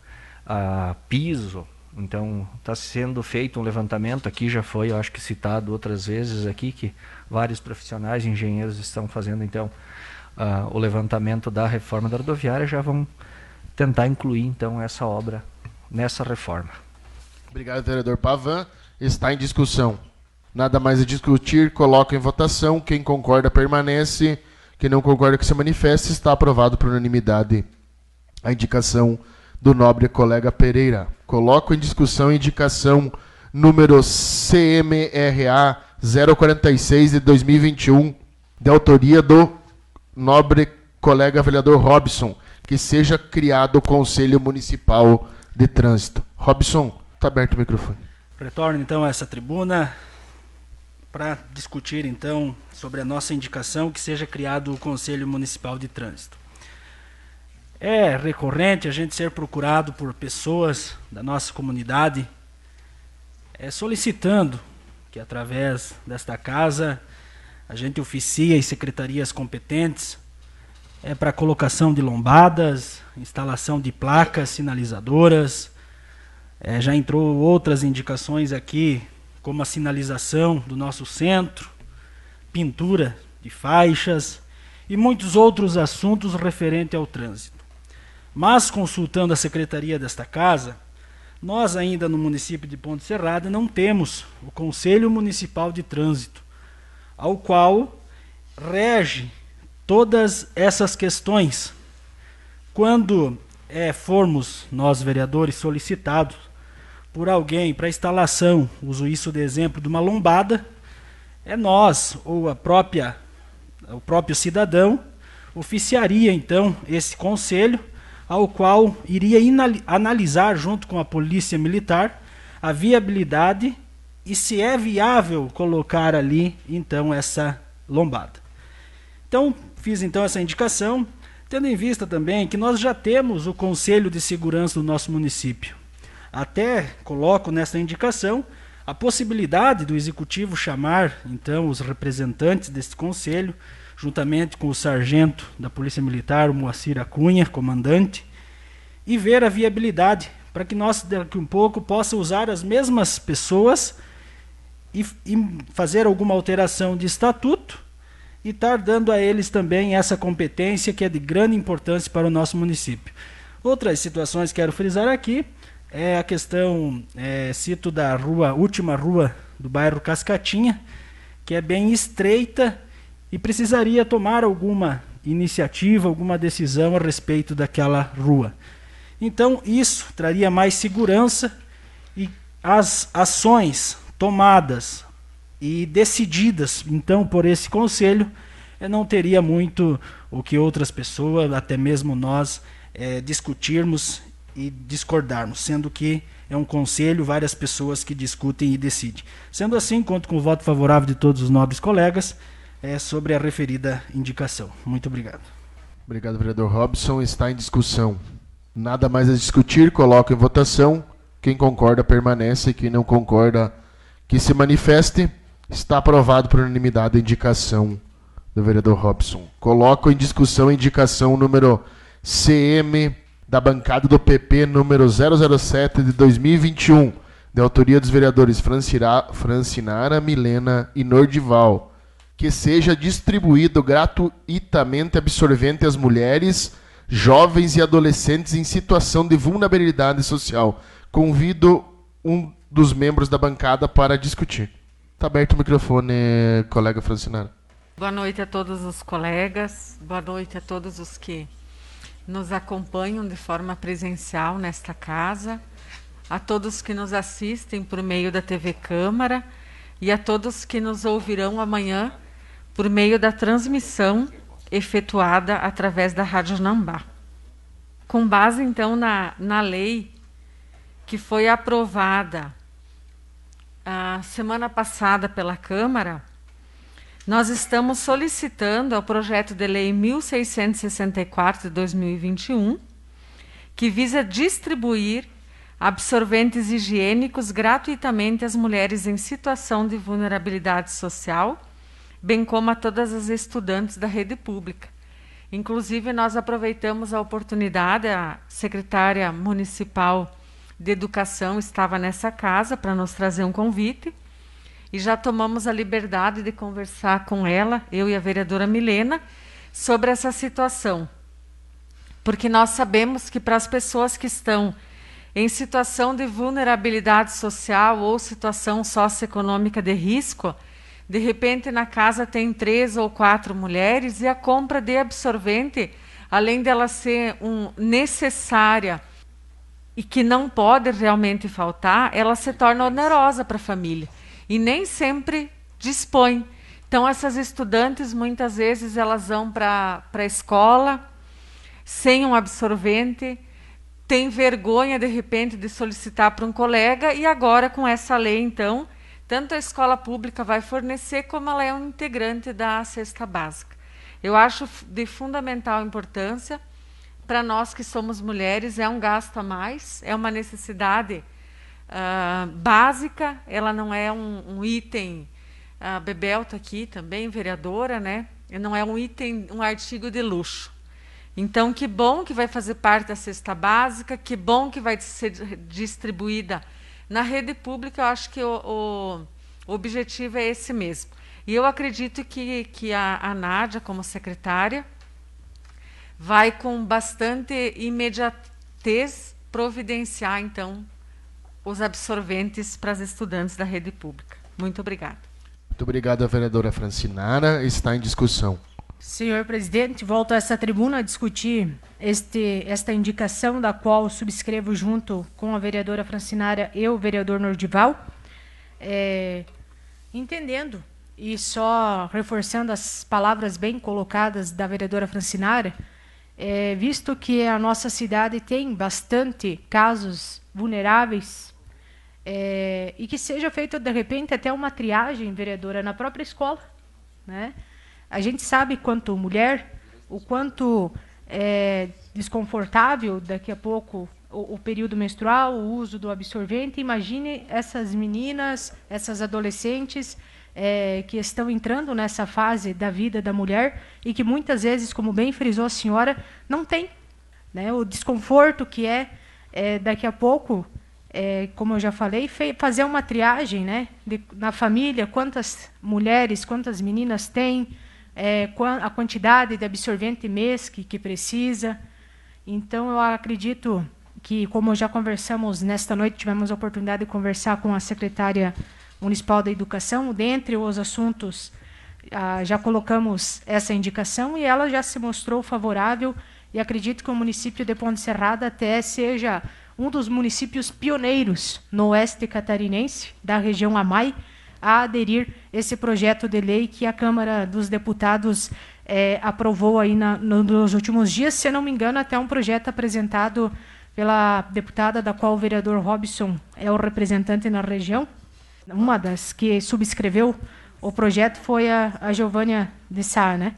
a 0.44 0.94
piso, 1.08 1.66
então, 1.96 2.46
está 2.58 2.74
sendo 2.74 3.22
feito 3.22 3.58
um 3.58 3.62
levantamento 3.62 4.28
aqui, 4.28 4.48
já 4.48 4.62
foi, 4.62 4.90
eu 4.90 4.96
acho 4.96 5.10
que 5.10 5.20
citado 5.20 5.72
outras 5.72 6.06
vezes 6.06 6.46
aqui, 6.46 6.70
que 6.70 6.94
vários 7.30 7.58
profissionais, 7.58 8.24
engenheiros 8.26 8.78
estão 8.78 9.08
fazendo, 9.08 9.42
então, 9.42 9.70
uh, 10.36 10.76
o 10.76 10.78
levantamento 10.78 11.50
da 11.50 11.66
reforma 11.66 12.08
da 12.08 12.18
rodoviária, 12.18 12.66
já 12.66 12.82
vão 12.82 13.06
tentar 13.74 14.06
incluir, 14.06 14.44
então, 14.44 14.80
essa 14.80 15.06
obra 15.06 15.42
nessa 15.90 16.22
reforma. 16.22 16.70
Obrigado, 17.48 17.84
vereador 17.84 18.18
Pavan. 18.18 18.66
Está 19.00 19.32
em 19.32 19.38
discussão. 19.38 19.98
Nada 20.54 20.78
mais 20.78 21.00
a 21.00 21.04
discutir, 21.04 21.72
coloca 21.72 22.14
em 22.14 22.18
votação. 22.18 22.80
Quem 22.80 23.02
concorda, 23.02 23.50
permanece. 23.50 24.38
Quem 24.78 24.90
não 24.90 25.00
concorda, 25.00 25.38
que 25.38 25.46
se 25.46 25.54
manifeste. 25.54 26.12
Está 26.12 26.32
aprovado 26.32 26.76
por 26.76 26.88
unanimidade 26.88 27.64
a 28.42 28.52
indicação 28.52 29.18
do 29.66 29.74
nobre 29.74 30.08
colega 30.08 30.52
Pereira. 30.52 31.08
Coloco 31.26 31.74
em 31.74 31.78
discussão 31.78 32.28
a 32.28 32.34
indicação 32.36 33.10
número 33.52 34.00
CMRA 34.00 35.82
046 36.36 37.10
de 37.10 37.18
2021 37.18 38.14
de 38.60 38.70
autoria 38.70 39.20
do 39.20 39.58
nobre 40.14 40.68
colega 41.00 41.42
vereador 41.42 41.80
Robson, 41.80 42.38
que 42.62 42.78
seja 42.78 43.18
criado 43.18 43.74
o 43.74 43.82
Conselho 43.82 44.38
Municipal 44.38 45.28
de 45.56 45.66
Trânsito. 45.66 46.22
Robson, 46.36 46.96
está 47.16 47.26
aberto 47.26 47.54
o 47.54 47.58
microfone. 47.58 47.98
Retorno 48.38 48.80
então 48.80 49.02
a 49.02 49.08
essa 49.08 49.26
tribuna 49.26 49.92
para 51.10 51.38
discutir 51.52 52.04
então 52.04 52.54
sobre 52.72 53.00
a 53.00 53.04
nossa 53.04 53.34
indicação 53.34 53.90
que 53.90 54.00
seja 54.00 54.28
criado 54.28 54.72
o 54.72 54.78
Conselho 54.78 55.26
Municipal 55.26 55.76
de 55.76 55.88
Trânsito. 55.88 56.38
É 57.78 58.16
recorrente 58.16 58.88
a 58.88 58.90
gente 58.90 59.14
ser 59.14 59.30
procurado 59.30 59.92
por 59.92 60.14
pessoas 60.14 60.96
da 61.12 61.22
nossa 61.22 61.52
comunidade 61.52 62.26
é, 63.58 63.70
solicitando 63.70 64.58
que 65.10 65.20
através 65.20 65.94
desta 66.06 66.36
casa 66.38 67.00
a 67.68 67.74
gente 67.74 68.00
oficia 68.00 68.56
em 68.56 68.62
secretarias 68.62 69.32
competentes 69.32 70.18
é 71.02 71.14
para 71.14 71.32
colocação 71.32 71.92
de 71.92 72.00
lombadas, 72.00 73.00
instalação 73.16 73.80
de 73.80 73.92
placas 73.92 74.50
sinalizadoras. 74.50 75.70
É, 76.58 76.80
já 76.80 76.94
entrou 76.94 77.36
outras 77.36 77.84
indicações 77.84 78.52
aqui, 78.52 79.02
como 79.40 79.62
a 79.62 79.64
sinalização 79.64 80.58
do 80.66 80.74
nosso 80.74 81.06
centro, 81.06 81.70
pintura 82.52 83.16
de 83.40 83.50
faixas 83.50 84.42
e 84.88 84.96
muitos 84.96 85.36
outros 85.36 85.76
assuntos 85.76 86.34
referentes 86.34 86.94
ao 86.94 87.06
trânsito. 87.06 87.55
Mas, 88.38 88.70
consultando 88.70 89.32
a 89.32 89.36
secretaria 89.36 89.98
desta 89.98 90.22
casa, 90.22 90.76
nós 91.40 91.74
ainda 91.74 92.06
no 92.06 92.18
município 92.18 92.68
de 92.68 92.76
Ponte 92.76 93.02
Serrada 93.02 93.48
não 93.48 93.66
temos 93.66 94.26
o 94.46 94.50
Conselho 94.50 95.10
Municipal 95.10 95.72
de 95.72 95.82
Trânsito, 95.82 96.44
ao 97.16 97.38
qual 97.38 97.98
rege 98.70 99.32
todas 99.86 100.48
essas 100.54 100.94
questões. 100.94 101.72
Quando 102.74 103.38
é, 103.70 103.90
formos 103.94 104.66
nós 104.70 105.02
vereadores 105.02 105.54
solicitados 105.54 106.36
por 107.14 107.30
alguém 107.30 107.72
para 107.72 107.88
instalação, 107.88 108.68
uso 108.82 109.06
isso 109.06 109.32
de 109.32 109.40
exemplo 109.40 109.80
de 109.80 109.88
uma 109.88 109.98
lombada, 109.98 110.62
é 111.42 111.56
nós 111.56 112.18
ou 112.22 112.50
a 112.50 112.54
própria 112.54 113.16
o 113.88 114.00
próprio 114.00 114.36
cidadão 114.36 115.02
oficiaria 115.54 116.34
então 116.34 116.76
esse 116.86 117.16
conselho 117.16 117.80
ao 118.28 118.48
qual 118.48 118.96
iria 119.06 119.38
analisar, 119.86 120.56
junto 120.56 120.86
com 120.86 120.98
a 120.98 121.04
polícia 121.04 121.58
militar, 121.58 122.22
a 122.60 122.72
viabilidade 122.72 123.76
e 124.24 124.34
se 124.34 124.60
é 124.60 124.76
viável 124.76 125.48
colocar 125.54 126.14
ali, 126.14 126.56
então, 126.68 127.14
essa 127.14 127.60
lombada. 127.88 128.40
Então, 129.28 129.54
fiz 129.76 130.02
então 130.02 130.24
essa 130.24 130.40
indicação, 130.40 131.06
tendo 131.48 131.68
em 131.68 131.76
vista 131.76 132.06
também 132.06 132.48
que 132.48 132.56
nós 132.56 132.80
já 132.80 132.92
temos 132.92 133.46
o 133.46 133.54
Conselho 133.54 134.10
de 134.10 134.20
Segurança 134.20 134.80
do 134.80 134.82
nosso 134.82 135.12
município. 135.12 135.76
Até 136.32 136.94
coloco 137.04 137.52
nessa 137.52 137.78
indicação 137.78 138.44
a 138.86 138.92
possibilidade 138.94 139.84
do 139.84 139.96
executivo 139.96 140.56
chamar 140.56 141.18
então 141.26 141.68
os 141.68 141.80
representantes 141.80 142.68
desse 142.68 142.94
conselho 142.94 143.54
juntamente 143.96 144.56
com 144.56 144.68
o 144.68 144.74
sargento 144.74 145.48
da 145.58 145.70
Polícia 145.70 146.02
Militar, 146.02 146.50
o 146.50 146.54
Moacir 146.54 146.98
Acunha, 146.98 147.46
comandante, 147.46 148.24
e 149.06 149.16
ver 149.16 149.42
a 149.42 149.48
viabilidade 149.48 150.30
para 150.52 150.64
que 150.64 150.74
nós 150.74 151.02
daqui 151.02 151.38
um 151.38 151.46
pouco 151.46 151.80
possa 151.80 152.16
usar 152.16 152.50
as 152.50 152.62
mesmas 152.62 153.18
pessoas 153.18 153.96
e, 154.92 155.04
e 155.24 155.58
fazer 155.72 156.06
alguma 156.06 156.34
alteração 156.34 156.96
de 156.96 157.06
estatuto 157.06 157.78
e 158.44 158.50
estar 158.50 158.78
dando 158.78 159.12
a 159.12 159.20
eles 159.20 159.50
também 159.50 159.96
essa 159.96 160.16
competência 160.16 160.92
que 160.92 161.04
é 161.04 161.08
de 161.08 161.18
grande 161.18 161.56
importância 161.56 162.10
para 162.10 162.26
o 162.26 162.30
nosso 162.30 162.56
município. 162.56 163.12
Outras 163.62 163.98
situações 163.98 164.52
que 164.52 164.56
quero 164.56 164.72
frisar 164.72 165.08
aqui 165.08 165.44
é 165.90 166.18
a 166.18 166.22
questão, 166.22 167.02
é, 167.14 167.52
cito 167.52 167.90
da 167.90 168.14
rua, 168.14 168.52
última 168.52 168.96
rua 168.96 169.34
do 169.58 169.68
bairro 169.68 170.00
Cascatinha, 170.00 170.80
que 171.44 171.54
é 171.54 171.60
bem 171.60 171.92
estreita 171.92 172.80
e 173.36 173.38
precisaria 173.38 174.02
tomar 174.02 174.44
alguma 174.44 175.02
iniciativa, 175.22 176.08
alguma 176.08 176.38
decisão 176.38 176.96
a 176.96 176.98
respeito 176.98 177.54
daquela 177.54 178.00
rua. 178.00 178.54
Então, 179.20 179.60
isso 179.62 180.06
traria 180.16 180.50
mais 180.50 180.72
segurança 180.72 181.54
e 182.16 182.30
as 182.62 183.10
ações 183.12 183.98
tomadas 184.18 185.04
e 185.60 185.84
decididas, 185.84 186.82
então, 186.88 187.26
por 187.26 187.44
esse 187.44 187.68
conselho, 187.68 188.32
eh, 188.80 188.88
não 188.88 189.04
teria 189.04 189.42
muito 189.42 190.00
o 190.30 190.42
que 190.42 190.56
outras 190.56 190.90
pessoas, 190.90 191.52
até 191.52 191.76
mesmo 191.76 192.16
nós, 192.16 192.62
é, 192.94 193.20
discutirmos 193.20 194.22
e 194.54 194.70
discordarmos, 194.70 195.60
sendo 195.60 195.90
que 195.90 196.22
é 196.48 196.56
um 196.56 196.64
conselho, 196.64 197.22
várias 197.22 197.54
pessoas 197.54 198.02
que 198.02 198.14
discutem 198.14 198.72
e 198.72 198.78
decidem. 198.78 199.22
Sendo 199.52 199.76
assim, 199.76 200.02
conto 200.02 200.26
com 200.26 200.38
o 200.38 200.40
voto 200.40 200.64
favorável 200.64 201.06
de 201.06 201.14
todos 201.14 201.42
os 201.42 201.50
nobres 201.50 201.78
colegas 201.78 202.34
é, 202.86 202.98
sobre 202.98 203.34
a 203.34 203.38
referida 203.38 204.02
indicação. 204.14 204.70
Muito 204.84 205.08
obrigado. 205.08 205.40
Obrigado, 206.06 206.38
vereador 206.38 206.70
Robson. 206.70 207.20
Está 207.20 207.50
em 207.50 207.56
discussão. 207.56 208.16
Nada 208.74 209.08
mais 209.08 209.28
a 209.28 209.32
discutir, 209.32 209.90
coloco 209.90 210.32
em 210.32 210.36
votação. 210.36 211.04
Quem 211.42 211.56
concorda 211.56 212.04
permanece, 212.04 212.72
quem 212.72 212.90
não 212.90 213.02
concorda 213.02 213.72
que 214.28 214.38
se 214.38 214.54
manifeste. 214.54 215.28
Está 215.68 215.98
aprovado 215.98 216.48
por 216.48 216.60
unanimidade 216.60 217.16
a 217.16 217.20
indicação 217.20 218.00
do 218.54 218.62
vereador 218.62 218.96
Robson. 218.96 219.48
Coloco 219.58 220.10
em 220.10 220.16
discussão 220.16 220.68
a 220.68 220.74
indicação 220.74 221.36
número 221.36 221.82
CM 222.22 223.14
da 223.48 223.60
bancada 223.60 224.06
do 224.06 224.18
PP 224.18 224.66
número 224.66 225.08
007 225.08 226.02
de 226.02 226.12
2021, 226.12 227.12
de 227.52 227.60
autoria 227.60 228.00
dos 228.00 228.10
vereadores 228.10 228.60
Francinara, 228.60 230.20
Milena 230.20 230.90
e 230.94 231.02
Nordival 231.02 231.95
que 232.36 232.50
seja 232.50 232.94
distribuído 232.94 233.82
gratuitamente 233.82 235.16
absorvente 235.16 235.86
às 235.86 235.96
mulheres, 235.96 236.76
jovens 237.08 237.76
e 237.76 237.82
adolescentes 237.82 238.52
em 238.52 238.62
situação 238.62 239.26
de 239.26 239.36
vulnerabilidade 239.36 240.22
social. 240.22 240.82
Convido 241.10 241.84
um 242.22 242.52
dos 242.70 242.92
membros 242.92 243.28
da 243.28 243.38
bancada 243.38 243.88
para 243.88 244.18
discutir. 244.18 244.70
Está 245.14 245.28
aberto 245.28 245.54
o 245.54 245.56
microfone, 245.56 246.12
colega 246.68 247.00
Francinara. 247.00 247.50
Boa 247.96 248.12
noite 248.12 248.42
a 248.42 248.46
todos 248.46 248.82
os 248.82 249.02
colegas, 249.02 249.98
boa 250.02 250.20
noite 250.20 250.58
a 250.58 250.60
todos 250.60 250.98
os 250.98 251.16
que 251.16 251.48
nos 252.28 252.52
acompanham 252.52 253.26
de 253.26 253.36
forma 253.36 253.74
presencial 253.74 254.58
nesta 254.58 254.92
casa, 254.92 255.62
a 256.28 256.38
todos 256.38 256.82
que 256.82 256.92
nos 256.92 257.14
assistem 257.14 257.82
por 257.82 258.02
meio 258.02 258.30
da 258.30 258.42
TV 258.42 258.74
Câmara 258.74 259.42
e 259.98 260.12
a 260.12 260.18
todos 260.18 260.66
que 260.66 260.78
nos 260.78 261.06
ouvirão 261.06 261.58
amanhã 261.58 262.12
por 262.76 262.90
meio 262.90 263.18
da 263.18 263.32
transmissão 263.32 264.28
efetuada 264.70 265.56
através 265.56 266.12
da 266.12 266.22
Rádio 266.22 266.60
Nambá. 266.60 267.02
Com 268.06 268.28
base, 268.28 268.62
então, 268.62 268.94
na, 268.94 269.32
na 269.38 269.62
lei 269.62 270.14
que 271.06 271.16
foi 271.16 271.48
aprovada 271.48 272.54
a 273.84 274.20
semana 274.22 274.68
passada 274.68 275.26
pela 275.28 275.56
Câmara, 275.56 276.22
nós 277.26 277.48
estamos 277.48 277.98
solicitando 277.98 278.94
ao 278.94 279.02
projeto 279.02 279.54
de 279.54 279.66
lei 279.66 279.92
1664 279.92 281.62
de 281.62 281.70
2021, 281.70 282.78
que 283.74 283.88
visa 283.88 284.22
distribuir 284.22 285.26
absorventes 285.80 286.70
higiênicos 286.70 287.50
gratuitamente 287.50 288.44
às 288.44 288.54
mulheres 288.54 289.06
em 289.06 289.16
situação 289.16 289.88
de 289.88 289.96
vulnerabilidade 289.96 290.92
social 290.92 291.65
bem 292.22 292.44
como 292.44 292.70
a 292.70 292.74
todas 292.74 293.12
as 293.12 293.28
estudantes 293.28 293.96
da 293.96 294.06
rede 294.06 294.36
pública. 294.36 294.88
Inclusive, 295.50 296.12
nós 296.12 296.36
aproveitamos 296.36 297.14
a 297.14 297.20
oportunidade, 297.20 298.08
a 298.08 298.38
secretária 298.48 299.30
municipal 299.30 300.36
de 300.78 300.92
educação 300.92 301.58
estava 301.58 301.98
nessa 301.98 302.30
casa 302.30 302.76
para 302.76 302.94
nos 302.94 303.12
trazer 303.12 303.44
um 303.44 303.52
convite 303.52 304.12
e 304.92 304.98
já 304.98 305.16
tomamos 305.16 305.66
a 305.66 305.72
liberdade 305.72 306.42
de 306.42 306.52
conversar 306.52 307.24
com 307.24 307.46
ela, 307.46 307.82
eu 307.90 308.08
e 308.08 308.14
a 308.14 308.20
vereadora 308.20 308.66
Milena, 308.66 309.20
sobre 309.72 310.10
essa 310.10 310.32
situação. 310.32 311.08
Porque 312.24 312.48
nós 312.48 312.70
sabemos 312.70 313.30
que 313.30 313.38
para 313.38 313.56
as 313.56 313.66
pessoas 313.66 314.16
que 314.16 314.26
estão 314.26 314.74
em 315.34 315.48
situação 315.48 316.14
de 316.14 316.26
vulnerabilidade 316.26 317.32
social 317.32 317.98
ou 317.98 318.18
situação 318.18 318.82
socioeconômica 318.82 319.82
de 319.82 319.92
risco, 319.92 320.54
de 321.08 321.18
repente, 321.18 321.70
na 321.70 321.86
casa 321.86 322.26
tem 322.26 322.52
três 322.52 322.96
ou 322.96 323.08
quatro 323.08 323.54
mulheres 323.54 324.20
e 324.20 324.26
a 324.26 324.34
compra 324.34 324.80
de 324.80 324.96
absorvente, 324.96 325.90
além 326.30 326.62
dela 326.62 326.88
ser 326.88 327.36
um, 327.40 327.70
necessária 327.76 329.00
e 329.96 330.02
que 330.02 330.22
não 330.22 330.48
pode 330.48 330.90
realmente 330.90 331.48
faltar, 331.48 332.10
ela 332.12 332.34
se 332.34 332.52
torna 332.52 332.86
onerosa 332.86 333.44
para 333.44 333.56
a 333.56 333.60
família 333.60 334.08
e 334.48 334.58
nem 334.58 334.84
sempre 334.84 335.50
dispõe. 335.78 336.44
Então, 336.88 337.08
essas 337.08 337.36
estudantes, 337.36 338.12
muitas 338.12 338.56
vezes, 338.56 338.96
elas 338.96 339.28
vão 339.28 339.50
para 339.50 340.02
a 340.12 340.24
escola 340.24 341.08
sem 341.84 342.26
um 342.26 342.34
absorvente, 342.34 343.38
tem 344.08 344.28
vergonha, 344.28 344.98
de 344.98 345.06
repente, 345.06 345.56
de 345.56 345.68
solicitar 345.68 346.32
para 346.32 346.44
um 346.44 346.52
colega, 346.52 347.14
e 347.14 347.24
agora, 347.24 347.70
com 347.70 347.86
essa 347.86 348.16
lei, 348.16 348.40
então, 348.40 348.86
tanto 349.28 349.54
a 349.54 349.58
escola 349.58 349.96
pública 349.96 350.44
vai 350.44 350.60
fornecer, 350.60 351.24
como 351.24 351.50
ela 351.50 351.64
é 351.64 351.74
um 351.74 351.88
integrante 351.88 352.52
da 352.52 352.84
cesta 352.84 353.26
básica. 353.26 353.76
Eu 354.22 354.36
acho 354.36 354.68
de 354.86 355.04
fundamental 355.04 355.84
importância 355.84 356.60
para 357.26 357.42
nós 357.42 357.74
que 357.74 357.82
somos 357.82 358.20
mulheres, 358.20 358.78
é 358.78 358.88
um 358.88 359.00
gasto 359.00 359.36
a 359.38 359.42
mais, 359.42 360.00
é 360.04 360.14
uma 360.14 360.30
necessidade 360.30 361.24
uh, 361.88 362.46
básica, 362.52 363.40
ela 363.48 363.72
não 363.72 363.92
é 363.92 364.12
um, 364.12 364.58
um 364.58 364.64
item. 364.64 365.28
A 365.80 365.98
Bebel 365.98 366.42
está 366.42 366.56
aqui 366.56 366.86
também, 366.86 367.28
vereadora, 367.28 367.98
né? 367.98 368.28
Não 368.48 368.76
é 368.76 368.84
um 368.84 368.96
item, 368.96 369.48
um 369.50 369.60
artigo 369.60 370.08
de 370.08 370.22
luxo. 370.22 370.72
Então, 371.36 371.72
que 371.72 371.86
bom 371.86 372.24
que 372.24 372.32
vai 372.32 372.46
fazer 372.46 372.76
parte 372.76 373.08
da 373.08 373.16
cesta 373.16 373.54
básica, 373.54 374.16
que 374.16 374.36
bom 374.36 374.70
que 374.70 374.80
vai 374.80 374.98
ser 375.00 375.30
distribuída 375.66 376.62
na 377.08 377.22
rede 377.22 377.54
pública. 377.54 378.02
Eu 378.02 378.06
acho 378.06 378.30
que 378.30 378.42
o, 378.42 379.26
o, 379.66 379.72
objetivo 379.72 380.38
é 380.38 380.44
esse 380.44 380.72
mesmo. 380.72 381.10
E 381.46 381.54
eu 381.54 381.64
acredito 381.64 382.24
que, 382.24 382.64
que 382.64 382.92
a, 382.92 383.18
a 383.22 383.34
Nádia, 383.34 383.80
como 383.80 384.02
secretária, 384.02 384.84
vai 386.18 386.50
com 386.50 386.84
bastante 386.84 387.72
imediatez 387.76 389.34
providenciar, 389.52 390.40
então, 390.40 390.84
os 391.64 391.80
absorventes 391.80 392.76
para 392.76 392.92
as 392.92 393.00
estudantes 393.00 393.56
da 393.56 393.64
rede 393.64 393.90
pública. 393.90 394.36
Muito 394.58 394.80
obrigada. 394.80 395.18
Muito 395.70 395.82
obrigado, 395.82 396.26
vereadora 396.28 396.72
Francinara. 396.72 397.64
Está 397.64 397.94
em 397.94 398.00
discussão. 398.00 398.58
Senhor 399.06 399.44
presidente, 399.44 400.04
volto 400.04 400.32
a 400.32 400.36
essa 400.36 400.58
tribuna 400.58 400.98
a 400.98 401.02
discutir 401.02 401.72
este, 401.98 402.64
esta 402.66 402.92
indicação 402.92 403.60
da 403.60 403.72
qual 403.72 404.10
subscrevo 404.10 404.74
junto 404.74 405.24
com 405.36 405.54
a 405.54 405.60
vereadora 405.60 406.04
Francinara 406.04 406.72
e 406.74 406.86
o 406.88 406.98
vereador 406.98 407.38
Nordival, 407.38 408.04
é, 408.80 409.44
entendendo 410.12 410.82
e 411.16 411.38
só 411.38 412.10
reforçando 412.12 412.72
as 412.72 413.04
palavras 413.04 413.56
bem 413.56 413.78
colocadas 413.78 414.50
da 414.50 414.66
vereadora 414.66 415.06
Francinara, 415.06 415.72
é, 416.36 416.74
visto 416.74 417.14
que 417.14 417.46
a 417.46 417.60
nossa 417.60 417.88
cidade 417.88 418.40
tem 418.40 418.74
bastante 418.74 419.60
casos 419.70 420.42
vulneráveis 420.52 421.54
é, 422.24 422.92
e 422.98 423.06
que 423.06 423.16
seja 423.16 423.52
feita 423.52 423.78
de 423.78 423.92
repente 423.92 424.34
até 424.34 424.52
uma 424.52 424.70
triagem, 424.70 425.32
vereadora, 425.32 425.80
na 425.80 425.94
própria 425.94 426.24
escola, 426.24 426.60
né? 427.24 427.54
A 428.10 428.20
gente 428.20 428.42
sabe 428.42 428.76
quanto 428.76 429.16
mulher, 429.16 429.78
o 430.08 430.20
quanto 430.20 430.92
é 431.26 431.88
desconfortável 432.14 433.20
daqui 433.20 433.50
a 433.50 433.56
pouco 433.56 434.08
o, 434.30 434.54
o, 434.54 434.58
período 434.58 434.96
menstrual, 434.96 435.54
o 435.54 435.74
uso 435.74 435.98
do 435.98 436.10
absorvente. 436.10 436.80
Imagine 436.80 437.44
essas 437.48 437.94
meninas, 437.94 438.76
essas 438.88 439.20
adolescentes 439.22 440.16
é, 440.54 441.04
que 441.06 441.16
estão 441.16 441.50
entrando 441.50 441.94
nessa 441.94 442.26
fase 442.26 442.72
da 442.72 442.90
vida 442.90 443.20
da 443.20 443.32
mulher 443.32 443.82
e 444.04 444.14
que 444.14 444.24
muitas 444.24 444.62
vezes, 444.62 444.92
como 444.92 445.12
bem 445.12 445.32
frisou 445.32 445.64
a 445.64 445.70
senhora, 445.70 446.16
não 446.48 446.64
tem. 446.64 446.88
Né? 447.52 447.72
O 447.72 447.84
desconforto 447.84 448.64
que 448.64 448.86
é, 448.86 449.10
é 449.52 449.78
daqui 449.78 450.06
a 450.06 450.12
pouco, 450.12 450.66
é, 451.10 451.48
como 451.56 451.74
eu 451.74 451.80
já 451.80 451.92
falei, 451.92 452.28
fazer 452.58 452.84
uma 452.84 453.02
triagem 453.02 453.64
né? 453.64 453.88
De, 454.06 454.20
na 454.32 454.52
família, 454.52 455.06
quantas 455.06 455.70
mulheres, 455.82 456.44
quantas 456.44 456.80
meninas 456.80 457.28
têm, 457.28 457.68
é, 458.16 458.48
a 458.82 458.88
quantidade 458.88 459.58
de 459.58 459.64
absorvente 459.64 460.26
mês 460.26 460.70
que, 460.70 460.82
que 460.82 460.98
precisa. 460.98 461.78
Então, 462.46 462.90
eu 462.90 462.98
acredito 462.98 463.86
que, 464.22 464.46
como 464.46 464.74
já 464.74 464.88
conversamos 464.88 465.60
nesta 465.60 465.94
noite, 465.94 466.16
tivemos 466.16 466.50
a 466.50 466.54
oportunidade 466.54 467.04
de 467.04 467.10
conversar 467.10 467.58
com 467.58 467.74
a 467.74 467.78
secretária 467.78 468.54
municipal 468.98 469.42
da 469.42 469.50
educação, 469.50 470.14
dentre 470.14 470.56
os 470.56 470.78
assuntos, 470.78 471.52
ah, 472.10 472.42
já 472.42 472.56
colocamos 472.56 473.42
essa 473.44 473.74
indicação 473.74 474.38
e 474.38 474.44
ela 474.44 474.70
já 474.70 474.82
se 474.82 474.98
mostrou 474.98 475.42
favorável 475.42 476.14
e 476.54 476.58
acredito 476.58 477.04
que 477.04 477.10
o 477.10 477.14
município 477.14 477.64
de 477.64 477.74
Ponte 477.74 478.00
Serrada 478.00 478.46
até 478.46 478.80
seja 478.80 479.42
um 479.78 479.90
dos 479.90 480.08
municípios 480.08 480.70
pioneiros 480.70 481.60
no 481.70 481.88
oeste 481.88 482.26
catarinense, 482.26 483.12
da 483.22 483.36
região 483.36 483.76
Amai, 483.76 484.14
a 484.66 484.82
aderir 484.82 485.28
esse 485.52 485.76
projeto 485.76 486.28
de 486.28 486.40
lei 486.40 486.66
que 486.66 486.86
a 486.86 486.92
Câmara 486.92 487.46
dos 487.46 487.68
Deputados 487.68 488.50
é, 488.84 489.20
aprovou 489.22 489.78
aí 489.78 489.94
na, 489.94 490.16
no, 490.16 490.42
nos 490.42 490.74
últimos 490.74 491.12
dias, 491.12 491.34
se 491.34 491.48
não 491.52 491.62
me 491.62 491.70
engano, 491.70 492.00
até 492.00 492.18
um 492.18 492.26
projeto 492.26 492.66
apresentado 492.66 493.52
pela 493.94 494.40
deputada, 494.50 495.00
da 495.00 495.14
qual 495.14 495.34
o 495.34 495.36
vereador 495.36 495.80
Robson 495.80 496.36
é 496.56 496.68
o 496.68 496.74
representante 496.74 497.48
na 497.48 497.60
região. 497.60 498.08
Uma 498.66 498.98
das 498.98 499.32
que 499.32 499.60
subscreveu 499.60 500.34
o 500.80 500.90
projeto 500.90 501.38
foi 501.38 501.70
a, 501.70 501.96
a 502.00 502.12
Giovânia 502.12 502.68
de 502.90 503.04
Sá, 503.04 503.36
né? 503.36 503.54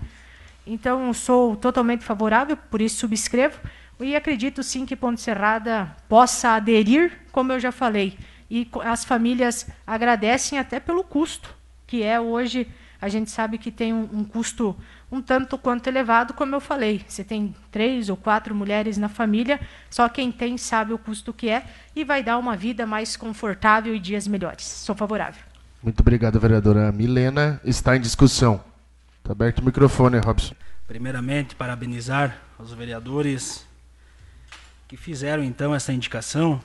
Então, 0.66 1.10
sou 1.14 1.56
totalmente 1.56 2.04
favorável, 2.04 2.54
por 2.54 2.82
isso 2.82 2.98
subscrevo, 2.98 3.58
e 3.98 4.14
acredito 4.14 4.62
sim 4.62 4.84
que 4.84 4.94
Ponte 4.94 5.22
Serrada 5.22 5.90
possa 6.06 6.50
aderir, 6.50 7.12
como 7.32 7.50
eu 7.50 7.58
já 7.58 7.72
falei, 7.72 8.18
e 8.50 8.68
as 8.84 9.04
famílias 9.04 9.66
agradecem 9.86 10.58
até 10.58 10.80
pelo 10.80 11.04
custo, 11.04 11.54
que 11.86 12.02
é 12.02 12.20
hoje, 12.20 12.66
a 13.00 13.08
gente 13.08 13.30
sabe 13.30 13.58
que 13.58 13.70
tem 13.70 13.92
um, 13.92 14.08
um 14.12 14.24
custo 14.24 14.76
um 15.10 15.22
tanto 15.22 15.56
quanto 15.56 15.86
elevado, 15.86 16.34
como 16.34 16.54
eu 16.54 16.60
falei. 16.60 17.02
Você 17.08 17.24
tem 17.24 17.54
três 17.70 18.08
ou 18.08 18.16
quatro 18.16 18.54
mulheres 18.54 18.98
na 18.98 19.08
família, 19.08 19.58
só 19.90 20.08
quem 20.08 20.30
tem 20.30 20.58
sabe 20.58 20.92
o 20.92 20.98
custo 20.98 21.32
que 21.32 21.48
é 21.48 21.64
e 21.96 22.04
vai 22.04 22.22
dar 22.22 22.38
uma 22.38 22.56
vida 22.56 22.86
mais 22.86 23.16
confortável 23.16 23.94
e 23.94 23.98
dias 23.98 24.26
melhores. 24.26 24.64
Sou 24.64 24.94
favorável. 24.94 25.42
Muito 25.82 26.00
obrigado, 26.00 26.38
vereadora 26.38 26.92
Milena. 26.92 27.60
Está 27.64 27.96
em 27.96 28.00
discussão. 28.00 28.62
Está 29.18 29.32
aberto 29.32 29.60
o 29.60 29.64
microfone, 29.64 30.18
Robson. 30.18 30.54
Primeiramente, 30.86 31.54
parabenizar 31.54 32.36
os 32.58 32.72
vereadores 32.72 33.66
que 34.86 34.96
fizeram 34.96 35.44
então 35.44 35.74
essa 35.74 35.92
indicação 35.92 36.60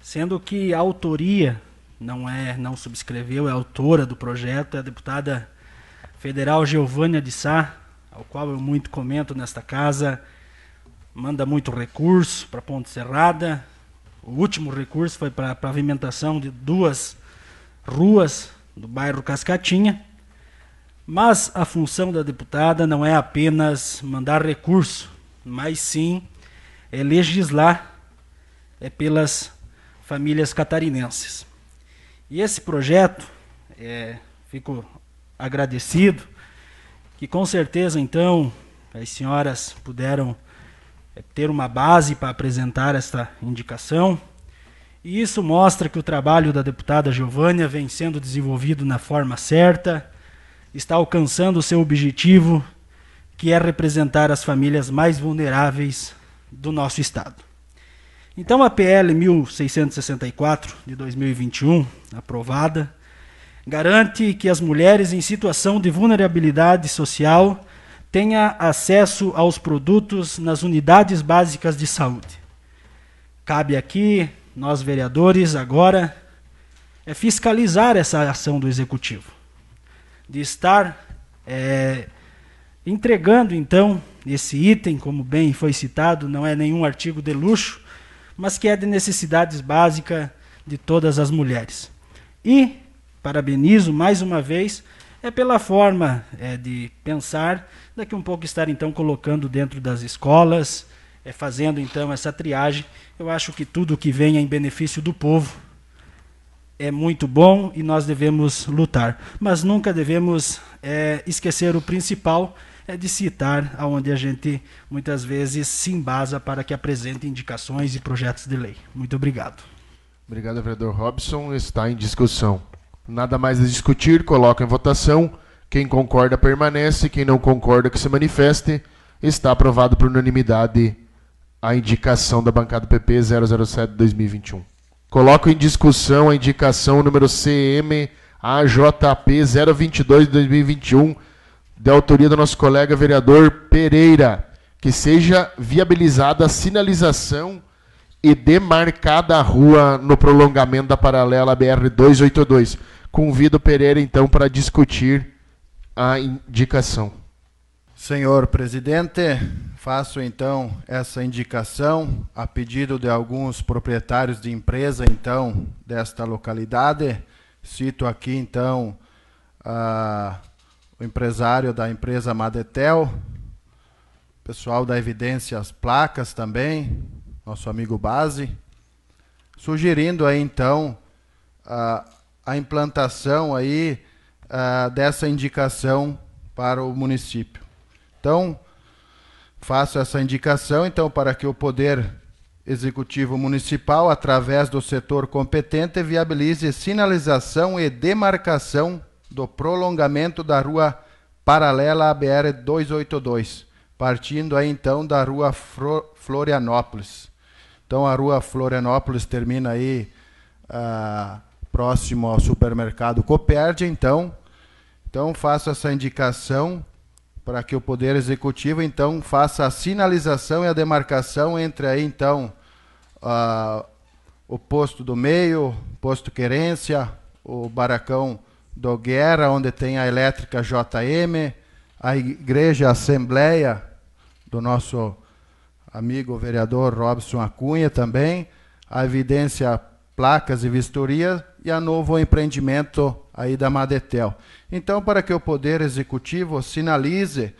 sendo 0.00 0.38
que 0.38 0.72
a 0.72 0.78
autoria 0.78 1.60
não 2.00 2.28
é, 2.28 2.56
não 2.56 2.76
subscreveu, 2.76 3.48
é 3.48 3.52
autora 3.52 4.06
do 4.06 4.16
projeto, 4.16 4.76
é 4.76 4.80
a 4.80 4.82
deputada 4.82 5.48
federal 6.18 6.64
Giovânia 6.64 7.20
de 7.20 7.30
Sá, 7.30 7.74
ao 8.10 8.24
qual 8.24 8.48
eu 8.48 8.60
muito 8.60 8.90
comento 8.90 9.34
nesta 9.34 9.60
casa, 9.60 10.22
manda 11.14 11.44
muito 11.44 11.70
recurso 11.70 12.46
para 12.48 12.62
Ponte 12.62 12.88
Serrada. 12.88 13.64
O 14.22 14.32
último 14.32 14.70
recurso 14.70 15.18
foi 15.18 15.30
para 15.30 15.50
a 15.50 15.54
pavimentação 15.54 16.38
de 16.38 16.50
duas 16.50 17.16
ruas 17.86 18.50
do 18.76 18.86
bairro 18.86 19.22
Cascatinha. 19.22 20.04
Mas 21.06 21.50
a 21.54 21.64
função 21.64 22.12
da 22.12 22.22
deputada 22.22 22.86
não 22.86 23.04
é 23.04 23.16
apenas 23.16 24.00
mandar 24.02 24.44
recurso, 24.44 25.10
mas 25.44 25.80
sim 25.80 26.22
é 26.92 27.02
legislar 27.02 27.94
é 28.80 28.88
pelas 28.88 29.50
famílias 30.08 30.54
catarinenses. 30.54 31.44
E 32.30 32.40
esse 32.40 32.62
projeto, 32.62 33.26
é, 33.78 34.16
fico 34.50 34.82
agradecido, 35.38 36.22
que 37.18 37.28
com 37.28 37.44
certeza 37.44 38.00
então 38.00 38.50
as 38.94 39.10
senhoras 39.10 39.76
puderam 39.84 40.34
é, 41.14 41.22
ter 41.34 41.50
uma 41.50 41.68
base 41.68 42.14
para 42.14 42.30
apresentar 42.30 42.94
esta 42.94 43.30
indicação. 43.42 44.18
E 45.04 45.20
isso 45.20 45.42
mostra 45.42 45.90
que 45.90 45.98
o 45.98 46.02
trabalho 46.02 46.54
da 46.54 46.62
deputada 46.62 47.12
Giovânia 47.12 47.68
vem 47.68 47.86
sendo 47.86 48.18
desenvolvido 48.18 48.86
na 48.86 48.98
forma 48.98 49.36
certa, 49.36 50.10
está 50.72 50.94
alcançando 50.94 51.58
o 51.58 51.62
seu 51.62 51.82
objetivo, 51.82 52.64
que 53.36 53.52
é 53.52 53.58
representar 53.58 54.32
as 54.32 54.42
famílias 54.42 54.88
mais 54.88 55.18
vulneráveis 55.18 56.14
do 56.50 56.72
nosso 56.72 56.98
Estado. 56.98 57.47
Então 58.40 58.62
a 58.62 58.70
PL 58.70 59.12
1664 59.14 60.76
de 60.86 60.94
2021, 60.94 61.84
aprovada, 62.14 62.88
garante 63.66 64.32
que 64.32 64.48
as 64.48 64.60
mulheres 64.60 65.12
em 65.12 65.20
situação 65.20 65.80
de 65.80 65.90
vulnerabilidade 65.90 66.88
social 66.88 67.66
tenham 68.12 68.54
acesso 68.56 69.32
aos 69.34 69.58
produtos 69.58 70.38
nas 70.38 70.62
unidades 70.62 71.20
básicas 71.20 71.76
de 71.76 71.84
saúde. 71.84 72.38
Cabe 73.44 73.76
aqui, 73.76 74.30
nós 74.54 74.82
vereadores, 74.82 75.56
agora, 75.56 76.16
é 77.04 77.14
fiscalizar 77.14 77.96
essa 77.96 78.30
ação 78.30 78.60
do 78.60 78.68
executivo, 78.68 79.32
de 80.28 80.38
estar 80.38 81.04
é, 81.44 82.06
entregando 82.86 83.52
então 83.52 84.00
esse 84.24 84.56
item, 84.56 84.96
como 84.96 85.24
bem 85.24 85.52
foi 85.52 85.72
citado, 85.72 86.28
não 86.28 86.46
é 86.46 86.54
nenhum 86.54 86.84
artigo 86.84 87.20
de 87.20 87.32
luxo, 87.32 87.87
mas 88.38 88.56
que 88.56 88.68
é 88.68 88.76
de 88.76 88.86
necessidades 88.86 89.60
básicas 89.60 90.30
de 90.64 90.78
todas 90.78 91.18
as 91.18 91.28
mulheres. 91.28 91.90
E 92.44 92.76
parabenizo 93.20 93.92
mais 93.92 94.22
uma 94.22 94.40
vez 94.40 94.84
é 95.20 95.28
pela 95.28 95.58
forma 95.58 96.24
é, 96.38 96.56
de 96.56 96.92
pensar, 97.02 97.68
daqui 97.96 98.14
um 98.14 98.22
pouco 98.22 98.44
estar 98.44 98.68
então 98.68 98.92
colocando 98.92 99.48
dentro 99.48 99.80
das 99.80 100.02
escolas, 100.02 100.86
é, 101.24 101.32
fazendo 101.32 101.80
então 101.80 102.12
essa 102.12 102.32
triagem. 102.32 102.84
Eu 103.18 103.28
acho 103.28 103.52
que 103.52 103.64
tudo 103.64 103.98
que 103.98 104.12
venha 104.12 104.40
em 104.40 104.46
benefício 104.46 105.02
do 105.02 105.12
povo 105.12 105.56
é 106.78 106.92
muito 106.92 107.26
bom 107.26 107.72
e 107.74 107.82
nós 107.82 108.06
devemos 108.06 108.66
lutar, 108.68 109.20
mas 109.40 109.64
nunca 109.64 109.92
devemos 109.92 110.60
é, 110.80 111.24
esquecer 111.26 111.74
o 111.74 111.82
principal, 111.82 112.56
é 112.88 112.96
de 112.96 113.06
citar 113.06 113.74
aonde 113.76 114.10
a 114.10 114.16
gente 114.16 114.62
muitas 114.90 115.22
vezes 115.22 115.68
se 115.68 115.92
embasa 115.92 116.40
para 116.40 116.64
que 116.64 116.72
apresente 116.72 117.26
indicações 117.26 117.94
e 117.94 118.00
projetos 118.00 118.46
de 118.46 118.56
lei. 118.56 118.76
Muito 118.94 119.14
obrigado. 119.14 119.62
Obrigado, 120.26 120.62
vereador 120.62 120.94
Robson. 120.94 121.54
Está 121.54 121.90
em 121.90 121.94
discussão. 121.94 122.62
Nada 123.06 123.36
mais 123.36 123.60
a 123.60 123.64
discutir, 123.64 124.24
coloca 124.24 124.64
em 124.64 124.66
votação. 124.66 125.30
Quem 125.68 125.86
concorda 125.86 126.38
permanece, 126.38 127.10
quem 127.10 127.26
não 127.26 127.38
concorda 127.38 127.90
que 127.90 127.98
se 127.98 128.08
manifeste. 128.08 128.82
Está 129.22 129.50
aprovado 129.50 129.94
por 129.94 130.08
unanimidade 130.08 130.96
a 131.60 131.74
indicação 131.74 132.42
da 132.42 132.50
bancada 132.50 132.86
PP 132.86 133.18
007-2021. 133.18 134.62
Coloco 135.10 135.50
em 135.50 135.56
discussão 135.56 136.30
a 136.30 136.36
indicação 136.36 137.02
número 137.02 137.26
CM 137.28 138.08
AJP 138.40 139.42
022-2021 139.42 141.16
de 141.78 141.90
autoria 141.90 142.28
do 142.28 142.36
nosso 142.36 142.56
colega 142.56 142.96
vereador 142.96 143.50
Pereira, 143.70 144.48
que 144.80 144.90
seja 144.90 145.50
viabilizada 145.56 146.44
a 146.44 146.48
sinalização 146.48 147.62
e 148.22 148.34
demarcada 148.34 149.36
a 149.36 149.42
rua 149.42 149.98
no 149.98 150.16
prolongamento 150.16 150.88
da 150.88 150.96
paralela 150.96 151.54
BR 151.54 151.88
282. 151.88 152.78
Convido 153.10 153.60
Pereira 153.60 154.00
então 154.00 154.26
para 154.28 154.48
discutir 154.48 155.34
a 155.94 156.18
indicação. 156.18 157.12
Senhor 157.94 158.46
presidente, 158.46 159.40
faço 159.76 160.20
então 160.20 160.70
essa 160.86 161.22
indicação 161.22 162.24
a 162.34 162.46
pedido 162.46 162.98
de 162.98 163.08
alguns 163.08 163.60
proprietários 163.60 164.40
de 164.40 164.52
empresa 164.52 165.04
então 165.10 165.66
desta 165.84 166.24
localidade. 166.24 167.20
Cito 167.60 168.06
aqui 168.06 168.36
então 168.36 168.96
a 169.64 170.38
o 171.00 171.04
empresário 171.04 171.72
da 171.72 171.88
empresa 171.88 172.34
Madetel, 172.34 173.12
pessoal 174.42 174.84
da 174.84 174.98
Evidências 174.98 175.70
Placas 175.70 176.32
também, 176.32 177.04
nosso 177.46 177.70
amigo 177.70 177.96
Base, 177.96 178.50
sugerindo 179.56 180.26
aí 180.26 180.40
então 180.40 180.98
a, 181.64 182.04
a 182.44 182.56
implantação 182.56 183.54
aí 183.54 184.04
a, 184.50 184.88
dessa 184.88 185.28
indicação 185.28 186.18
para 186.52 186.82
o 186.82 186.92
município. 186.92 187.62
Então, 188.18 188.58
faço 189.60 190.00
essa 190.00 190.20
indicação 190.20 190.84
então 190.84 191.08
para 191.08 191.32
que 191.32 191.46
o 191.46 191.54
poder 191.54 192.10
executivo 192.66 193.38
municipal, 193.38 194.10
através 194.10 194.68
do 194.68 194.82
setor 194.82 195.28
competente, 195.28 196.02
viabilize 196.02 196.72
sinalização 196.72 197.78
e 197.78 197.88
demarcação 197.88 199.00
do 199.30 199.46
prolongamento 199.46 200.42
da 200.42 200.60
rua 200.60 200.98
paralela 201.44 202.10
à 202.10 202.14
BR 202.14 202.52
282, 202.62 203.66
partindo 203.96 204.56
aí 204.56 204.68
então 204.68 205.06
da 205.06 205.22
rua 205.24 205.52
Florianópolis. 205.52 207.28
Então 207.86 208.06
a 208.06 208.14
rua 208.14 208.40
Florianópolis 208.40 209.24
termina 209.24 209.70
aí 209.70 210.12
ah, 210.68 211.40
próximo 211.72 212.26
ao 212.26 212.38
supermercado 212.38 213.22
Copérdia, 213.22 213.86
então. 213.86 214.34
Então 215.08 215.32
faço 215.32 215.70
essa 215.70 215.92
indicação 215.92 216.84
para 217.44 217.62
que 217.62 217.74
o 217.74 217.80
Poder 217.80 218.14
Executivo 218.14 218.82
então 218.82 219.22
faça 219.22 219.64
a 219.64 219.70
sinalização 219.70 220.64
e 220.64 220.68
a 220.68 220.74
demarcação 220.74 221.58
entre 221.58 221.86
aí 221.86 222.04
então 222.04 222.52
ah, 223.22 223.86
o 224.46 224.58
posto 224.58 225.02
do 225.02 225.16
meio, 225.16 225.74
posto 226.00 226.30
querência, 226.30 227.10
o 227.42 227.68
baracão 227.68 228.38
do 228.78 228.96
Guerra, 228.96 229.50
onde 229.50 229.72
tem 229.72 229.98
a 229.98 230.06
elétrica 230.06 230.62
JM, 230.62 231.52
a 231.98 232.16
igreja 232.16 232.88
Assembleia 232.88 233.82
do 234.46 234.60
nosso 234.60 235.16
amigo 235.92 236.38
vereador 236.38 236.94
Robson 236.94 237.40
Acunha 237.40 237.90
também, 237.90 238.46
a 238.88 239.04
evidência 239.04 239.80
placas 240.14 240.62
e 240.62 240.68
vistoria 240.68 241.44
e 241.64 241.72
a 241.72 241.80
novo 241.80 242.18
empreendimento 242.20 243.16
aí 243.34 243.56
da 243.56 243.68
Madetel. 243.68 244.32
Então, 244.70 245.02
para 245.02 245.22
que 245.22 245.34
o 245.34 245.40
Poder 245.40 245.80
Executivo 245.80 246.62
sinalize, 246.62 247.52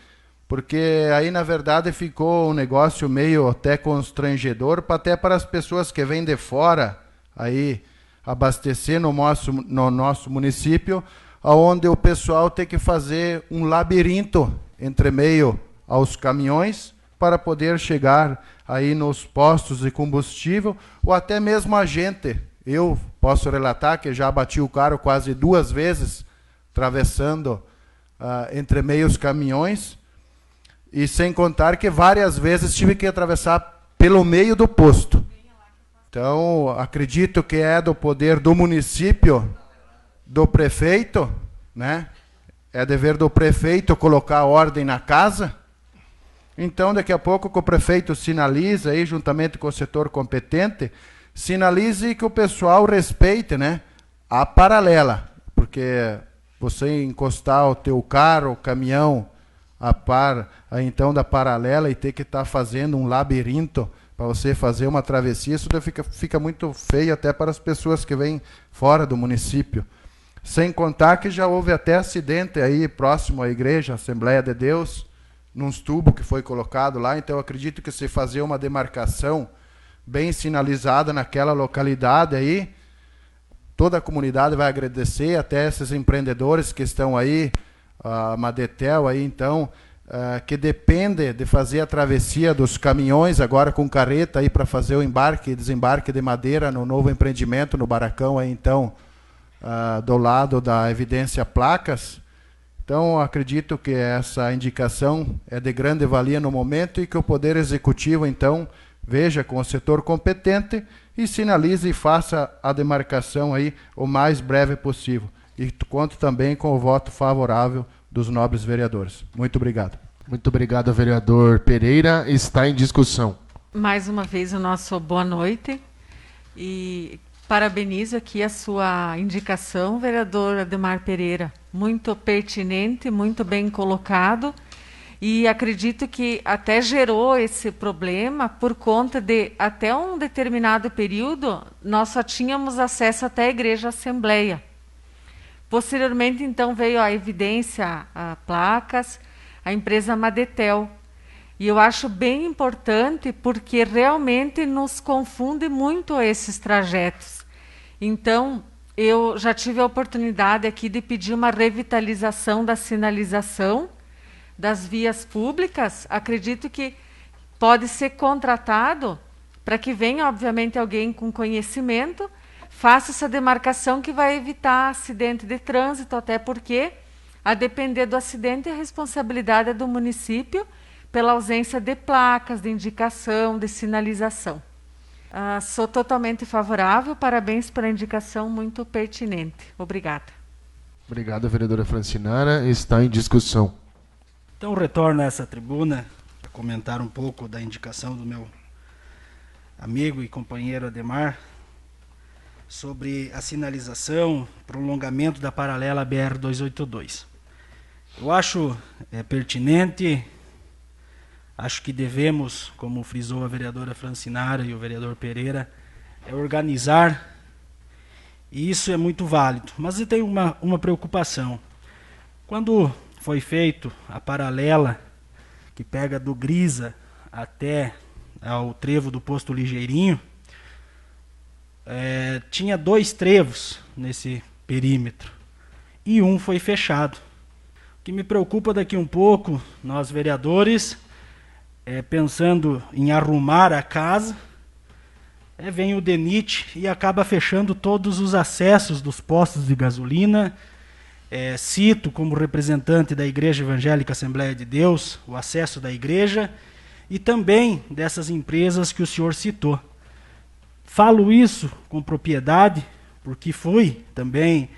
porque 0.47 1.09
aí 1.17 1.33
na 1.33 1.43
verdade 1.43 1.91
ficou 1.91 2.51
um 2.51 2.55
negócio 2.55 3.09
meio 3.09 3.49
até 3.49 3.77
constrangedor, 3.77 4.85
até 4.89 5.17
para 5.17 5.35
as 5.35 5.45
pessoas 5.45 5.91
que 5.91 6.05
vêm 6.05 6.25
de 6.25 6.37
fora 6.37 6.97
aí 7.37 7.83
abastecer 8.29 9.01
no 9.01 9.11
nosso, 9.11 9.51
no 9.51 9.91
nosso 9.91 10.29
município, 10.29 11.03
onde 11.43 11.89
o 11.89 11.97
pessoal 11.97 12.51
tem 12.51 12.67
que 12.67 12.79
fazer 12.79 13.43
um 13.51 13.65
labirinto 13.65 14.53
entre 14.79 15.11
meio 15.11 15.59
aos 15.87 16.15
caminhões 16.15 16.93
para 17.19 17.39
poder 17.39 17.79
chegar 17.81 18.45
aí 18.67 18.95
nos 18.95 19.25
postos 19.25 19.79
de 19.79 19.91
combustível, 19.91 20.77
ou 21.03 21.15
até 21.15 21.41
mesmo 21.41 21.75
a 21.75 21.87
gente. 21.87 22.39
Eu 22.67 23.01
posso 23.19 23.49
relatar 23.49 23.99
que 23.99 24.13
já 24.13 24.31
bati 24.31 24.61
o 24.61 24.69
carro 24.69 24.99
quase 24.99 25.33
duas 25.33 25.73
vezes, 25.73 26.23
atravessando 26.71 27.63
uh, 28.21 28.55
entre 28.55 28.83
meios 28.83 29.17
caminhões, 29.17 29.97
e 30.93 31.09
sem 31.09 31.33
contar 31.33 31.79
que 31.79 31.89
várias 31.89 32.39
vezes 32.39 32.75
tive 32.75 32.95
que 32.95 33.07
atravessar 33.07 33.87
pelo 33.97 34.23
meio 34.23 34.55
do 34.55 34.69
posto. 34.69 35.25
Então, 36.11 36.71
acredito 36.71 37.43
que 37.43 37.57
é 37.57 37.83
do 37.83 37.95
poder 37.95 38.41
do 38.41 38.55
município, 38.55 39.55
do 40.25 40.47
prefeito, 40.47 41.31
né? 41.75 42.09
É 42.73 42.87
dever 42.87 43.17
do 43.17 43.29
prefeito 43.29 43.95
colocar 43.95 44.45
ordem 44.45 44.87
na 44.87 44.99
casa. 44.99 45.55
Então, 46.57 46.95
daqui 46.95 47.13
a 47.13 47.19
pouco 47.19 47.51
que 47.51 47.59
o 47.59 47.63
prefeito 47.63 48.15
sinaliza 48.15 48.91
aí, 48.91 49.05
juntamente 49.05 49.59
com 49.59 49.69
o 49.69 49.73
setor 49.73 50.09
competente, 50.09 50.91
sinalize 51.35 52.15
que 52.15 52.25
o 52.25 52.31
pessoal 52.31 52.87
respeite, 52.87 53.59
né? 53.59 53.83
A 54.31 54.47
paralela, 54.47 55.31
porque 55.55 56.19
você 56.59 57.05
encostar 57.05 57.69
o 57.69 57.75
teu 57.75 58.03
carro, 58.03 58.53
o 58.53 58.57
caminhão 58.57 59.29
a 59.79 59.95
par, 59.95 60.49
a, 60.71 60.83
então 60.83 61.13
da 61.15 61.23
paralela 61.23 61.91
e 61.91 61.95
ter 61.95 62.13
que 62.13 62.23
estar 62.23 62.41
tá 62.41 62.45
fazendo 62.45 62.97
um 62.97 63.07
labirinto 63.07 63.89
para 64.19 64.27
você 64.27 64.53
fazer 64.53 64.89
uma 64.89 65.01
travessia, 65.01 65.55
isso 65.55 65.69
fica, 65.81 66.03
fica 66.03 66.41
muito 66.41 66.73
feio 66.73 67.15
até 67.15 67.33
para 67.33 67.53
as 67.53 67.59
pessoas 67.61 68.05
que 68.05 68.17
vêm 68.17 68.43
fora 68.69 69.07
do 69.07 69.17
município. 69.17 69.87
Sem 70.43 70.73
contar 70.73 71.19
que 71.19 71.31
já 71.31 71.47
houve 71.47 71.71
até 71.71 71.95
acidente 71.95 72.61
aí 72.61 72.89
próximo 72.89 73.45
à 73.45 73.49
igreja, 73.49 73.95
Assembleia 73.95 74.43
de 74.43 74.53
Deus, 74.53 75.07
num 75.55 75.71
tubo 75.71 76.13
que 76.13 76.25
foi 76.25 76.43
colocado 76.43 76.99
lá. 76.99 77.17
Então, 77.17 77.39
acredito 77.39 77.81
que 77.81 77.93
se 77.93 78.09
fazer 78.09 78.41
uma 78.41 78.59
demarcação 78.59 79.49
bem 80.05 80.33
sinalizada 80.33 81.13
naquela 81.13 81.53
localidade 81.53 82.35
aí, 82.35 82.75
toda 83.77 83.99
a 83.99 84.01
comunidade 84.01 84.57
vai 84.57 84.67
agradecer, 84.67 85.39
até 85.39 85.69
esses 85.69 85.93
empreendedores 85.93 86.73
que 86.73 86.83
estão 86.83 87.17
aí, 87.17 87.53
a 88.03 88.37
Madetel 88.37 89.07
aí, 89.07 89.23
então, 89.23 89.71
uh, 90.09 90.45
que 90.47 90.57
depende 90.57 91.33
de 91.33 91.47
fazer 91.47 91.81
a 91.81 91.87
travessia 91.87 92.55
dos 92.55 92.77
caminhões, 92.77 93.41
agora 93.41 93.71
com 93.71 93.89
carreta 93.89 94.49
para 94.51 94.67
fazer 94.67 94.97
o 94.97 95.03
embarque 95.03 95.51
e 95.51 95.57
desembarque 95.57 96.13
de 96.13 96.23
madeira 96.23 96.73
no 96.73 96.85
novo 96.85 97.11
empreendimento 97.11 97.77
no 97.77 97.87
Baracão 97.87 98.39
aí 98.39 98.51
então 98.51 98.93
uh, 99.63 100.03
do 100.03 100.17
lado 100.17 100.61
da 100.61 100.91
Evidência 100.91 101.45
Placas. 101.45 102.21
Então 102.85 103.21
acredito 103.21 103.77
que 103.77 103.93
essa 103.93 104.53
indicação 104.53 105.39
é 105.47 105.61
de 105.61 105.73
grande 105.73 106.07
valia 106.07 106.41
no 106.41 106.51
momento 106.51 107.01
e 107.01 107.07
que 107.07 107.19
o 107.19 107.23
Poder 107.23 107.57
Executivo 107.57 108.27
então 108.27 108.67
veja 109.07 109.45
com 109.45 109.59
o 109.59 109.65
setor 109.65 110.03
competente 110.03 110.83
e 111.17 111.27
sinalize 111.27 111.89
e 111.89 111.93
faça 111.93 112.51
a 112.63 112.73
demarcação 112.73 113.53
aí 113.55 113.75
o 113.95 114.07
mais 114.07 114.41
breve 114.41 114.75
possível. 114.77 115.29
E 115.59 115.71
conto 115.89 116.17
também 116.17 116.55
com 116.55 116.73
o 116.75 116.79
voto 116.79 117.11
favorável 117.11 117.85
dos 118.11 118.29
nobres 118.29 118.65
vereadores. 118.65 119.25
Muito 119.37 119.57
obrigado. 119.57 119.99
Muito 120.27 120.47
obrigado, 120.49 120.93
vereador 120.93 121.61
Pereira. 121.61 122.25
Está 122.29 122.69
em 122.69 122.75
discussão. 122.75 123.39
Mais 123.73 124.09
uma 124.09 124.25
vez 124.25 124.53
o 124.53 124.59
nosso 124.59 124.99
boa 125.01 125.25
noite 125.25 125.81
e 126.57 127.19
parabenizo 127.47 128.17
aqui 128.17 128.43
a 128.43 128.49
sua 128.49 129.17
indicação, 129.19 129.99
vereador 129.99 130.59
Ademar 130.59 131.01
Pereira. 131.01 131.53
Muito 131.73 132.15
pertinente, 132.15 133.11
muito 133.11 133.45
bem 133.45 133.71
colocado. 133.71 134.55
E 135.21 135.49
acredito 135.49 136.07
que 136.07 136.41
até 136.45 136.81
gerou 136.81 137.37
esse 137.37 137.73
problema 137.73 138.49
por 138.49 138.75
conta 138.75 139.21
de, 139.21 139.53
até 139.59 139.95
um 139.95 140.17
determinado 140.17 140.91
período, 140.91 141.67
nós 141.83 142.11
só 142.11 142.23
tínhamos 142.23 142.79
acesso 142.79 143.27
até 143.27 143.47
a 143.47 143.51
igreja 143.51 143.89
Assembleia 143.89 144.63
Posteriormente, 145.69 146.43
então, 146.43 146.75
veio 146.75 147.01
a 147.01 147.13
evidência, 147.13 148.07
a 148.15 148.37
placas, 148.47 149.21
a 149.65 149.73
empresa 149.73 150.17
Madetel. 150.17 150.91
E 151.61 151.67
eu 151.67 151.79
acho 151.79 152.09
bem 152.09 152.47
importante 152.47 153.33
porque 153.33 153.85
realmente 153.85 154.65
nos 154.65 155.01
confunde 155.01 155.69
muito 155.69 156.21
esses 156.21 156.59
trajetos. 156.59 157.45
Então, 158.01 158.65
eu 158.97 159.37
já 159.37 159.53
tive 159.53 159.81
a 159.81 159.85
oportunidade 159.85 160.67
aqui 160.67 160.89
de 160.89 161.03
pedir 161.03 161.35
uma 161.35 161.51
revitalização 161.51 162.65
da 162.65 162.75
sinalização 162.75 163.89
das 164.57 164.87
vias 164.87 165.25
públicas. 165.25 166.07
Acredito 166.09 166.71
que 166.71 166.95
pode 167.59 167.89
ser 167.89 168.11
contratado 168.11 169.19
para 169.65 169.77
que 169.77 169.93
venha, 169.93 170.27
obviamente, 170.27 170.79
alguém 170.79 171.13
com 171.13 171.31
conhecimento, 171.31 172.31
faça 172.79 173.11
essa 173.11 173.29
demarcação 173.29 174.01
que 174.01 174.13
vai 174.13 174.37
evitar 174.37 174.91
acidente 174.91 175.45
de 175.45 175.59
trânsito, 175.59 176.15
até 176.15 176.39
porque, 176.39 176.93
a 177.45 177.53
depender 177.53 178.07
do 178.07 178.15
acidente, 178.15 178.69
a 178.69 178.75
responsabilidade 178.75 179.71
é 179.71 179.75
do 179.75 179.89
município 179.89 180.65
pela 181.11 181.33
ausência 181.33 181.81
de 181.81 181.97
placas, 181.97 182.61
de 182.61 182.71
indicação, 182.71 183.59
de 183.59 183.67
sinalização. 183.67 184.63
Ah, 185.29 185.61
sou 185.61 185.89
totalmente 185.89 186.47
favorável, 186.47 187.17
parabéns 187.17 187.69
pela 187.69 187.89
indicação 187.89 188.49
muito 188.49 188.85
pertinente. 188.87 189.75
Obrigada. 189.77 190.33
Obrigado, 191.09 191.49
vereadora 191.49 191.85
Francinara. 191.85 192.65
Está 192.65 193.03
em 193.03 193.09
discussão. 193.09 193.75
Então, 194.57 194.73
retorno 194.75 195.21
a 195.21 195.25
essa 195.25 195.45
tribuna 195.45 196.07
para 196.41 196.51
comentar 196.53 197.01
um 197.01 197.09
pouco 197.09 197.49
da 197.49 197.61
indicação 197.61 198.17
do 198.17 198.25
meu 198.25 198.47
amigo 199.81 200.23
e 200.23 200.29
companheiro 200.29 200.87
Ademar 200.87 201.37
sobre 202.69 203.31
a 203.33 203.41
sinalização, 203.41 204.47
prolongamento 204.67 205.41
da 205.41 205.51
paralela 205.51 206.05
BR-282. 206.05 207.25
Eu 208.21 208.31
acho 208.31 208.77
é, 209.11 209.23
pertinente, 209.23 210.23
acho 211.57 211.83
que 211.83 211.93
devemos, 211.93 212.71
como 212.77 213.03
frisou 213.03 213.43
a 213.43 213.49
vereadora 213.49 213.95
Francinara 213.95 214.63
e 214.63 214.75
o 214.75 214.79
vereador 214.79 215.17
Pereira, 215.17 215.73
é 216.27 216.35
organizar, 216.35 217.35
e 218.53 218.69
isso 218.69 218.93
é 218.93 218.97
muito 218.97 219.25
válido. 219.25 219.73
Mas 219.79 219.99
eu 219.99 220.07
tenho 220.07 220.27
uma, 220.27 220.57
uma 220.61 220.79
preocupação. 220.79 221.59
Quando 222.47 222.93
foi 223.21 223.41
feito 223.41 223.91
a 224.09 224.21
paralela 224.21 225.01
que 225.75 225.83
pega 225.83 226.21
do 226.21 226.35
Grisa 226.35 226.95
até 227.33 227.95
ao 228.43 228.75
trevo 228.75 229.11
do 229.11 229.21
posto 229.21 229.53
Ligeirinho, 229.55 230.21
é, 231.91 232.43
tinha 232.51 232.77
dois 232.77 233.15
trevos 233.15 233.79
nesse 233.97 234.43
perímetro 234.67 235.33
e 236.05 236.21
um 236.21 236.39
foi 236.39 236.59
fechado. 236.59 237.17
O 237.17 238.05
que 238.05 238.13
me 238.13 238.23
preocupa 238.23 238.75
daqui 238.75 238.95
um 238.95 239.07
pouco, 239.07 239.61
nós 239.83 240.11
vereadores, 240.11 240.99
é, 241.87 242.03
pensando 242.03 242.83
em 242.93 243.11
arrumar 243.11 243.73
a 243.73 243.83
casa, 243.83 244.37
é, 245.57 245.71
vem 245.71 245.95
o 245.95 246.01
DENIT 246.01 246.67
e 246.77 246.87
acaba 246.87 247.25
fechando 247.25 247.75
todos 247.75 248.21
os 248.21 248.35
acessos 248.35 249.01
dos 249.01 249.21
postos 249.21 249.67
de 249.67 249.75
gasolina. 249.75 250.55
É, 251.31 251.57
cito 251.59 252.11
como 252.11 252.35
representante 252.35 253.15
da 253.15 253.27
Igreja 253.27 253.63
Evangélica 253.63 254.13
Assembleia 254.13 254.55
de 254.55 254.65
Deus 254.65 255.19
o 255.27 255.37
acesso 255.37 255.79
da 255.79 255.93
igreja 255.93 256.51
e 257.11 257.19
também 257.19 257.85
dessas 257.91 258.31
empresas 258.31 258.93
que 258.93 259.03
o 259.03 259.07
senhor 259.07 259.35
citou. 259.35 259.79
Falo 260.91 261.31
isso 261.31 261.71
com 261.87 262.03
propriedade, 262.03 262.85
porque 263.23 263.53
fui 263.53 264.03
também 264.15 264.71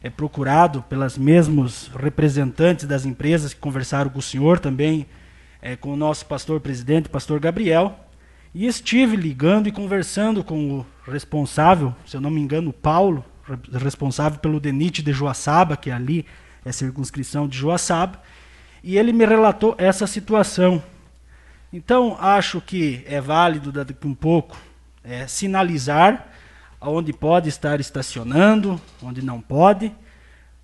é, 0.00 0.08
procurado 0.08 0.80
pelas 0.82 1.18
mesmos 1.18 1.90
representantes 1.94 2.86
das 2.86 3.04
empresas 3.04 3.52
que 3.52 3.60
conversaram 3.60 4.08
com 4.08 4.20
o 4.20 4.22
senhor, 4.22 4.60
também 4.60 5.06
é, 5.60 5.74
com 5.74 5.92
o 5.92 5.96
nosso 5.96 6.24
pastor 6.24 6.60
presidente, 6.60 7.08
pastor 7.08 7.40
Gabriel, 7.40 7.98
e 8.54 8.64
estive 8.64 9.16
ligando 9.16 9.66
e 9.66 9.72
conversando 9.72 10.44
com 10.44 10.78
o 10.78 10.86
responsável, 11.04 11.94
se 12.06 12.16
eu 12.16 12.20
não 12.20 12.30
me 12.30 12.40
engano, 12.40 12.72
Paulo, 12.72 13.22
responsável 13.72 14.38
pelo 14.38 14.60
DENIT 14.60 15.02
de 15.02 15.12
Joaçaba, 15.12 15.76
que 15.76 15.90
ali 15.90 16.24
é 16.64 16.70
circunscrição 16.70 17.46
de 17.48 17.58
Joaçaba, 17.58 18.22
e 18.84 18.96
ele 18.96 19.12
me 19.12 19.26
relatou 19.26 19.74
essa 19.78 20.06
situação. 20.06 20.82
Então, 21.72 22.16
acho 22.20 22.60
que 22.60 23.04
é 23.04 23.20
válido 23.20 23.72
daqui 23.72 24.06
um 24.06 24.14
pouco 24.14 24.56
é, 25.06 25.26
sinalizar 25.26 26.26
onde 26.80 27.12
pode 27.12 27.48
estar 27.48 27.80
estacionando, 27.80 28.80
onde 29.02 29.22
não 29.22 29.40
pode, 29.40 29.92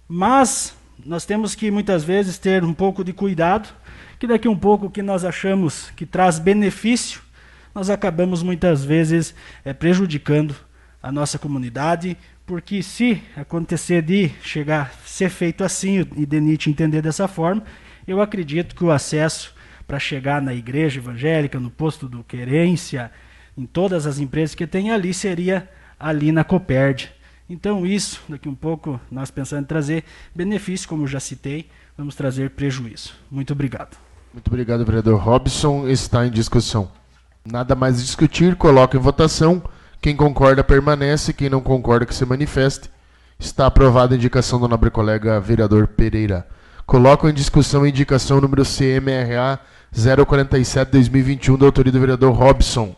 mas 0.06 0.76
nós 1.04 1.24
temos 1.24 1.54
que 1.54 1.70
muitas 1.70 2.04
vezes 2.04 2.38
ter 2.38 2.64
um 2.64 2.74
pouco 2.74 3.02
de 3.02 3.12
cuidado, 3.12 3.68
que 4.18 4.26
daqui 4.26 4.48
um 4.48 4.56
pouco 4.56 4.90
que 4.90 5.02
nós 5.02 5.24
achamos 5.24 5.90
que 5.96 6.04
traz 6.04 6.38
benefício, 6.38 7.20
nós 7.74 7.88
acabamos 7.88 8.42
muitas 8.42 8.84
vezes 8.84 9.34
é, 9.64 9.72
prejudicando 9.72 10.54
a 11.02 11.10
nossa 11.10 11.38
comunidade, 11.38 12.16
porque 12.46 12.82
se 12.82 13.22
acontecer 13.36 14.02
de 14.02 14.28
chegar 14.42 14.92
ser 15.06 15.30
feito 15.30 15.64
assim 15.64 16.06
e 16.16 16.26
Denite 16.26 16.68
entender 16.68 17.00
dessa 17.00 17.26
forma, 17.26 17.64
eu 18.06 18.20
acredito 18.20 18.74
que 18.74 18.84
o 18.84 18.90
acesso 18.90 19.54
para 19.86 19.98
chegar 19.98 20.42
na 20.42 20.54
igreja 20.54 21.00
evangélica, 21.00 21.58
no 21.58 21.70
posto 21.70 22.08
do 22.08 22.22
querência, 22.22 23.10
em 23.56 23.66
todas 23.66 24.06
as 24.06 24.18
empresas 24.18 24.54
que 24.54 24.66
tem 24.66 24.90
ali, 24.90 25.12
seria 25.12 25.68
ali 25.98 26.32
na 26.32 26.44
Coperd. 26.44 27.12
Então, 27.48 27.84
isso, 27.84 28.20
daqui 28.28 28.48
um 28.48 28.54
pouco, 28.54 29.00
nós 29.10 29.30
pensando 29.30 29.62
em 29.62 29.66
trazer 29.66 30.04
benefício, 30.34 30.88
como 30.88 31.06
já 31.06 31.20
citei, 31.20 31.68
vamos 31.96 32.14
trazer 32.14 32.50
prejuízo. 32.50 33.14
Muito 33.30 33.52
obrigado. 33.52 33.96
Muito 34.32 34.48
obrigado, 34.48 34.84
vereador 34.84 35.20
Robson. 35.20 35.86
Está 35.86 36.26
em 36.26 36.30
discussão. 36.30 36.90
Nada 37.44 37.74
mais 37.74 38.02
discutir, 38.02 38.56
coloca 38.56 38.96
em 38.96 39.00
votação. 39.00 39.62
Quem 40.00 40.16
concorda 40.16 40.64
permanece, 40.64 41.32
quem 41.32 41.50
não 41.50 41.60
concorda 41.60 42.06
que 42.06 42.14
se 42.14 42.24
manifeste. 42.24 42.88
Está 43.38 43.66
aprovada 43.66 44.14
a 44.14 44.16
indicação 44.16 44.58
do 44.58 44.68
nobre 44.68 44.90
colega 44.90 45.40
vereador 45.40 45.88
Pereira. 45.88 46.46
Coloco 46.86 47.28
em 47.28 47.34
discussão 47.34 47.82
a 47.82 47.88
indicação 47.88 48.40
número 48.40 48.62
CMRA 48.64 49.60
047-2021 49.94 51.58
da 51.58 51.66
autoria 51.66 51.92
do 51.92 52.00
vereador 52.00 52.32
Robson, 52.32 52.94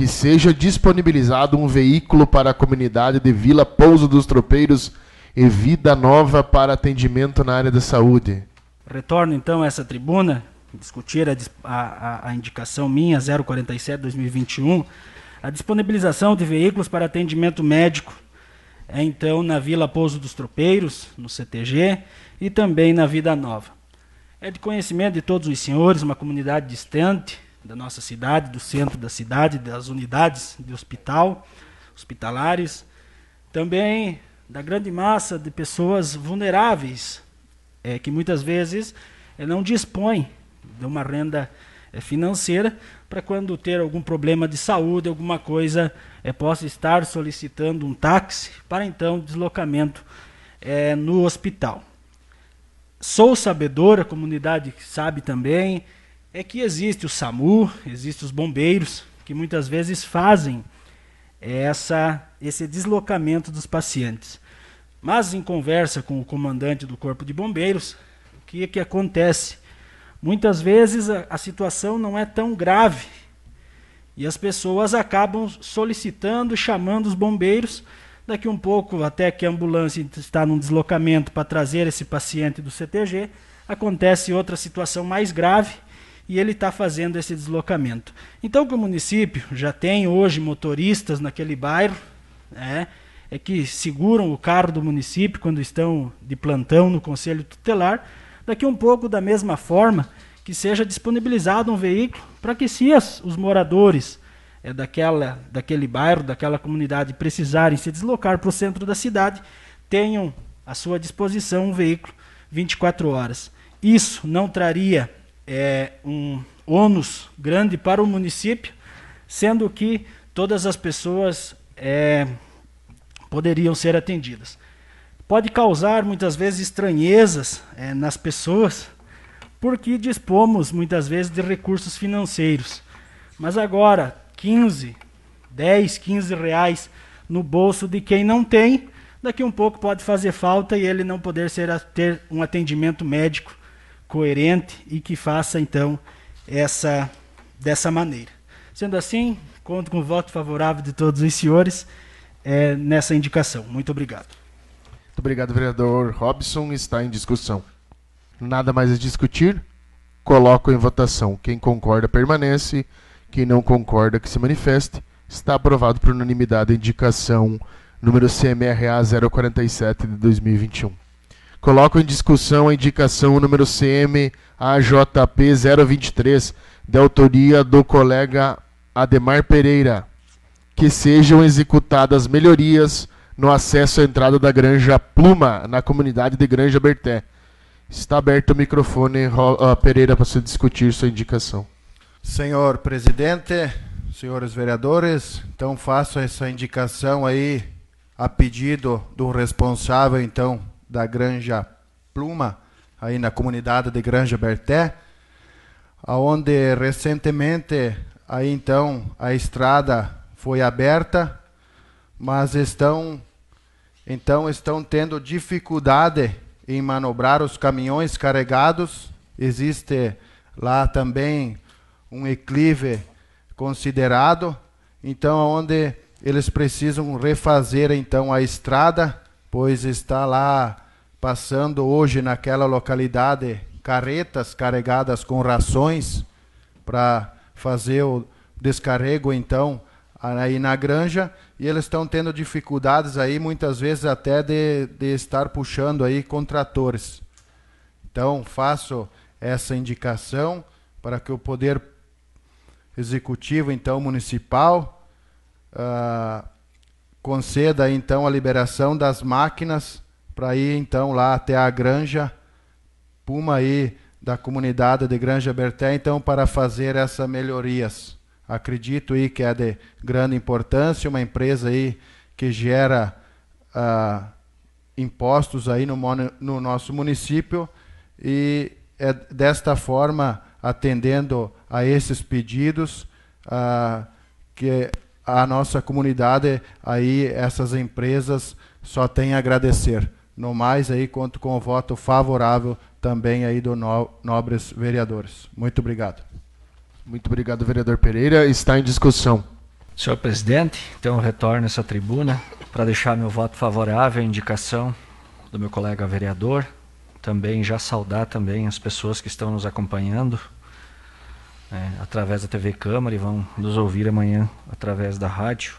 que 0.00 0.06
seja 0.06 0.54
disponibilizado 0.54 1.58
um 1.58 1.66
veículo 1.66 2.26
para 2.26 2.52
a 2.52 2.54
comunidade 2.54 3.20
de 3.20 3.30
Vila 3.34 3.66
Pouso 3.66 4.08
dos 4.08 4.24
Tropeiros 4.24 4.92
e 5.36 5.46
Vida 5.46 5.94
Nova 5.94 6.42
para 6.42 6.72
atendimento 6.72 7.44
na 7.44 7.54
área 7.54 7.70
da 7.70 7.82
saúde. 7.82 8.42
Retorno 8.90 9.34
então 9.34 9.62
a 9.62 9.66
essa 9.66 9.84
tribuna, 9.84 10.42
discutir 10.72 11.28
a, 11.28 11.36
a, 11.62 12.30
a 12.30 12.34
indicação 12.34 12.88
minha 12.88 13.18
047-2021, 13.18 14.86
a 15.42 15.50
disponibilização 15.50 16.34
de 16.34 16.46
veículos 16.46 16.88
para 16.88 17.04
atendimento 17.04 17.62
médico 17.62 18.14
é 18.88 19.02
então 19.02 19.42
na 19.42 19.58
Vila 19.58 19.86
Pouso 19.86 20.18
dos 20.18 20.32
Tropeiros, 20.32 21.08
no 21.18 21.28
CTG, 21.28 21.98
e 22.40 22.48
também 22.48 22.94
na 22.94 23.04
Vida 23.04 23.36
Nova. 23.36 23.72
É 24.40 24.50
de 24.50 24.58
conhecimento 24.58 25.12
de 25.12 25.20
todos 25.20 25.46
os 25.46 25.58
senhores, 25.58 26.00
uma 26.00 26.14
comunidade 26.14 26.68
distante 26.68 27.49
da 27.64 27.76
nossa 27.76 28.00
cidade, 28.00 28.50
do 28.50 28.60
centro 28.60 28.96
da 28.96 29.08
cidade, 29.08 29.58
das 29.58 29.88
unidades 29.88 30.56
de 30.58 30.72
hospital, 30.72 31.46
hospitalares, 31.94 32.84
também 33.52 34.20
da 34.48 34.62
grande 34.62 34.90
massa 34.90 35.38
de 35.38 35.50
pessoas 35.50 36.14
vulneráveis, 36.14 37.22
é, 37.84 37.98
que 37.98 38.10
muitas 38.10 38.42
vezes 38.42 38.94
é, 39.38 39.46
não 39.46 39.62
dispõem 39.62 40.28
de 40.78 40.84
uma 40.84 41.02
renda 41.02 41.50
é, 41.92 42.00
financeira 42.00 42.76
para 43.08 43.22
quando 43.22 43.56
ter 43.56 43.80
algum 43.80 44.00
problema 44.00 44.48
de 44.48 44.56
saúde, 44.56 45.08
alguma 45.08 45.38
coisa, 45.38 45.92
é, 46.24 46.32
possa 46.32 46.66
estar 46.66 47.04
solicitando 47.04 47.86
um 47.86 47.94
táxi 47.94 48.50
para 48.68 48.84
então 48.84 49.18
deslocamento 49.18 50.04
no 50.98 51.24
hospital. 51.24 51.82
Sou 53.00 53.34
sabedor, 53.34 53.98
a 53.98 54.04
comunidade 54.04 54.74
sabe 54.78 55.22
também, 55.22 55.86
é 56.32 56.42
que 56.42 56.60
existe 56.60 57.06
o 57.06 57.08
SAMU, 57.08 57.70
existe 57.86 58.24
os 58.24 58.30
bombeiros, 58.30 59.04
que 59.24 59.34
muitas 59.34 59.68
vezes 59.68 60.04
fazem 60.04 60.64
essa, 61.40 62.22
esse 62.40 62.66
deslocamento 62.66 63.50
dos 63.50 63.66
pacientes. 63.66 64.40
Mas 65.02 65.34
em 65.34 65.42
conversa 65.42 66.02
com 66.02 66.20
o 66.20 66.24
comandante 66.24 66.86
do 66.86 66.96
Corpo 66.96 67.24
de 67.24 67.32
Bombeiros, 67.32 67.92
o 68.42 68.46
que, 68.46 68.64
é 68.64 68.66
que 68.66 68.80
acontece? 68.80 69.58
Muitas 70.22 70.60
vezes 70.60 71.08
a, 71.08 71.26
a 71.30 71.38
situação 71.38 71.98
não 71.98 72.18
é 72.18 72.26
tão 72.26 72.54
grave 72.54 73.06
e 74.16 74.26
as 74.26 74.36
pessoas 74.36 74.94
acabam 74.94 75.48
solicitando, 75.60 76.56
chamando 76.56 77.06
os 77.06 77.14
bombeiros 77.14 77.82
Daqui 78.30 78.46
um 78.48 78.56
pouco, 78.56 79.02
até 79.02 79.28
que 79.28 79.44
a 79.44 79.48
ambulância 79.48 80.06
está 80.16 80.46
num 80.46 80.56
deslocamento 80.56 81.32
para 81.32 81.42
trazer 81.42 81.88
esse 81.88 82.04
paciente 82.04 82.62
do 82.62 82.70
CTG, 82.70 83.28
acontece 83.66 84.32
outra 84.32 84.54
situação 84.54 85.02
mais 85.02 85.32
grave 85.32 85.74
e 86.30 86.38
ele 86.38 86.52
está 86.52 86.70
fazendo 86.70 87.18
esse 87.18 87.34
deslocamento. 87.34 88.14
Então, 88.40 88.64
que 88.64 88.72
o 88.72 88.78
município 88.78 89.42
já 89.50 89.72
tem 89.72 90.06
hoje 90.06 90.38
motoristas 90.38 91.18
naquele 91.18 91.56
bairro, 91.56 91.96
né, 92.52 92.86
é 93.28 93.36
que 93.36 93.66
seguram 93.66 94.32
o 94.32 94.38
carro 94.38 94.70
do 94.70 94.80
município 94.80 95.40
quando 95.40 95.60
estão 95.60 96.12
de 96.22 96.36
plantão 96.36 96.88
no 96.88 97.00
conselho 97.00 97.42
tutelar. 97.42 98.06
Daqui 98.46 98.64
um 98.64 98.76
pouco, 98.76 99.08
da 99.08 99.20
mesma 99.20 99.56
forma, 99.56 100.08
que 100.44 100.54
seja 100.54 100.86
disponibilizado 100.86 101.72
um 101.72 101.76
veículo 101.76 102.22
para 102.40 102.54
que, 102.54 102.68
se 102.68 102.92
as, 102.92 103.20
os 103.24 103.34
moradores 103.34 104.20
é, 104.62 104.72
daquela, 104.72 105.36
daquele 105.50 105.88
bairro, 105.88 106.22
daquela 106.22 106.60
comunidade 106.60 107.12
precisarem 107.12 107.76
se 107.76 107.90
deslocar 107.90 108.38
para 108.38 108.50
o 108.50 108.52
centro 108.52 108.86
da 108.86 108.94
cidade, 108.94 109.42
tenham 109.88 110.32
à 110.64 110.76
sua 110.76 110.96
disposição 110.96 111.70
um 111.70 111.72
veículo 111.72 112.14
24 112.52 113.08
horas. 113.08 113.50
Isso 113.82 114.28
não 114.28 114.48
traria 114.48 115.10
é, 115.52 115.94
um 116.04 116.40
ônus 116.64 117.28
grande 117.36 117.76
para 117.76 118.00
o 118.00 118.06
município, 118.06 118.72
sendo 119.26 119.68
que 119.68 120.06
todas 120.32 120.64
as 120.64 120.76
pessoas 120.76 121.56
é, 121.76 122.24
poderiam 123.28 123.74
ser 123.74 123.96
atendidas. 123.96 124.56
Pode 125.26 125.48
causar 125.48 126.04
muitas 126.04 126.36
vezes 126.36 126.60
estranhezas 126.60 127.62
é, 127.76 127.92
nas 127.92 128.16
pessoas, 128.16 128.88
porque 129.60 129.98
dispomos 129.98 130.70
muitas 130.70 131.08
vezes 131.08 131.32
de 131.32 131.40
recursos 131.42 131.96
financeiros. 131.96 132.80
Mas 133.36 133.58
agora, 133.58 134.16
15, 134.36 134.94
10, 135.50 135.98
15 135.98 136.34
reais 136.36 136.88
no 137.28 137.42
bolso 137.42 137.88
de 137.88 138.00
quem 138.00 138.22
não 138.22 138.44
tem, 138.44 138.88
daqui 139.20 139.42
um 139.42 139.50
pouco 139.50 139.80
pode 139.80 140.04
fazer 140.04 140.30
falta 140.30 140.78
e 140.78 140.86
ele 140.86 141.02
não 141.02 141.18
poder 141.18 141.50
ser, 141.50 141.68
ter 141.92 142.20
um 142.30 142.40
atendimento 142.40 143.04
médico 143.04 143.58
coerente 144.10 144.84
e 144.88 145.00
que 145.00 145.14
faça 145.14 145.60
então 145.60 145.98
essa 146.46 147.08
dessa 147.58 147.90
maneira. 147.90 148.30
Sendo 148.74 148.96
assim, 148.96 149.38
conto 149.62 149.90
com 149.90 150.00
o 150.00 150.04
voto 150.04 150.32
favorável 150.32 150.82
de 150.82 150.92
todos 150.92 151.22
os 151.22 151.32
senhores 151.32 151.86
é, 152.44 152.74
nessa 152.74 153.14
indicação. 153.14 153.64
Muito 153.64 153.92
obrigado. 153.92 154.26
Muito 155.06 155.18
obrigado, 155.18 155.54
vereador 155.54 156.12
Robson. 156.12 156.72
Está 156.72 157.04
em 157.04 157.10
discussão. 157.10 157.62
Nada 158.40 158.72
mais 158.72 158.90
a 158.90 158.96
discutir? 158.96 159.62
Coloco 160.24 160.72
em 160.72 160.76
votação. 160.76 161.38
Quem 161.40 161.58
concorda 161.58 162.08
permanece. 162.08 162.84
Quem 163.30 163.46
não 163.46 163.62
concorda 163.62 164.18
que 164.18 164.28
se 164.28 164.38
manifeste. 164.38 165.02
Está 165.28 165.54
aprovado 165.54 166.00
por 166.00 166.10
unanimidade 166.10 166.72
a 166.72 166.76
indicação 166.76 167.60
número 168.02 168.26
CMRA 168.26 169.30
047 169.30 170.06
de 170.06 170.16
2021. 170.16 170.99
Coloco 171.60 172.00
em 172.00 172.04
discussão 172.04 172.68
a 172.68 172.74
indicação 172.74 173.38
número 173.38 173.64
CMAJP 173.66 175.54
023, 175.86 176.54
de 176.88 176.98
autoria 176.98 177.62
do 177.62 177.84
colega 177.84 178.58
Ademar 178.94 179.44
Pereira, 179.44 180.06
que 180.74 180.88
sejam 180.88 181.44
executadas 181.44 182.26
melhorias 182.26 183.06
no 183.36 183.52
acesso 183.52 184.00
à 184.00 184.04
entrada 184.04 184.38
da 184.38 184.50
Granja 184.50 184.98
Pluma, 184.98 185.66
na 185.68 185.82
comunidade 185.82 186.34
de 186.34 186.46
Granja 186.46 186.80
Berté. 186.80 187.22
Está 187.90 188.16
aberto 188.16 188.50
o 188.50 188.56
microfone, 188.56 189.26
uh, 189.26 189.76
Pereira, 189.82 190.16
para 190.16 190.24
se 190.24 190.40
discutir 190.40 190.92
sua 190.94 191.08
indicação. 191.08 191.66
Senhor 192.22 192.78
presidente, 192.78 193.70
senhores 194.14 194.54
vereadores, 194.54 195.42
então 195.54 195.76
faço 195.76 196.18
essa 196.18 196.48
indicação 196.48 197.26
aí 197.26 197.62
a 198.16 198.28
pedido 198.28 199.02
do 199.14 199.30
responsável, 199.30 200.20
então, 200.20 200.60
da 200.90 201.06
Granja 201.06 201.64
Pluma, 202.12 202.58
aí 203.00 203.16
na 203.16 203.30
comunidade 203.30 203.92
de 203.92 204.02
Granja 204.02 204.36
Berté, 204.36 204.96
aonde 206.02 206.74
recentemente 206.74 207.96
aí 208.28 208.52
então 208.52 209.08
a 209.16 209.32
estrada 209.32 210.10
foi 210.34 210.60
aberta, 210.60 211.38
mas 212.18 212.56
estão 212.56 213.22
então 214.04 214.50
estão 214.50 214.82
tendo 214.82 215.20
dificuldade 215.20 216.34
em 216.66 216.82
manobrar 216.82 217.40
os 217.40 217.56
caminhões 217.56 218.16
carregados. 218.16 219.10
Existe 219.38 220.16
lá 220.56 220.88
também 220.88 221.56
um 222.10 222.26
eclive 222.26 223.00
considerado, 223.54 224.56
então 225.04 225.38
onde 225.38 225.94
eles 226.20 226.50
precisam 226.50 227.14
refazer 227.16 227.92
então 227.92 228.32
a 228.32 228.42
estrada, 228.42 229.20
pois 229.50 229.84
está 229.84 230.24
lá 230.24 230.76
passando 231.20 231.84
hoje 231.84 232.22
naquela 232.22 232.66
localidade 232.66 233.60
carretas 233.82 234.54
carregadas 234.54 235.24
com 235.24 235.40
rações 235.42 236.24
para 236.84 237.34
fazer 237.54 238.02
o 238.02 238.26
descarrego 238.60 239.32
então 239.32 239.80
aí 240.20 240.58
na 240.58 240.76
granja 240.76 241.32
e 241.58 241.66
eles 241.66 241.84
estão 241.84 242.06
tendo 242.06 242.32
dificuldades 242.32 243.18
aí 243.18 243.38
muitas 243.38 243.80
vezes 243.80 244.04
até 244.04 244.42
de, 244.42 244.86
de 244.98 245.14
estar 245.14 245.48
puxando 245.48 246.04
aí 246.04 246.22
com 246.22 246.44
tratores. 246.44 247.22
Então 248.10 248.44
faço 248.44 249.08
essa 249.40 249.74
indicação 249.74 250.62
para 251.00 251.18
que 251.18 251.32
o 251.32 251.38
poder 251.38 251.80
executivo 252.96 253.72
então 253.72 254.00
municipal 254.00 255.06
uh, 255.72 256.46
conceda 257.22 257.90
então 257.90 258.26
a 258.26 258.30
liberação 258.30 258.96
das 258.96 259.22
máquinas 259.22 260.02
para 260.34 260.56
ir 260.56 260.76
então 260.76 261.12
lá 261.12 261.34
até 261.34 261.56
a 261.56 261.68
granja 261.68 262.32
Puma 263.24 263.56
aí 263.56 263.96
da 264.20 264.36
comunidade 264.36 265.06
de 265.06 265.16
Granja 265.18 265.52
Berté 265.52 265.94
então 265.94 266.20
para 266.20 266.46
fazer 266.46 266.96
essas 266.96 267.28
melhorias. 267.28 268.18
Acredito 268.48 269.14
aí 269.14 269.30
que 269.30 269.42
é 269.42 269.54
de 269.54 269.78
grande 270.02 270.34
importância, 270.34 271.08
uma 271.08 271.20
empresa 271.20 271.68
aí 271.68 271.96
que 272.36 272.50
gera 272.50 273.16
uh, 273.72 274.26
impostos 274.96 275.68
aí 275.68 275.86
no, 275.86 275.96
no, 276.40 276.60
nosso 276.60 276.92
município 276.92 277.68
e 278.18 278.72
é 278.98 279.12
desta 279.12 279.76
forma 279.76 280.42
atendendo 280.60 281.52
a 281.68 281.84
esses 281.84 282.20
pedidos 282.20 283.06
uh, 283.46 284.04
que 284.54 284.90
a 285.24 285.46
nossa 285.46 285.80
comunidade 285.82 286.60
aí 286.82 287.26
essas 287.26 287.74
empresas 287.74 288.56
só 288.82 289.06
tem 289.06 289.34
a 289.34 289.38
agradecer. 289.38 290.10
No 290.36 290.54
mais 290.54 290.90
aí 290.90 291.06
conto 291.06 291.38
com 291.38 291.56
o 291.56 291.60
voto 291.60 291.94
favorável 291.96 292.76
também 293.00 293.44
aí 293.44 293.60
do 293.60 293.76
no, 293.76 294.10
nobres 294.22 294.72
vereadores. 294.76 295.48
Muito 295.56 295.80
obrigado. 295.80 296.22
Muito 297.04 297.26
obrigado, 297.26 297.64
vereador 297.64 297.98
Pereira. 297.98 298.46
Está 298.46 298.78
em 298.78 298.82
discussão. 298.82 299.44
Senhor 299.96 300.16
presidente, 300.16 300.80
então 300.98 301.18
retorno 301.18 301.66
essa 301.66 301.82
tribuna 301.82 302.40
para 302.72 302.86
deixar 302.86 303.16
meu 303.16 303.28
voto 303.28 303.56
favorável 303.56 304.22
à 304.22 304.24
indicação 304.24 304.94
do 305.52 305.58
meu 305.58 305.68
colega 305.68 306.06
vereador. 306.06 306.66
Também 307.20 307.62
já 307.62 307.78
saudar 307.78 308.26
também 308.26 308.66
as 308.66 308.78
pessoas 308.78 309.20
que 309.20 309.28
estão 309.28 309.50
nos 309.50 309.66
acompanhando 309.66 310.40
é, 311.72 311.90
através 312.00 312.42
da 312.42 312.48
TV 312.48 312.72
Câmara 312.72 313.14
e 313.14 313.18
vão 313.18 313.46
nos 313.56 313.76
ouvir 313.76 314.08
amanhã 314.08 314.48
através 314.70 315.18
da 315.18 315.28
rádio. 315.28 315.74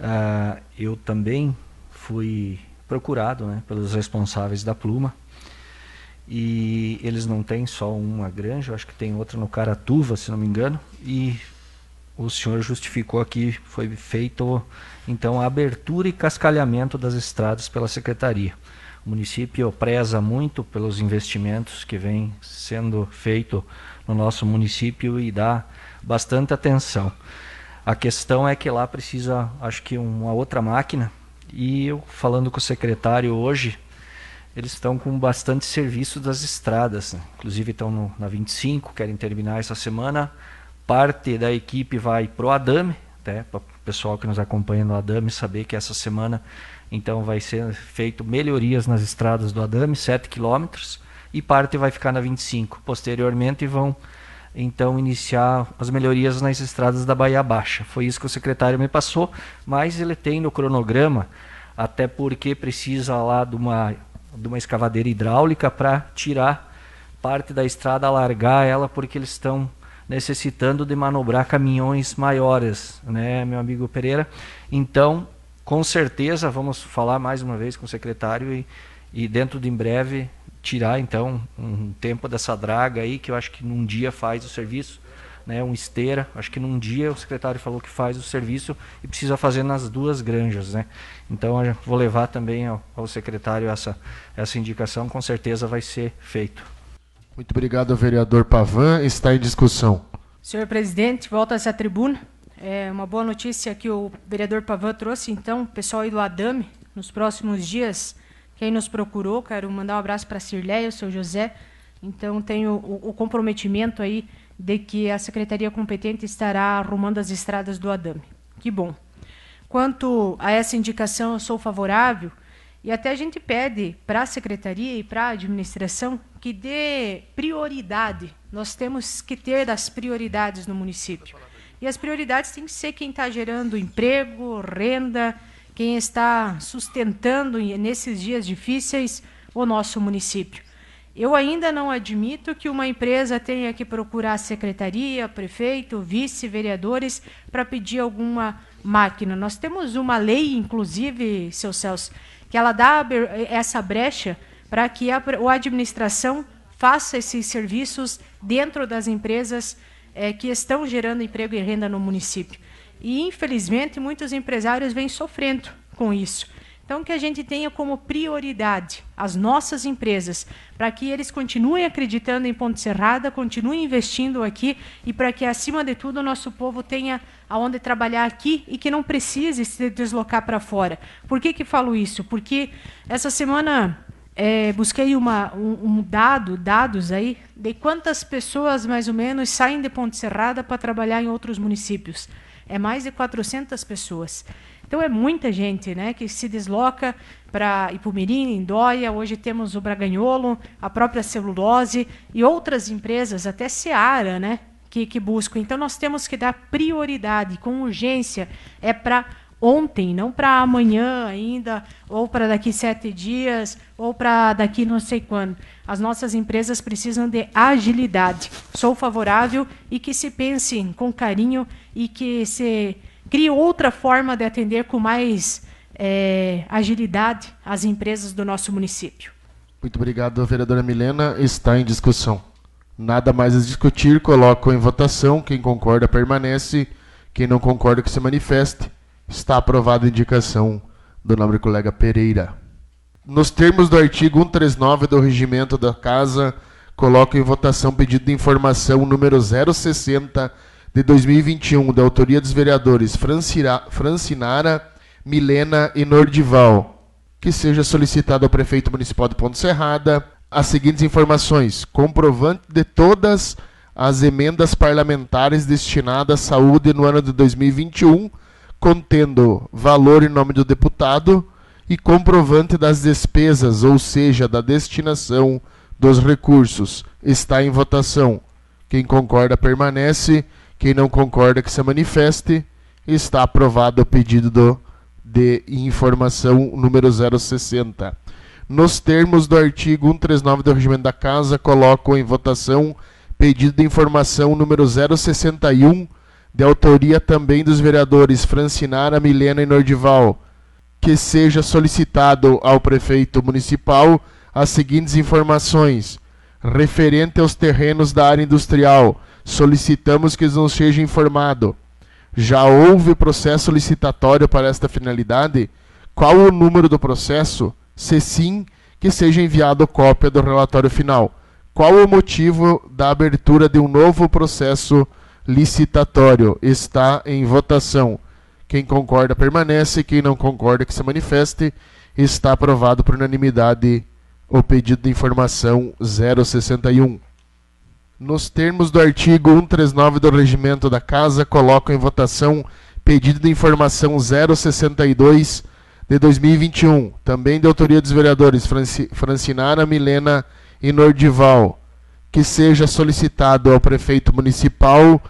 Uh, 0.00 0.60
eu 0.78 0.96
também 0.96 1.56
fui 1.90 2.58
procurado 2.88 3.46
né, 3.46 3.62
pelos 3.66 3.94
responsáveis 3.94 4.64
da 4.64 4.74
Pluma 4.74 5.14
e 6.26 6.98
eles 7.02 7.26
não 7.26 7.42
têm 7.42 7.66
só 7.66 7.94
uma 7.94 8.30
granja, 8.30 8.74
acho 8.74 8.86
que 8.86 8.94
tem 8.94 9.14
outra 9.14 9.38
no 9.38 9.46
Caratuva, 9.46 10.16
se 10.16 10.30
não 10.30 10.38
me 10.38 10.46
engano, 10.46 10.80
e 11.02 11.38
o 12.16 12.30
senhor 12.30 12.62
justificou 12.62 13.20
aqui, 13.20 13.52
foi 13.64 13.88
feito 13.88 14.62
então 15.06 15.40
a 15.40 15.46
abertura 15.46 16.08
e 16.08 16.12
cascalhamento 16.12 16.96
das 16.96 17.14
estradas 17.14 17.68
pela 17.68 17.88
secretaria. 17.88 18.54
O 19.04 19.10
município 19.10 19.70
preza 19.70 20.20
muito 20.20 20.64
pelos 20.64 20.98
investimentos 20.98 21.84
que 21.84 21.98
vem 21.98 22.32
sendo 22.40 23.06
feito 23.10 23.62
no 24.06 24.14
nosso 24.14 24.44
município 24.44 25.18
e 25.18 25.30
dá 25.30 25.64
bastante 26.02 26.52
atenção. 26.52 27.12
A 27.84 27.94
questão 27.94 28.48
é 28.48 28.56
que 28.56 28.70
lá 28.70 28.86
precisa, 28.86 29.50
acho 29.60 29.82
que 29.82 29.98
uma 29.98 30.32
outra 30.32 30.62
máquina, 30.62 31.12
e 31.52 31.86
eu 31.86 32.02
falando 32.08 32.50
com 32.50 32.58
o 32.58 32.60
secretário 32.60 33.34
hoje, 33.34 33.78
eles 34.56 34.72
estão 34.72 34.96
com 34.98 35.18
bastante 35.18 35.64
serviço 35.64 36.20
das 36.20 36.42
estradas. 36.42 37.12
Né? 37.12 37.20
Inclusive 37.38 37.72
estão 37.72 37.90
no, 37.90 38.14
na 38.18 38.28
25, 38.28 38.92
querem 38.94 39.16
terminar 39.16 39.58
essa 39.58 39.74
semana. 39.74 40.30
Parte 40.86 41.36
da 41.36 41.52
equipe 41.52 41.98
vai 41.98 42.28
para 42.28 42.46
o 42.46 42.50
Adame, 42.50 42.94
né? 43.26 43.44
para 43.50 43.58
o 43.58 43.62
pessoal 43.84 44.16
que 44.16 44.26
nos 44.26 44.38
acompanha 44.38 44.84
no 44.84 44.94
Adame 44.94 45.30
saber 45.30 45.64
que 45.64 45.74
essa 45.74 45.92
semana 45.92 46.42
então 46.92 47.24
vai 47.24 47.40
ser 47.40 47.72
feito 47.72 48.22
melhorias 48.24 48.86
nas 48.86 49.02
estradas 49.02 49.52
do 49.52 49.60
Adame, 49.60 49.96
7 49.96 50.28
quilômetros, 50.28 51.00
e 51.34 51.42
parte 51.42 51.76
vai 51.76 51.90
ficar 51.90 52.12
na 52.12 52.20
25. 52.20 52.80
Posteriormente 52.86 53.66
vão 53.66 53.94
então 54.54 54.96
iniciar 54.96 55.66
as 55.76 55.90
melhorias 55.90 56.40
nas 56.40 56.60
estradas 56.60 57.04
da 57.04 57.12
Bahia 57.12 57.42
Baixa. 57.42 57.82
Foi 57.82 58.06
isso 58.06 58.20
que 58.20 58.26
o 58.26 58.28
secretário 58.28 58.78
me 58.78 58.86
passou, 58.86 59.32
mas 59.66 60.00
ele 60.00 60.14
tem 60.14 60.40
no 60.40 60.48
cronograma, 60.48 61.26
até 61.76 62.06
porque 62.06 62.54
precisa 62.54 63.16
lá 63.16 63.44
de 63.44 63.56
uma 63.56 63.96
de 64.36 64.48
uma 64.48 64.58
escavadeira 64.58 65.08
hidráulica 65.08 65.70
para 65.70 66.06
tirar 66.12 66.72
parte 67.22 67.52
da 67.52 67.64
estrada, 67.64 68.06
alargar 68.06 68.66
ela, 68.66 68.88
porque 68.88 69.16
eles 69.16 69.30
estão 69.30 69.70
necessitando 70.08 70.84
de 70.84 70.94
manobrar 70.96 71.46
caminhões 71.46 72.16
maiores, 72.16 73.00
né, 73.04 73.44
meu 73.44 73.60
amigo 73.60 73.86
Pereira? 73.86 74.28
Então, 74.70 75.28
com 75.64 75.84
certeza 75.84 76.50
vamos 76.50 76.82
falar 76.82 77.20
mais 77.20 77.42
uma 77.42 77.56
vez 77.56 77.76
com 77.76 77.86
o 77.86 77.88
secretário 77.88 78.52
e, 78.52 78.66
e 79.12 79.28
dentro 79.28 79.60
de 79.60 79.68
em 79.68 79.76
breve 79.76 80.28
tirar 80.64 80.98
então 80.98 81.40
um 81.58 81.92
tempo 81.92 82.26
dessa 82.26 82.56
draga 82.56 83.02
aí 83.02 83.18
que 83.18 83.30
eu 83.30 83.34
acho 83.36 83.50
que 83.50 83.62
num 83.62 83.84
dia 83.84 84.10
faz 84.10 84.44
o 84.44 84.48
serviço, 84.48 85.00
né, 85.46 85.62
um 85.62 85.74
esteira, 85.74 86.26
acho 86.34 86.50
que 86.50 86.58
num 86.58 86.78
dia 86.78 87.12
o 87.12 87.16
secretário 87.16 87.60
falou 87.60 87.78
que 87.78 87.88
faz 87.88 88.16
o 88.16 88.22
serviço 88.22 88.74
e 89.02 89.06
precisa 89.06 89.36
fazer 89.36 89.62
nas 89.62 89.90
duas 89.90 90.22
granjas, 90.22 90.72
né? 90.72 90.86
Então 91.30 91.62
eu 91.62 91.76
vou 91.84 91.98
levar 91.98 92.28
também 92.28 92.66
ao, 92.66 92.82
ao 92.96 93.06
secretário 93.06 93.68
essa 93.68 93.96
essa 94.34 94.58
indicação, 94.58 95.06
com 95.06 95.20
certeza 95.20 95.66
vai 95.66 95.82
ser 95.82 96.14
feito. 96.18 96.64
Muito 97.36 97.50
obrigado, 97.50 97.94
vereador 97.94 98.44
Pavan. 98.44 99.02
Está 99.02 99.34
em 99.34 99.38
discussão. 99.38 100.02
Senhor 100.40 100.66
presidente, 100.66 101.28
volta 101.28 101.54
a 101.54 101.56
essa 101.56 101.72
tribuna. 101.72 102.20
É 102.58 102.90
uma 102.90 103.06
boa 103.06 103.24
notícia 103.24 103.74
que 103.74 103.90
o 103.90 104.10
vereador 104.26 104.62
Pavan 104.62 104.94
trouxe, 104.94 105.30
então, 105.30 105.62
o 105.62 105.66
pessoal 105.66 106.02
aí 106.02 106.10
do 106.10 106.20
Adame, 106.20 106.66
nos 106.94 107.10
próximos 107.10 107.66
dias, 107.66 108.16
quem 108.56 108.70
nos 108.70 108.88
procurou, 108.88 109.42
quero 109.42 109.70
mandar 109.70 109.96
um 109.96 109.98
abraço 109.98 110.26
para 110.26 110.36
a 110.36 110.40
Cirleia, 110.40 110.88
o 110.88 110.92
seu 110.92 111.10
José. 111.10 111.54
Então, 112.02 112.40
tenho 112.40 112.72
o, 112.72 113.08
o, 113.10 113.12
comprometimento 113.12 114.02
aí 114.02 114.28
de 114.58 114.78
que 114.78 115.10
a 115.10 115.18
secretaria 115.18 115.70
competente 115.70 116.24
estará 116.24 116.78
arrumando 116.78 117.18
as 117.18 117.30
estradas 117.30 117.78
do 117.78 117.90
Adame. 117.90 118.22
Que 118.60 118.70
bom. 118.70 118.94
Quanto 119.68 120.36
a 120.38 120.52
essa 120.52 120.76
indicação, 120.76 121.32
eu 121.32 121.40
sou 121.40 121.58
favorável 121.58 122.30
e 122.84 122.92
até 122.92 123.10
a 123.10 123.14
gente 123.14 123.40
pede 123.40 123.96
para 124.06 124.22
a 124.22 124.26
secretaria 124.26 124.96
e 124.98 125.02
para 125.02 125.24
a 125.24 125.28
administração 125.30 126.20
que 126.40 126.52
dê 126.52 127.22
prioridade. 127.34 128.34
Nós 128.52 128.74
temos 128.74 129.22
que 129.22 129.36
ter 129.36 129.70
as 129.70 129.88
prioridades 129.88 130.66
no 130.66 130.74
município. 130.74 131.36
E 131.80 131.86
as 131.86 131.96
prioridades 131.96 132.50
têm 132.50 132.66
que 132.66 132.72
ser 132.72 132.92
quem 132.92 133.10
está 133.10 133.28
gerando 133.30 133.76
emprego, 133.76 134.60
renda, 134.60 135.34
quem 135.74 135.96
está 135.96 136.58
sustentando 136.60 137.58
nesses 137.58 138.20
dias 138.20 138.46
difíceis 138.46 139.22
o 139.54 139.66
nosso 139.66 140.00
município. 140.00 140.62
Eu 141.16 141.34
ainda 141.34 141.70
não 141.70 141.90
admito 141.90 142.54
que 142.56 142.68
uma 142.68 142.88
empresa 142.88 143.38
tenha 143.38 143.72
que 143.72 143.84
procurar 143.84 144.36
secretaria, 144.36 145.28
prefeito, 145.28 146.00
vice, 146.00 146.48
vereadores 146.48 147.22
para 147.52 147.64
pedir 147.64 148.00
alguma 148.00 148.60
máquina. 148.82 149.36
Nós 149.36 149.56
temos 149.56 149.94
uma 149.94 150.16
lei, 150.16 150.54
inclusive, 150.54 151.50
seu 151.52 151.72
Celso, 151.72 152.10
que 152.50 152.58
ela 152.58 152.72
dá 152.72 153.06
essa 153.48 153.80
brecha 153.80 154.36
para 154.68 154.88
que 154.88 155.10
a, 155.10 155.18
a 155.18 155.52
administração 155.52 156.44
faça 156.76 157.16
esses 157.16 157.46
serviços 157.46 158.18
dentro 158.42 158.84
das 158.84 159.06
empresas 159.06 159.76
é, 160.14 160.32
que 160.32 160.48
estão 160.48 160.84
gerando 160.84 161.22
emprego 161.22 161.54
e 161.54 161.60
renda 161.60 161.88
no 161.88 162.00
município. 162.00 162.58
E, 163.00 163.20
infelizmente, 163.20 164.00
muitos 164.00 164.32
empresários 164.32 164.92
vêm 164.92 165.08
sofrendo 165.08 165.70
com 165.96 166.12
isso. 166.12 166.46
Então, 166.84 167.02
que 167.02 167.12
a 167.12 167.18
gente 167.18 167.42
tenha 167.42 167.70
como 167.70 167.96
prioridade 167.96 169.02
as 169.16 169.34
nossas 169.34 169.86
empresas, 169.86 170.46
para 170.76 170.90
que 170.90 171.08
eles 171.08 171.30
continuem 171.30 171.86
acreditando 171.86 172.46
em 172.46 172.52
Ponte 172.52 172.78
Serrada, 172.78 173.30
continuem 173.30 173.84
investindo 173.84 174.42
aqui 174.42 174.76
e 175.06 175.10
para 175.10 175.32
que, 175.32 175.46
acima 175.46 175.82
de 175.82 175.94
tudo, 175.94 176.20
o 176.20 176.22
nosso 176.22 176.52
povo 176.52 176.82
tenha 176.82 177.22
aonde 177.48 177.78
trabalhar 177.78 178.26
aqui 178.26 178.64
e 178.68 178.76
que 178.76 178.90
não 178.90 179.02
precise 179.02 179.64
se 179.64 179.88
deslocar 179.88 180.44
para 180.44 180.60
fora. 180.60 180.98
Por 181.26 181.40
que, 181.40 181.54
que 181.54 181.64
falo 181.64 181.96
isso? 181.96 182.22
Porque 182.22 182.68
essa 183.08 183.30
semana 183.30 184.04
é, 184.36 184.70
busquei 184.74 185.16
uma, 185.16 185.54
um, 185.54 185.78
um, 185.86 186.02
dado, 186.02 186.54
dados 186.54 187.10
aí, 187.12 187.38
de 187.56 187.72
quantas 187.72 188.22
pessoas, 188.22 188.84
mais 188.84 189.08
ou 189.08 189.14
menos, 189.14 189.48
saem 189.48 189.80
de 189.80 189.88
Ponte 189.88 190.18
Serrada 190.18 190.62
para 190.62 190.76
trabalhar 190.76 191.22
em 191.22 191.28
outros 191.28 191.58
municípios. 191.58 192.28
É 192.68 192.78
mais 192.78 193.04
de 193.04 193.10
400 193.10 193.82
pessoas. 193.84 194.44
Então, 194.86 195.00
é 195.02 195.08
muita 195.08 195.50
gente 195.50 195.94
né, 195.94 196.12
que 196.12 196.28
se 196.28 196.48
desloca 196.48 197.14
para 197.50 197.90
Ipumirim, 197.92 198.54
Indóia, 198.54 199.10
hoje 199.10 199.36
temos 199.36 199.74
o 199.74 199.80
Braganholo, 199.80 200.58
a 200.80 200.90
própria 200.90 201.22
Celulose 201.22 202.06
e 202.32 202.44
outras 202.44 202.90
empresas, 202.90 203.46
até 203.46 203.68
Seara, 203.68 204.38
né, 204.38 204.60
que, 204.90 205.06
que 205.06 205.18
buscam. 205.18 205.58
Então, 205.58 205.78
nós 205.78 205.96
temos 205.96 206.28
que 206.28 206.36
dar 206.36 206.52
prioridade, 206.70 207.58
com 207.58 207.82
urgência, 207.82 208.48
é 208.80 208.92
para 208.92 209.24
ontem, 209.64 210.14
não 210.14 210.30
para 210.30 210.60
amanhã 210.60 211.26
ainda, 211.26 211.82
ou 212.08 212.28
para 212.28 212.46
daqui 212.48 212.72
sete 212.72 213.12
dias, 213.12 213.78
ou 213.96 214.12
para 214.12 214.52
daqui 214.52 214.84
não 214.84 215.00
sei 215.00 215.20
quando. 215.20 215.56
As 215.86 215.98
nossas 215.98 216.34
empresas 216.34 216.80
precisam 216.80 217.28
de 217.28 217.48
agilidade. 217.54 218.50
Sou 218.74 218.94
favorável 218.94 219.66
e 219.90 219.98
que 219.98 220.12
se 220.12 220.30
pense 220.30 220.84
com 220.96 221.12
carinho 221.12 221.66
e 221.94 222.08
que 222.08 222.44
se 222.44 222.96
crie 223.30 223.48
outra 223.50 223.90
forma 223.90 224.36
de 224.36 224.44
atender 224.44 224.84
com 224.84 224.98
mais 224.98 225.62
é, 225.94 226.64
agilidade 226.68 227.52
as 227.64 227.84
empresas 227.84 228.32
do 228.32 228.44
nosso 228.44 228.72
município. 228.72 229.32
Muito 229.80 229.96
obrigado, 229.96 230.44
vereadora 230.44 230.82
Milena. 230.82 231.36
Está 231.38 231.78
em 231.78 231.84
discussão. 231.84 232.42
Nada 232.96 233.32
mais 233.32 233.56
a 233.56 233.58
discutir, 233.58 234.20
coloco 234.20 234.72
em 234.72 234.76
votação. 234.76 235.42
Quem 235.42 235.60
concorda 235.60 236.06
permanece. 236.06 236.86
Quem 237.32 237.46
não 237.48 237.58
concorda 237.58 238.00
que 238.00 238.10
se 238.10 238.20
manifeste. 238.20 238.88
Está 239.28 239.56
aprovada 239.56 240.06
a 240.06 240.08
indicação 240.08 240.80
do 241.24 241.36
nobre 241.36 241.58
colega 241.58 241.90
Pereira. 241.90 242.54
Nos 243.24 243.50
termos 243.50 243.88
do 243.88 243.96
artigo 243.96 244.38
139 244.38 245.06
do 245.06 245.18
regimento 245.18 245.78
da 245.78 245.94
Casa, 245.94 246.54
coloco 246.94 247.36
em 247.36 247.42
votação 247.42 247.92
pedido 247.92 248.26
de 248.26 248.32
informação 248.32 249.06
número 249.06 249.40
060 249.40 250.52
de 250.94 251.02
2021, 251.02 251.92
da 251.92 252.02
autoria 252.02 252.40
dos 252.40 252.52
vereadores 252.52 253.16
Francinara, 253.16 254.92
Milena 255.24 255.90
e 255.94 256.04
Nordival, 256.04 257.10
que 257.40 257.50
seja 257.50 257.82
solicitado 257.82 258.44
ao 258.44 258.50
prefeito 258.50 258.90
municipal 258.90 259.26
de 259.26 259.34
Ponte 259.34 259.58
Serrada 259.58 260.24
as 260.50 260.66
seguintes 260.66 261.02
informações: 261.02 261.84
comprovante 261.86 262.62
de 262.68 262.84
todas 262.84 263.56
as 263.96 264.22
emendas 264.22 264.74
parlamentares 264.74 265.64
destinadas 265.64 266.40
à 266.40 266.42
saúde 266.42 266.92
no 266.92 267.04
ano 267.04 267.22
de 267.22 267.32
2021 267.32 268.30
contendo 268.84 269.66
valor 269.72 270.22
em 270.22 270.28
nome 270.28 270.52
do 270.52 270.62
deputado 270.62 271.42
e 271.88 271.96
comprovante 271.96 272.76
das 272.76 273.00
despesas, 273.00 273.82
ou 273.82 273.98
seja, 273.98 274.46
da 274.46 274.60
destinação 274.60 275.58
dos 275.98 276.18
recursos. 276.18 277.02
Está 277.22 277.64
em 277.64 277.70
votação. 277.70 278.42
Quem 278.86 279.02
concorda 279.02 279.56
permanece, 279.56 280.44
quem 280.78 280.92
não 280.92 281.08
concorda 281.08 281.62
que 281.62 281.72
se 281.72 281.82
manifeste. 281.82 282.62
Está 283.06 283.42
aprovado 283.42 284.02
o 284.02 284.06
pedido 284.06 284.50
do, 284.50 284.78
de 285.24 285.64
informação 285.66 286.72
número 286.76 287.08
060. 287.10 288.14
Nos 288.68 289.00
termos 289.00 289.46
do 289.46 289.56
artigo 289.56 290.08
139 290.08 290.62
do 290.62 290.74
Regimento 290.74 291.04
da 291.04 291.12
Casa, 291.12 291.58
coloco 291.58 292.18
em 292.18 292.22
votação 292.22 292.94
pedido 293.38 293.76
de 293.76 293.82
informação 293.82 294.54
número 294.54 294.84
061 294.86 296.06
de 296.54 296.62
autoria 296.62 297.18
também 297.18 297.64
dos 297.64 297.80
vereadores 297.80 298.44
Francinara, 298.44 299.18
Milena 299.18 299.60
e 299.60 299.66
Nordival, 299.66 300.40
que 301.00 301.16
seja 301.16 301.62
solicitado 301.62 302.60
ao 302.62 302.80
prefeito 302.80 303.44
municipal 303.44 304.20
as 304.54 304.70
seguintes 304.70 305.16
informações. 305.16 306.20
Referente 306.62 307.40
aos 307.40 307.56
terrenos 307.56 308.12
da 308.12 308.28
área 308.28 308.44
industrial, 308.44 309.20
solicitamos 309.44 310.36
que 310.36 310.46
nos 310.46 310.72
seja 310.72 311.02
informado. 311.02 311.76
Já 312.36 312.64
houve 312.64 313.14
processo 313.16 313.72
licitatório 313.72 314.48
para 314.48 314.68
esta 314.68 314.88
finalidade? 314.88 315.68
Qual 316.14 316.36
o 316.36 316.52
número 316.52 316.88
do 316.88 316.98
processo? 316.98 317.74
Se 317.96 318.20
sim, 318.20 318.64
que 319.00 319.10
seja 319.10 319.42
enviado 319.42 319.86
cópia 319.86 320.30
do 320.30 320.40
relatório 320.40 320.88
final. 320.88 321.34
Qual 321.74 321.92
o 321.92 322.08
motivo 322.08 322.88
da 322.92 323.10
abertura 323.10 323.68
de 323.68 323.78
um 323.80 323.88
novo 323.88 324.28
processo 324.28 324.96
licitatório? 324.96 325.23
Licitatório 325.46 326.58
está 326.62 327.22
em 327.24 327.44
votação. 327.44 328.18
Quem 328.66 328.84
concorda 328.84 329.36
permanece, 329.36 330.02
quem 330.02 330.22
não 330.22 330.34
concorda 330.34 330.84
que 330.84 330.94
se 330.94 331.02
manifeste. 331.02 331.72
Está 332.16 332.52
aprovado 332.52 333.02
por 333.04 333.14
unanimidade 333.14 334.04
o 334.48 334.62
pedido 334.62 335.02
de 335.02 335.10
informação 335.10 335.92
061. 336.00 337.18
Nos 338.18 338.48
termos 338.48 338.90
do 338.90 339.00
artigo 339.00 339.50
139 339.50 340.20
do 340.20 340.30
Regimento 340.30 340.88
da 340.88 341.00
Casa, 341.00 341.44
coloco 341.44 341.92
em 341.92 341.96
votação 341.96 342.64
pedido 343.04 343.40
de 343.40 343.50
informação 343.50 344.18
062 344.18 345.64
de 346.08 346.18
2021, 346.18 347.12
também 347.24 347.60
de 347.60 347.66
autoria 347.66 348.00
dos 348.00 348.12
vereadores 348.12 348.68
Francinara, 349.12 349.84
Milena 349.84 350.44
e 350.80 350.92
Nordival, 350.92 351.80
que 352.30 352.44
seja 352.44 352.86
solicitado 352.86 353.72
ao 353.72 353.80
prefeito 353.80 354.34
municipal 354.34 355.20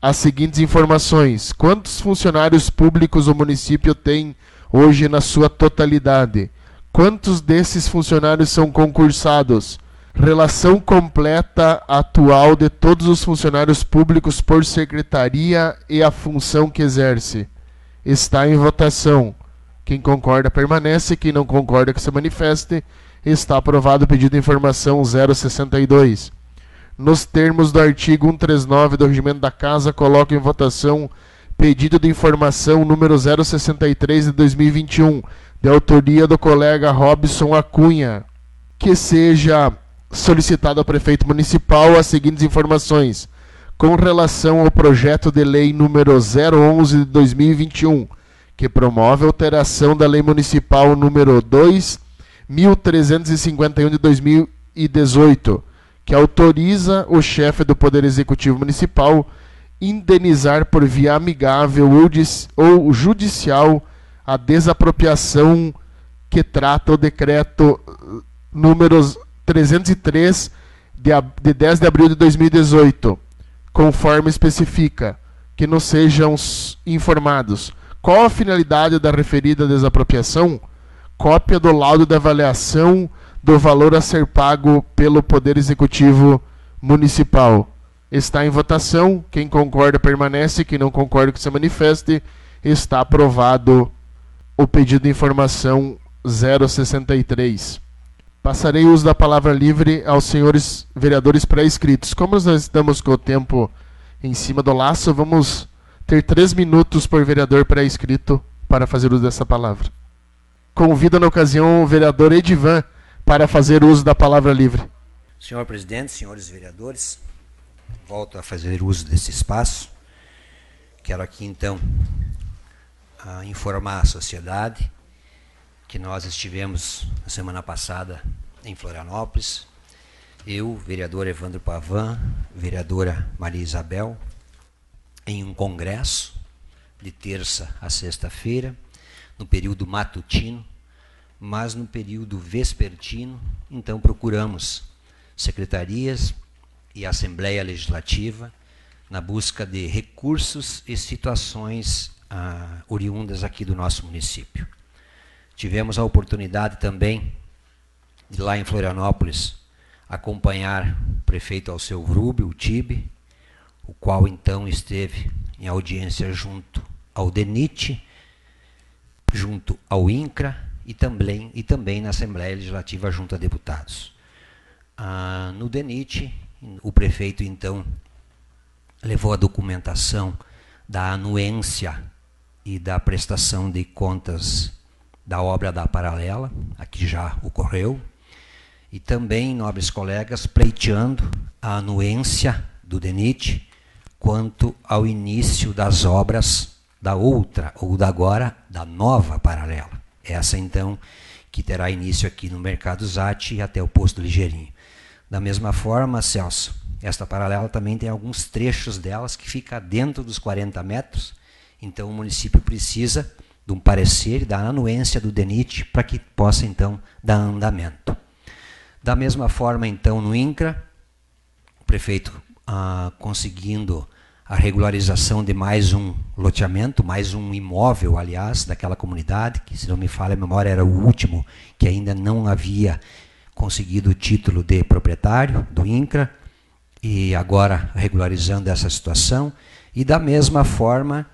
as 0.00 0.16
seguintes 0.16 0.60
informações: 0.60 1.52
quantos 1.52 2.00
funcionários 2.00 2.70
públicos 2.70 3.28
o 3.28 3.34
município 3.34 3.94
tem 3.94 4.34
hoje 4.72 5.08
na 5.08 5.20
sua 5.20 5.48
totalidade? 5.48 6.50
Quantos 6.92 7.40
desses 7.40 7.86
funcionários 7.86 8.50
são 8.50 8.70
concursados? 8.70 9.78
Relação 10.14 10.80
completa 10.80 11.82
atual 11.86 12.56
de 12.56 12.68
todos 12.68 13.06
os 13.06 13.22
funcionários 13.22 13.84
públicos 13.84 14.40
por 14.40 14.64
secretaria 14.64 15.76
e 15.88 16.02
a 16.02 16.10
função 16.10 16.68
que 16.68 16.82
exerce. 16.82 17.46
Está 18.04 18.48
em 18.48 18.56
votação. 18.56 19.34
Quem 19.84 20.00
concorda 20.00 20.50
permanece, 20.50 21.16
quem 21.16 21.30
não 21.30 21.46
concorda 21.46 21.94
que 21.94 22.02
se 22.02 22.10
manifeste. 22.10 22.82
Está 23.24 23.58
aprovado 23.58 24.04
o 24.04 24.08
pedido 24.08 24.32
de 24.32 24.38
informação 24.38 25.04
062. 25.04 26.32
Nos 26.98 27.24
termos 27.24 27.70
do 27.70 27.80
artigo 27.80 28.26
139 28.26 28.96
do 28.96 29.06
Regimento 29.06 29.38
da 29.38 29.52
Casa, 29.52 29.92
coloco 29.92 30.34
em 30.34 30.38
votação 30.38 31.08
pedido 31.56 31.96
de 31.96 32.08
informação 32.08 32.84
número 32.84 33.16
063 33.16 34.24
de 34.24 34.32
2021, 34.32 35.22
de 35.62 35.68
autoria 35.68 36.26
do 36.26 36.36
colega 36.36 36.90
Robson 36.90 37.54
Acunha, 37.54 38.24
que 38.76 38.96
seja 38.96 39.72
solicitado 40.10 40.80
ao 40.80 40.84
prefeito 40.84 41.24
municipal 41.24 41.96
as 41.96 42.08
seguintes 42.08 42.42
informações 42.42 43.28
com 43.76 43.94
relação 43.94 44.58
ao 44.58 44.72
projeto 44.72 45.30
de 45.30 45.44
lei 45.44 45.72
número 45.72 46.14
011 46.14 46.98
de 46.98 47.04
2021, 47.04 48.08
que 48.56 48.68
promove 48.68 49.22
a 49.22 49.28
alteração 49.28 49.96
da 49.96 50.08
lei 50.08 50.20
municipal 50.20 50.96
número 50.96 51.40
2351 51.40 53.88
de 53.88 53.98
2018, 53.98 55.62
que 56.08 56.14
autoriza 56.14 57.04
o 57.10 57.20
chefe 57.20 57.62
do 57.64 57.76
Poder 57.76 58.02
Executivo 58.02 58.60
Municipal 58.60 59.28
indenizar 59.78 60.64
por 60.64 60.82
via 60.82 61.12
amigável 61.12 61.90
ou 62.56 62.92
judicial 62.94 63.84
a 64.26 64.38
desapropriação 64.38 65.74
que 66.30 66.42
trata 66.42 66.92
o 66.92 66.96
decreto 66.96 67.78
uh, 67.86 68.24
número 68.50 68.98
303 69.44 70.50
de, 70.94 71.10
de 71.42 71.52
10 71.52 71.80
de 71.80 71.86
abril 71.86 72.08
de 72.08 72.14
2018, 72.14 73.18
conforme 73.70 74.30
especifica 74.30 75.18
que 75.54 75.66
não 75.66 75.78
sejam 75.78 76.34
informados. 76.86 77.70
Qual 78.00 78.24
a 78.24 78.30
finalidade 78.30 78.98
da 78.98 79.10
referida 79.10 79.68
desapropriação, 79.68 80.58
cópia 81.18 81.60
do 81.60 81.70
laudo 81.70 82.06
de 82.06 82.14
avaliação 82.14 83.10
do 83.42 83.58
valor 83.58 83.94
a 83.94 84.00
ser 84.00 84.26
pago 84.26 84.84
pelo 84.94 85.22
Poder 85.22 85.56
Executivo 85.56 86.40
Municipal 86.80 87.68
está 88.10 88.44
em 88.44 88.50
votação. 88.50 89.24
Quem 89.30 89.48
concorda 89.48 89.98
permanece, 89.98 90.64
quem 90.64 90.78
não 90.78 90.90
concorda 90.90 91.32
que 91.32 91.40
se 91.40 91.50
manifeste. 91.50 92.22
Está 92.64 93.00
aprovado 93.00 93.90
o 94.56 94.66
pedido 94.66 95.02
de 95.04 95.10
informação 95.10 95.96
063. 96.26 97.80
Passarei 98.42 98.84
o 98.84 98.92
uso 98.92 99.04
da 99.04 99.14
palavra 99.14 99.52
livre 99.52 100.02
aos 100.06 100.24
senhores 100.24 100.86
vereadores 100.94 101.44
pré-inscritos. 101.44 102.14
Como 102.14 102.32
nós 102.34 102.62
estamos 102.62 103.00
com 103.00 103.12
o 103.12 103.18
tempo 103.18 103.70
em 104.22 104.34
cima 104.34 104.62
do 104.62 104.72
laço, 104.72 105.12
vamos 105.14 105.68
ter 106.06 106.22
três 106.22 106.54
minutos 106.54 107.06
por 107.06 107.24
vereador 107.24 107.64
pré-inscrito 107.64 108.42
para 108.68 108.86
fazer 108.86 109.12
uso 109.12 109.22
dessa 109.22 109.44
palavra. 109.44 109.88
Convido 110.74 111.20
na 111.20 111.26
ocasião 111.26 111.82
o 111.82 111.86
vereador 111.86 112.32
Edivan 112.32 112.82
para 113.28 113.46
fazer 113.46 113.84
uso 113.84 114.02
da 114.02 114.14
palavra 114.14 114.54
livre. 114.54 114.90
Senhor 115.38 115.66
presidente, 115.66 116.10
senhores 116.10 116.48
vereadores, 116.48 117.20
volto 118.06 118.38
a 118.38 118.42
fazer 118.42 118.82
uso 118.82 119.04
desse 119.04 119.30
espaço. 119.30 119.90
Quero 121.02 121.22
aqui 121.22 121.44
então 121.44 121.78
informar 123.44 124.00
a 124.00 124.06
sociedade 124.06 124.90
que 125.86 125.98
nós 125.98 126.24
estivemos 126.24 127.06
na 127.22 127.28
semana 127.28 127.62
passada 127.62 128.24
em 128.64 128.74
Florianópolis. 128.74 129.66
Eu, 130.46 130.74
vereador 130.78 131.26
Evandro 131.26 131.60
Pavan, 131.60 132.18
vereadora 132.54 133.28
Maria 133.38 133.62
Isabel, 133.62 134.16
em 135.26 135.44
um 135.44 135.52
congresso 135.52 136.34
de 136.98 137.12
terça 137.12 137.76
a 137.78 137.90
sexta-feira, 137.90 138.74
no 139.38 139.44
período 139.44 139.86
matutino, 139.86 140.64
mas 141.40 141.74
no 141.74 141.86
período 141.86 142.38
vespertino, 142.38 143.40
então 143.70 144.00
procuramos 144.00 144.82
secretarias, 145.36 146.34
e 146.98 147.06
Assembleia 147.06 147.62
Legislativa 147.62 148.52
na 149.08 149.20
busca 149.20 149.64
de 149.64 149.86
recursos 149.86 150.82
e 150.86 150.96
situações 150.96 152.10
ah, 152.28 152.82
oriundas 152.88 153.44
aqui 153.44 153.64
do 153.64 153.74
nosso 153.74 154.04
município. 154.04 154.66
Tivemos 155.54 155.98
a 155.98 156.04
oportunidade 156.04 156.78
também 156.78 157.32
de 158.28 158.42
lá 158.42 158.58
em 158.58 158.64
Florianópolis 158.64 159.56
acompanhar 160.08 160.98
o 161.18 161.20
prefeito 161.22 161.70
Alceu 161.70 162.04
Vrubio, 162.04 162.48
o 162.48 162.54
Tibe, 162.54 163.10
o 163.86 163.94
qual 163.94 164.26
então 164.26 164.66
esteve 164.66 165.30
em 165.58 165.68
audiência 165.68 166.32
junto 166.32 166.82
ao 167.14 167.30
DENIT, 167.30 168.02
junto 169.32 169.78
ao 169.88 170.10
INCRA 170.10 170.67
e 170.88 170.94
também, 170.94 171.50
e 171.54 171.62
também 171.62 172.00
na 172.00 172.08
Assembleia 172.08 172.56
Legislativa 172.56 173.10
junto 173.10 173.34
a 173.34 173.38
deputados. 173.38 174.10
Ah, 174.96 175.52
no 175.54 175.68
DENIT, 175.68 176.34
o 176.82 176.90
prefeito, 176.90 177.44
então, 177.44 177.84
levou 179.02 179.34
a 179.34 179.36
documentação 179.36 180.36
da 180.88 181.12
anuência 181.12 182.02
e 182.64 182.78
da 182.78 182.98
prestação 182.98 183.70
de 183.70 183.84
contas 183.84 184.72
da 185.26 185.42
obra 185.42 185.70
da 185.70 185.86
paralela, 185.86 186.50
a 186.78 186.86
que 186.86 187.06
já 187.06 187.36
ocorreu, 187.42 188.00
e 188.90 188.98
também, 188.98 189.54
nobres 189.54 189.90
colegas, 189.90 190.46
pleiteando 190.46 191.30
a 191.60 191.76
anuência 191.76 192.66
do 192.82 192.98
DENIT 192.98 193.68
quanto 194.18 194.74
ao 194.82 195.06
início 195.06 195.74
das 195.74 196.06
obras 196.06 196.78
da 197.00 197.14
outra, 197.14 197.74
ou 197.76 197.94
da 197.94 198.08
agora, 198.08 198.56
da 198.70 198.86
nova 198.86 199.38
paralela. 199.38 199.97
Essa, 200.28 200.58
então, 200.58 200.98
que 201.50 201.62
terá 201.62 201.90
início 201.90 202.28
aqui 202.28 202.50
no 202.50 202.58
Mercado 202.58 203.06
Zate 203.06 203.54
e 203.56 203.62
até 203.62 203.82
o 203.82 203.88
posto 203.88 204.20
Ligeirinho. 204.20 204.72
Da 205.30 205.40
mesma 205.40 205.72
forma, 205.72 206.22
Celso, 206.22 206.74
esta 207.02 207.26
paralela 207.26 207.68
também 207.68 207.96
tem 207.96 208.08
alguns 208.08 208.44
trechos 208.44 208.98
delas 208.98 209.36
que 209.36 209.48
fica 209.48 209.80
dentro 209.80 210.24
dos 210.24 210.38
40 210.38 210.82
metros, 210.82 211.34
então 211.80 212.10
o 212.10 212.12
município 212.12 212.60
precisa 212.60 213.34
de 213.66 213.72
um 213.72 213.78
parecer 213.78 214.44
da 214.44 214.58
anuência 214.58 215.20
do 215.20 215.30
DENIT 215.30 215.84
para 215.86 216.02
que 216.02 216.18
possa 216.18 216.66
então 216.66 217.00
dar 217.22 217.36
andamento. 217.36 218.16
Da 219.02 219.14
mesma 219.14 219.48
forma, 219.48 219.86
então, 219.86 220.20
no 220.20 220.34
INCRA, 220.34 220.82
o 221.80 221.84
prefeito 221.84 222.32
ah, 222.66 223.12
conseguindo 223.18 224.08
a 224.48 224.56
regularização 224.56 225.44
de 225.44 225.52
mais 225.52 225.92
um 225.92 226.14
loteamento, 226.34 227.04
mais 227.04 227.34
um 227.34 227.52
imóvel, 227.52 228.16
aliás, 228.16 228.64
daquela 228.64 228.96
comunidade, 228.96 229.60
que, 229.66 229.76
se 229.76 229.86
não 229.86 229.96
me 229.96 230.08
falha 230.08 230.32
a 230.32 230.36
memória, 230.36 230.70
era 230.70 230.82
o 230.82 231.04
último 231.04 231.44
que 231.78 231.86
ainda 231.86 232.14
não 232.14 232.48
havia 232.48 232.98
conseguido 233.54 234.08
o 234.08 234.14
título 234.14 234.64
de 234.64 234.82
proprietário 234.82 235.66
do 235.70 235.84
INCRA 235.84 236.30
e 237.02 237.34
agora 237.34 237.90
regularizando 237.94 238.70
essa 238.70 238.88
situação. 238.88 239.52
E 239.94 240.02
da 240.02 240.18
mesma 240.18 240.64
forma, 240.64 241.26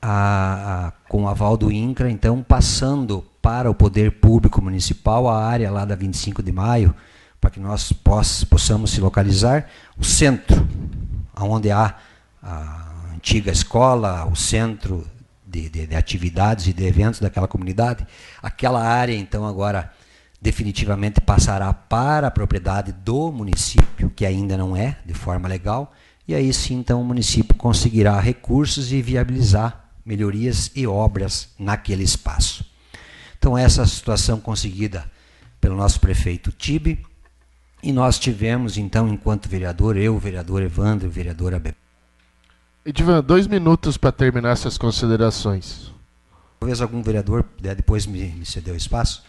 a, 0.00 0.86
a, 0.86 0.92
com 1.08 1.24
o 1.24 1.28
aval 1.28 1.56
do 1.56 1.72
INCRA, 1.72 2.08
então 2.08 2.40
passando 2.40 3.26
para 3.42 3.68
o 3.68 3.74
poder 3.74 4.12
público 4.12 4.62
municipal 4.62 5.28
a 5.28 5.44
área 5.44 5.72
lá 5.72 5.84
da 5.84 5.96
25 5.96 6.40
de 6.40 6.52
maio, 6.52 6.94
para 7.40 7.50
que 7.50 7.58
nós 7.58 7.90
poss, 7.90 8.44
possamos 8.44 8.92
se 8.92 9.00
localizar, 9.00 9.66
o 9.98 10.04
centro, 10.04 10.68
onde 11.36 11.72
há 11.72 11.96
a 12.42 13.12
antiga 13.14 13.50
escola, 13.50 14.24
o 14.26 14.34
centro 14.34 15.06
de, 15.46 15.68
de, 15.68 15.86
de 15.86 15.96
atividades 15.96 16.66
e 16.66 16.72
de 16.72 16.84
eventos 16.84 17.20
daquela 17.20 17.48
comunidade, 17.48 18.06
aquela 18.42 18.82
área 18.82 19.14
então 19.14 19.46
agora 19.46 19.92
definitivamente 20.40 21.20
passará 21.20 21.72
para 21.72 22.28
a 22.28 22.30
propriedade 22.30 22.92
do 22.92 23.30
município, 23.30 24.10
que 24.10 24.24
ainda 24.24 24.56
não 24.56 24.74
é, 24.74 24.96
de 25.04 25.12
forma 25.12 25.48
legal, 25.48 25.92
e 26.26 26.34
aí 26.34 26.52
sim 26.52 26.76
então 26.76 27.00
o 27.00 27.04
município 27.04 27.54
conseguirá 27.56 28.18
recursos 28.18 28.92
e 28.92 29.02
viabilizar 29.02 29.90
melhorias 30.04 30.70
e 30.74 30.86
obras 30.86 31.50
naquele 31.58 32.04
espaço. 32.04 32.64
Então 33.38 33.56
essa 33.56 33.86
situação 33.86 34.40
conseguida 34.40 35.10
pelo 35.60 35.76
nosso 35.76 36.00
prefeito 36.00 36.50
Tibe, 36.52 37.04
e 37.82 37.92
nós 37.92 38.18
tivemos 38.18 38.76
então, 38.76 39.08
enquanto 39.08 39.48
vereador, 39.48 39.96
eu, 39.96 40.18
vereador 40.18 40.62
Evandro, 40.62 41.08
vereador 41.08 41.54
Abel. 41.54 41.74
Edivan, 42.82 43.22
dois 43.22 43.46
minutos 43.46 43.98
para 43.98 44.10
terminar 44.10 44.52
essas 44.52 44.78
considerações. 44.78 45.92
Talvez 46.58 46.80
algum 46.80 47.02
vereador 47.02 47.44
depois 47.58 48.06
me, 48.06 48.28
me 48.28 48.46
cedeu 48.46 48.74
espaço. 48.74 49.22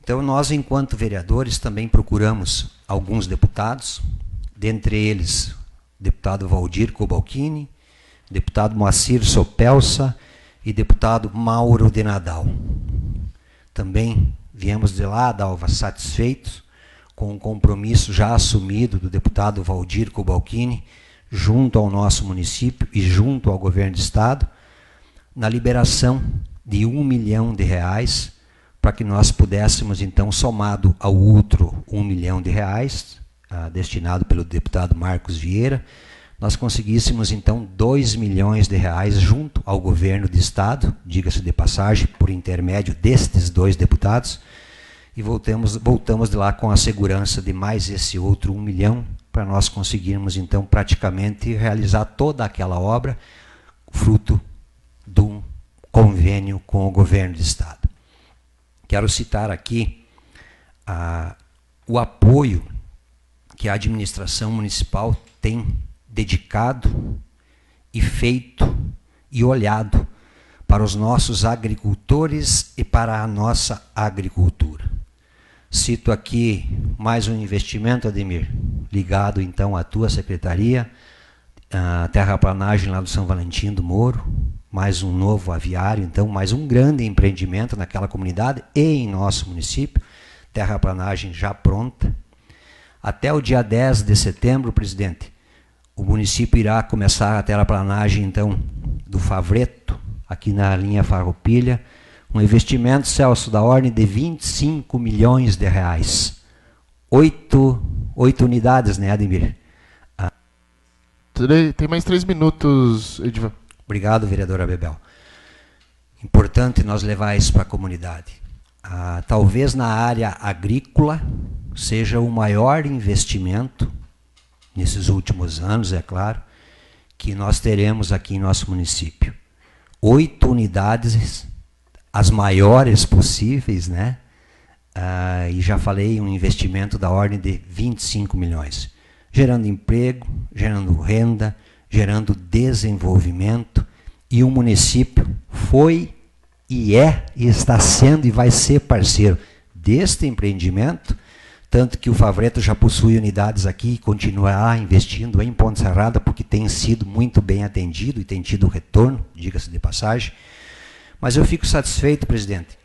Então, 0.00 0.22
nós, 0.22 0.52
enquanto 0.52 0.96
vereadores, 0.96 1.58
também 1.58 1.88
procuramos 1.88 2.70
alguns 2.86 3.26
deputados, 3.26 4.00
dentre 4.56 4.96
eles 4.96 5.52
deputado 5.98 6.46
Valdir 6.46 6.92
Cobalcini, 6.92 7.68
deputado 8.30 8.76
Moacir 8.76 9.24
Sopelsa 9.24 10.16
e 10.64 10.72
deputado 10.72 11.28
Mauro 11.34 11.90
de 11.90 12.04
Nadal. 12.04 12.46
Também 13.74 14.32
viemos 14.54 14.94
de 14.94 15.04
lá, 15.04 15.32
Dalva, 15.32 15.66
satisfeitos 15.66 16.62
com 17.16 17.34
o 17.34 17.38
compromisso 17.38 18.12
já 18.12 18.32
assumido 18.32 18.96
do 18.96 19.10
deputado 19.10 19.60
Valdir 19.60 20.12
Cobalcini 20.12 20.84
junto 21.30 21.78
ao 21.78 21.88
nosso 21.88 22.24
município 22.26 22.88
e 22.92 23.00
junto 23.00 23.50
ao 23.50 23.58
governo 23.58 23.92
do 23.92 23.98
estado 23.98 24.46
na 25.34 25.48
liberação 25.48 26.22
de 26.66 26.84
um 26.84 27.04
milhão 27.04 27.54
de 27.54 27.62
reais 27.62 28.32
para 28.80 28.92
que 28.92 29.04
nós 29.04 29.30
pudéssemos, 29.30 30.00
então, 30.00 30.32
somado 30.32 30.94
ao 30.98 31.14
outro 31.14 31.84
um 31.86 32.02
milhão 32.02 32.40
de 32.40 32.50
reais, 32.50 33.20
ah, 33.50 33.68
destinado 33.68 34.24
pelo 34.24 34.42
deputado 34.42 34.96
Marcos 34.96 35.36
Vieira, 35.36 35.84
nós 36.40 36.56
conseguíssemos, 36.56 37.30
então, 37.30 37.68
dois 37.76 38.16
milhões 38.16 38.66
de 38.66 38.76
reais 38.76 39.20
junto 39.20 39.62
ao 39.66 39.78
governo 39.78 40.26
de 40.26 40.38
Estado, 40.38 40.96
diga-se 41.04 41.42
de 41.42 41.52
passagem, 41.52 42.06
por 42.18 42.30
intermédio 42.30 42.94
destes 42.94 43.50
dois 43.50 43.76
deputados, 43.76 44.40
e 45.14 45.20
voltamos, 45.20 45.76
voltamos 45.76 46.30
de 46.30 46.36
lá 46.36 46.50
com 46.50 46.70
a 46.70 46.76
segurança 46.78 47.42
de 47.42 47.52
mais 47.52 47.90
esse 47.90 48.18
outro 48.18 48.54
um 48.54 48.62
milhão, 48.62 49.04
para 49.32 49.44
nós 49.44 49.68
conseguirmos, 49.68 50.36
então, 50.36 50.64
praticamente 50.64 51.52
realizar 51.54 52.04
toda 52.04 52.44
aquela 52.44 52.80
obra, 52.80 53.18
fruto 53.90 54.40
de 55.06 55.20
um 55.20 55.42
convênio 55.90 56.60
com 56.66 56.86
o 56.86 56.90
governo 56.90 57.34
de 57.34 57.42
Estado. 57.42 57.88
Quero 58.86 59.08
citar 59.08 59.50
aqui 59.50 60.04
ah, 60.86 61.36
o 61.86 61.98
apoio 61.98 62.64
que 63.56 63.68
a 63.68 63.74
administração 63.74 64.50
municipal 64.50 65.14
tem 65.40 65.76
dedicado 66.08 67.20
e 67.92 68.00
feito 68.00 68.76
e 69.30 69.44
olhado 69.44 70.06
para 70.66 70.82
os 70.82 70.94
nossos 70.94 71.44
agricultores 71.44 72.72
e 72.76 72.84
para 72.84 73.22
a 73.22 73.26
nossa 73.26 73.84
agricultura. 73.94 74.99
Cito 75.72 76.10
aqui 76.10 76.68
mais 76.98 77.28
um 77.28 77.40
investimento, 77.40 78.08
Ademir, 78.08 78.50
ligado 78.92 79.40
então 79.40 79.76
à 79.76 79.84
tua 79.84 80.10
secretaria, 80.10 80.90
a 81.72 82.08
terraplanagem 82.08 82.90
lá 82.90 83.00
do 83.00 83.08
São 83.08 83.24
Valentim 83.24 83.72
do 83.72 83.80
Moro, 83.80 84.20
mais 84.68 85.04
um 85.04 85.12
novo 85.12 85.52
aviário, 85.52 86.02
então 86.02 86.26
mais 86.26 86.52
um 86.52 86.66
grande 86.66 87.04
empreendimento 87.04 87.76
naquela 87.76 88.08
comunidade 88.08 88.64
e 88.74 88.80
em 88.80 89.08
nosso 89.08 89.48
município, 89.48 90.02
terraplanagem 90.52 91.32
já 91.32 91.54
pronta. 91.54 92.12
Até 93.00 93.32
o 93.32 93.40
dia 93.40 93.62
10 93.62 94.02
de 94.02 94.16
setembro, 94.16 94.72
presidente, 94.72 95.32
o 95.94 96.02
município 96.02 96.58
irá 96.58 96.82
começar 96.82 97.38
a 97.38 97.42
terraplanagem 97.44 98.24
então 98.24 98.58
do 99.06 99.20
Favreto, 99.20 99.96
aqui 100.28 100.52
na 100.52 100.74
linha 100.74 101.04
Farroupilha, 101.04 101.80
um 102.32 102.40
investimento, 102.40 103.08
Celso, 103.08 103.50
da 103.50 103.62
ordem 103.62 103.90
de 103.90 104.04
25 104.04 104.98
milhões 104.98 105.56
de 105.56 105.68
reais. 105.68 106.40
Oito, 107.10 107.82
oito 108.14 108.44
unidades, 108.44 108.98
né, 108.98 109.10
Ademir? 109.10 109.56
Ah. 110.16 110.32
Tem 111.76 111.88
mais 111.88 112.04
três 112.04 112.24
minutos, 112.24 113.18
Edvan. 113.20 113.52
Obrigado, 113.84 114.26
vereadora 114.26 114.66
Bebel. 114.66 114.96
Importante 116.22 116.84
nós 116.84 117.02
levar 117.02 117.36
isso 117.36 117.52
para 117.52 117.62
a 117.62 117.66
comunidade. 117.66 118.40
Ah, 118.82 119.24
talvez 119.26 119.74
na 119.74 119.86
área 119.86 120.36
agrícola 120.40 121.20
seja 121.74 122.20
o 122.20 122.30
maior 122.30 122.86
investimento 122.86 123.90
nesses 124.76 125.08
últimos 125.08 125.60
anos, 125.60 125.92
é 125.92 126.00
claro, 126.00 126.40
que 127.18 127.34
nós 127.34 127.58
teremos 127.58 128.12
aqui 128.12 128.36
em 128.36 128.38
nosso 128.38 128.70
município. 128.70 129.34
Oito 130.00 130.48
unidades 130.48 131.46
as 132.12 132.30
maiores 132.30 133.04
possíveis, 133.04 133.88
né? 133.88 134.18
Ah, 134.94 135.48
e 135.48 135.60
já 135.60 135.78
falei, 135.78 136.20
um 136.20 136.28
investimento 136.28 136.98
da 136.98 137.10
ordem 137.10 137.38
de 137.38 137.60
25 137.68 138.36
milhões, 138.36 138.90
gerando 139.32 139.66
emprego, 139.66 140.26
gerando 140.54 140.98
renda, 141.00 141.56
gerando 141.88 142.34
desenvolvimento, 142.34 143.86
e 144.30 144.44
o 144.44 144.50
município 144.50 145.28
foi 145.48 146.14
e 146.68 146.94
é 146.94 147.26
e 147.34 147.48
está 147.48 147.78
sendo 147.80 148.26
e 148.26 148.30
vai 148.30 148.50
ser 148.50 148.80
parceiro 148.80 149.36
deste 149.74 150.26
empreendimento, 150.26 151.16
tanto 151.68 151.98
que 151.98 152.10
o 152.10 152.14
Favreto 152.14 152.60
já 152.60 152.74
possui 152.74 153.16
unidades 153.16 153.66
aqui 153.66 153.94
e 153.94 153.98
continuará 153.98 154.76
investindo 154.76 155.40
em 155.40 155.52
Ponte 155.52 155.80
Serrada, 155.80 156.20
porque 156.20 156.44
tem 156.44 156.68
sido 156.68 157.06
muito 157.06 157.40
bem 157.40 157.64
atendido 157.64 158.20
e 158.20 158.24
tem 158.24 158.42
tido 158.42 158.66
retorno, 158.66 159.24
diga-se 159.34 159.70
de 159.70 159.78
passagem. 159.78 160.32
Mas 161.20 161.36
eu 161.36 161.44
fico 161.44 161.66
satisfeito, 161.66 162.26
presidente, 162.26 162.78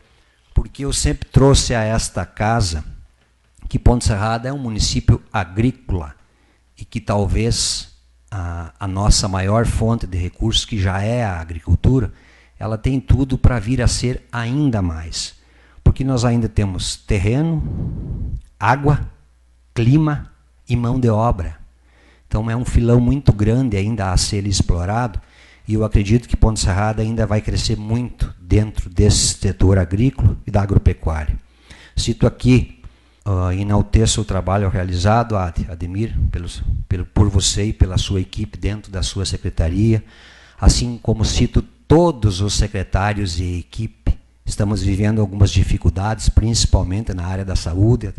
porque 0.53 0.83
eu 0.83 0.91
sempre 0.91 1.29
trouxe 1.29 1.73
a 1.73 1.81
esta 1.81 2.25
casa 2.25 2.83
que 3.69 3.79
Ponte 3.79 4.05
Serrada 4.05 4.49
é 4.49 4.53
um 4.53 4.57
município 4.57 5.21
agrícola 5.31 6.13
e 6.77 6.83
que 6.83 6.99
talvez 6.99 7.95
a, 8.29 8.73
a 8.79 8.87
nossa 8.87 9.27
maior 9.27 9.65
fonte 9.65 10.05
de 10.05 10.17
recursos, 10.17 10.65
que 10.65 10.77
já 10.77 11.01
é 11.01 11.23
a 11.23 11.39
agricultura, 11.39 12.11
ela 12.59 12.77
tem 12.77 12.99
tudo 12.99 13.37
para 13.37 13.59
vir 13.59 13.81
a 13.81 13.87
ser 13.87 14.23
ainda 14.31 14.81
mais. 14.81 15.35
Porque 15.83 16.03
nós 16.03 16.25
ainda 16.25 16.49
temos 16.49 16.95
terreno, 16.95 18.33
água, 18.59 19.09
clima 19.73 20.31
e 20.67 20.75
mão 20.75 20.99
de 20.99 21.09
obra. 21.09 21.57
Então 22.27 22.49
é 22.49 22.55
um 22.55 22.65
filão 22.65 22.99
muito 22.99 23.31
grande 23.31 23.77
ainda 23.77 24.11
a 24.11 24.17
ser 24.17 24.45
explorado 24.45 25.21
e 25.67 25.73
eu 25.73 25.83
acredito 25.83 26.27
que 26.27 26.37
Ponte 26.37 26.59
Serrada 26.59 27.01
ainda 27.01 27.25
vai 27.25 27.41
crescer 27.41 27.75
muito 27.75 28.33
dentro 28.39 28.89
desse 28.89 29.35
setor 29.35 29.77
agrícola 29.77 30.37
e 30.45 30.51
da 30.51 30.61
agropecuária. 30.61 31.37
Cito 31.95 32.27
aqui, 32.27 32.81
uh, 33.25 33.51
enalteço 33.51 34.21
o 34.21 34.25
trabalho 34.25 34.69
realizado, 34.69 35.35
Ademir, 35.35 36.15
pelos, 36.31 36.61
pelo, 36.87 37.05
por 37.05 37.29
você 37.29 37.65
e 37.65 37.73
pela 37.73 37.97
sua 37.97 38.21
equipe 38.21 38.57
dentro 38.57 38.91
da 38.91 39.01
sua 39.01 39.25
secretaria, 39.25 40.03
assim 40.59 40.99
como 41.01 41.25
cito 41.25 41.61
todos 41.87 42.41
os 42.41 42.53
secretários 42.53 43.39
e 43.39 43.59
equipe. 43.59 44.17
Estamos 44.45 44.83
vivendo 44.83 45.19
algumas 45.19 45.49
dificuldades, 45.49 46.29
principalmente 46.29 47.13
na 47.13 47.25
área 47.25 47.43
da 47.43 47.55
saúde, 47.55 48.13